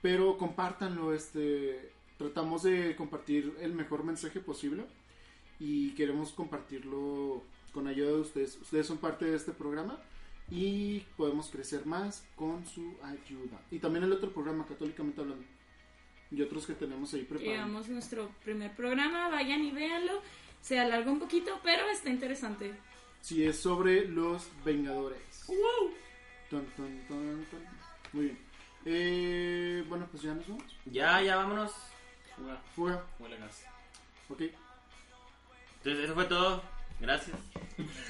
pero 0.00 0.38
compártanlo. 0.38 1.12
Este, 1.12 1.92
tratamos 2.16 2.62
de 2.62 2.96
compartir 2.96 3.54
el 3.60 3.74
mejor 3.74 4.04
mensaje 4.04 4.40
posible 4.40 4.86
y 5.60 5.90
queremos 5.90 6.32
compartirlo 6.32 7.42
con 7.72 7.86
ayuda 7.86 8.12
de 8.12 8.20
ustedes. 8.20 8.58
Ustedes 8.62 8.86
son 8.86 8.98
parte 8.98 9.26
de 9.26 9.36
este 9.36 9.52
programa 9.52 9.98
y 10.50 11.00
podemos 11.16 11.48
crecer 11.50 11.84
más 11.86 12.24
con 12.36 12.64
su 12.66 12.96
ayuda. 13.02 13.60
Y 13.70 13.78
también 13.78 14.04
el 14.04 14.12
otro 14.12 14.32
programa, 14.32 14.66
Católicamente 14.66 15.20
Hablando. 15.20 15.44
Y 16.30 16.42
otros 16.42 16.66
que 16.66 16.74
tenemos 16.74 17.12
ahí 17.14 17.22
preparados. 17.22 17.54
Llegamos 17.54 17.88
a 17.88 17.92
nuestro 17.92 18.30
primer 18.44 18.74
programa, 18.74 19.28
vayan 19.28 19.62
y 19.64 19.70
véanlo. 19.70 20.22
Se 20.60 20.78
alarga 20.78 21.10
un 21.10 21.18
poquito, 21.20 21.58
pero 21.62 21.88
está 21.88 22.10
interesante. 22.10 22.74
Si 23.20 23.44
es 23.44 23.58
sobre 23.58 24.06
los 24.08 24.46
Vengadores. 24.64 25.46
Tan, 26.50 26.64
tan, 26.76 26.98
tan, 27.08 27.46
tan. 27.50 27.78
Muy 28.12 28.24
bien. 28.26 28.38
Eh, 28.84 29.84
bueno, 29.88 30.06
pues 30.10 30.22
ya 30.22 30.34
nos 30.34 30.46
vamos. 30.48 30.64
Ya, 30.86 31.20
ya 31.22 31.36
vámonos. 31.36 31.72
Fuga, 32.36 32.62
Fuga. 32.74 33.04
huele 33.18 33.36
gas. 33.38 33.64
Ok. 34.28 34.42
Entonces, 35.78 36.04
eso 36.04 36.14
fue 36.14 36.24
todo. 36.26 36.62
Gracias. 37.00 37.36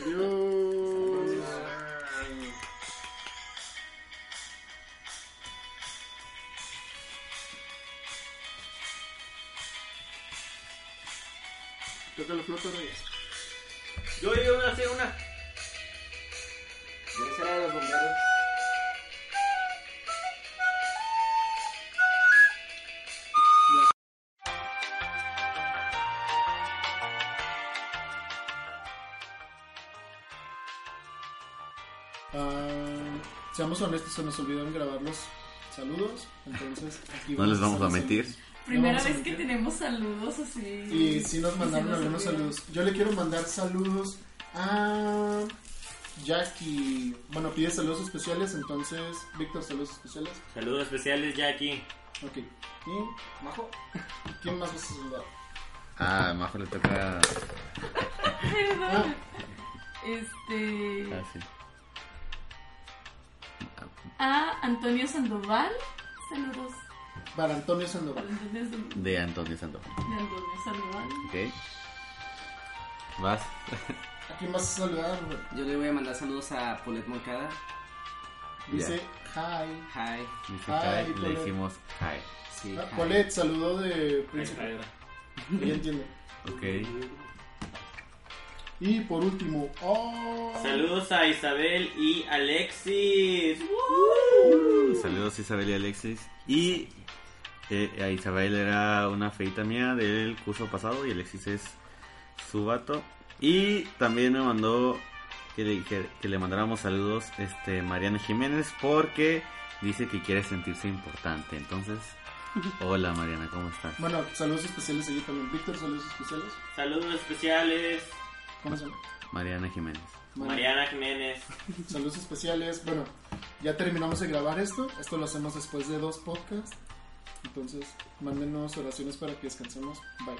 Adiós. 0.00 0.28
Toca 12.16 12.34
la 12.34 12.42
flota. 12.42 12.68
Yo, 14.20 14.34
yo 14.34 14.56
voy 14.56 14.64
a 14.64 14.72
hacer 14.72 14.88
una. 14.88 15.27
Seamos 33.78 33.82
honestos, 33.82 34.12
se 34.12 34.22
nos 34.22 34.38
olvidaron 34.40 34.74
grabar 34.74 35.00
los 35.02 35.16
saludos. 35.74 36.26
Entonces, 36.46 37.00
aquí 37.14 37.34
No 37.34 37.46
les 37.46 37.60
vamos 37.60 37.80
a 37.80 37.88
mentir. 37.88 38.34
Primera 38.66 39.02
vez 39.02 39.18
que 39.18 39.32
tenemos 39.32 39.74
saludos 39.74 40.38
así. 40.40 40.60
Y 40.66 41.20
sí 41.24 41.38
nos 41.38 41.56
mandaron 41.56 41.92
algunos 41.92 42.22
saludos. 42.22 42.62
Yo 42.72 42.82
le 42.82 42.92
quiero 42.92 43.12
mandar 43.12 43.44
saludos 43.44 44.18
a 44.54 45.40
Jackie. 46.24 47.16
Bueno, 47.30 47.50
pide 47.50 47.70
saludos 47.70 48.02
especiales, 48.02 48.54
entonces, 48.54 49.00
Víctor, 49.38 49.62
saludos 49.62 49.90
especiales. 49.92 50.32
Saludos 50.52 50.82
especiales, 50.82 51.36
Jackie. 51.36 51.82
Ok. 52.24 52.36
¿Y 52.36 53.44
Majo? 53.44 53.70
¿Quién 54.42 54.58
más 54.58 54.72
vas 54.72 54.82
a 54.82 54.86
saludar? 54.86 55.22
Ah, 55.98 56.30
a 56.30 56.34
Majo 56.34 56.58
le 56.58 56.66
toca. 56.66 57.20
Perdón. 58.52 59.14
Este. 60.04 61.14
Ah, 61.14 61.22
sí. 61.32 61.38
A 64.18 64.58
Antonio 64.62 65.06
Sandoval. 65.06 65.70
Saludos. 66.28 66.72
Para 67.36 67.54
Antonio 67.54 67.86
Sandoval. 67.86 68.24
Antonio 68.28 68.64
Sandoval. 68.64 69.02
De 69.02 69.18
Antonio 69.18 69.56
Sandoval. 69.58 69.90
De 69.96 70.14
Antonio 70.14 70.64
Sandoval. 70.64 71.08
Ok. 71.26 71.34
Vas. 73.20 73.42
¿A 73.42 74.38
quién 74.38 74.52
vas 74.52 74.62
a 74.62 74.66
saludar? 74.80 75.18
Yo 75.56 75.64
le 75.64 75.76
voy 75.76 75.88
a 75.88 75.92
mandar 75.92 76.14
saludos 76.14 76.52
a 76.52 76.76
Polet 76.84 77.06
Moncada. 77.06 77.48
Dice 78.72 78.96
hi. 79.34 79.70
Hi. 79.94 80.26
Dice 80.52 80.72
hi, 80.72 81.06
le 81.08 81.14
Polet. 81.14 81.38
dijimos 81.38 81.72
hi. 82.00 82.20
Sí, 82.54 82.76
Ah, 82.78 82.84
hi. 82.92 82.96
Paulette, 82.96 83.30
saludo 83.30 83.78
de 83.78 84.26
Príncipe. 84.32 84.60
Ahí 84.62 84.78
Ya 85.68 85.74
entiendo. 85.74 86.04
Ok. 86.48 86.62
Y 88.80 89.00
por 89.00 89.24
último, 89.24 89.68
oh, 89.82 90.52
Saludos 90.62 91.10
a 91.10 91.26
Isabel 91.26 91.90
y 91.98 92.24
Alexis. 92.30 93.58
Saludos 95.02 95.38
Isabel 95.38 95.68
y 95.68 95.72
Alexis. 95.72 96.20
Y 96.46 96.88
eh, 97.70 97.90
a 98.00 98.08
Isabel 98.10 98.54
era 98.54 99.08
una 99.08 99.30
feita 99.30 99.64
mía 99.64 99.94
del 99.94 100.36
curso 100.44 100.66
pasado 100.66 101.06
y 101.06 101.10
Alexis 101.10 101.46
es 101.48 101.62
su 102.50 102.66
vato. 102.66 103.02
Y 103.40 103.82
también 103.98 104.32
me 104.32 104.40
mandó 104.40 104.98
que 105.56 105.64
le, 105.64 105.82
que, 105.82 106.06
que 106.20 106.28
le 106.28 106.38
mandáramos 106.38 106.80
saludos 106.80 107.24
este 107.38 107.82
Mariana 107.82 108.20
Jiménez 108.20 108.72
porque 108.80 109.42
dice 109.82 110.06
que 110.06 110.22
quiere 110.22 110.44
sentirse 110.44 110.86
importante. 110.86 111.56
Entonces, 111.56 111.98
hola 112.80 113.12
Mariana, 113.12 113.48
¿cómo 113.50 113.68
estás? 113.68 113.98
Bueno, 113.98 114.24
saludos 114.34 114.64
especiales 114.64 115.08
allí 115.08 115.20
también. 115.20 115.50
Víctor, 115.50 115.76
saludos 115.76 116.04
especiales. 116.06 116.52
Saludos 116.76 117.14
especiales, 117.14 118.02
¿Cómo 118.62 118.76
se 118.76 118.84
llama? 118.84 118.96
Mariana 119.32 119.68
Jiménez. 119.70 120.02
Mariana 120.34 120.86
Jiménez. 120.86 121.42
Saludos 121.88 122.16
especiales. 122.16 122.84
Bueno, 122.84 123.04
ya 123.62 123.76
terminamos 123.76 124.20
de 124.20 124.28
grabar 124.28 124.58
esto. 124.58 124.86
Esto 125.00 125.16
lo 125.16 125.24
hacemos 125.24 125.54
después 125.54 125.88
de 125.88 125.98
dos 125.98 126.18
podcasts. 126.18 126.76
Entonces, 127.44 127.86
mándenos 128.20 128.76
oraciones 128.76 129.16
para 129.16 129.34
que 129.34 129.48
descansemos. 129.48 129.98
Bye. 130.24 130.36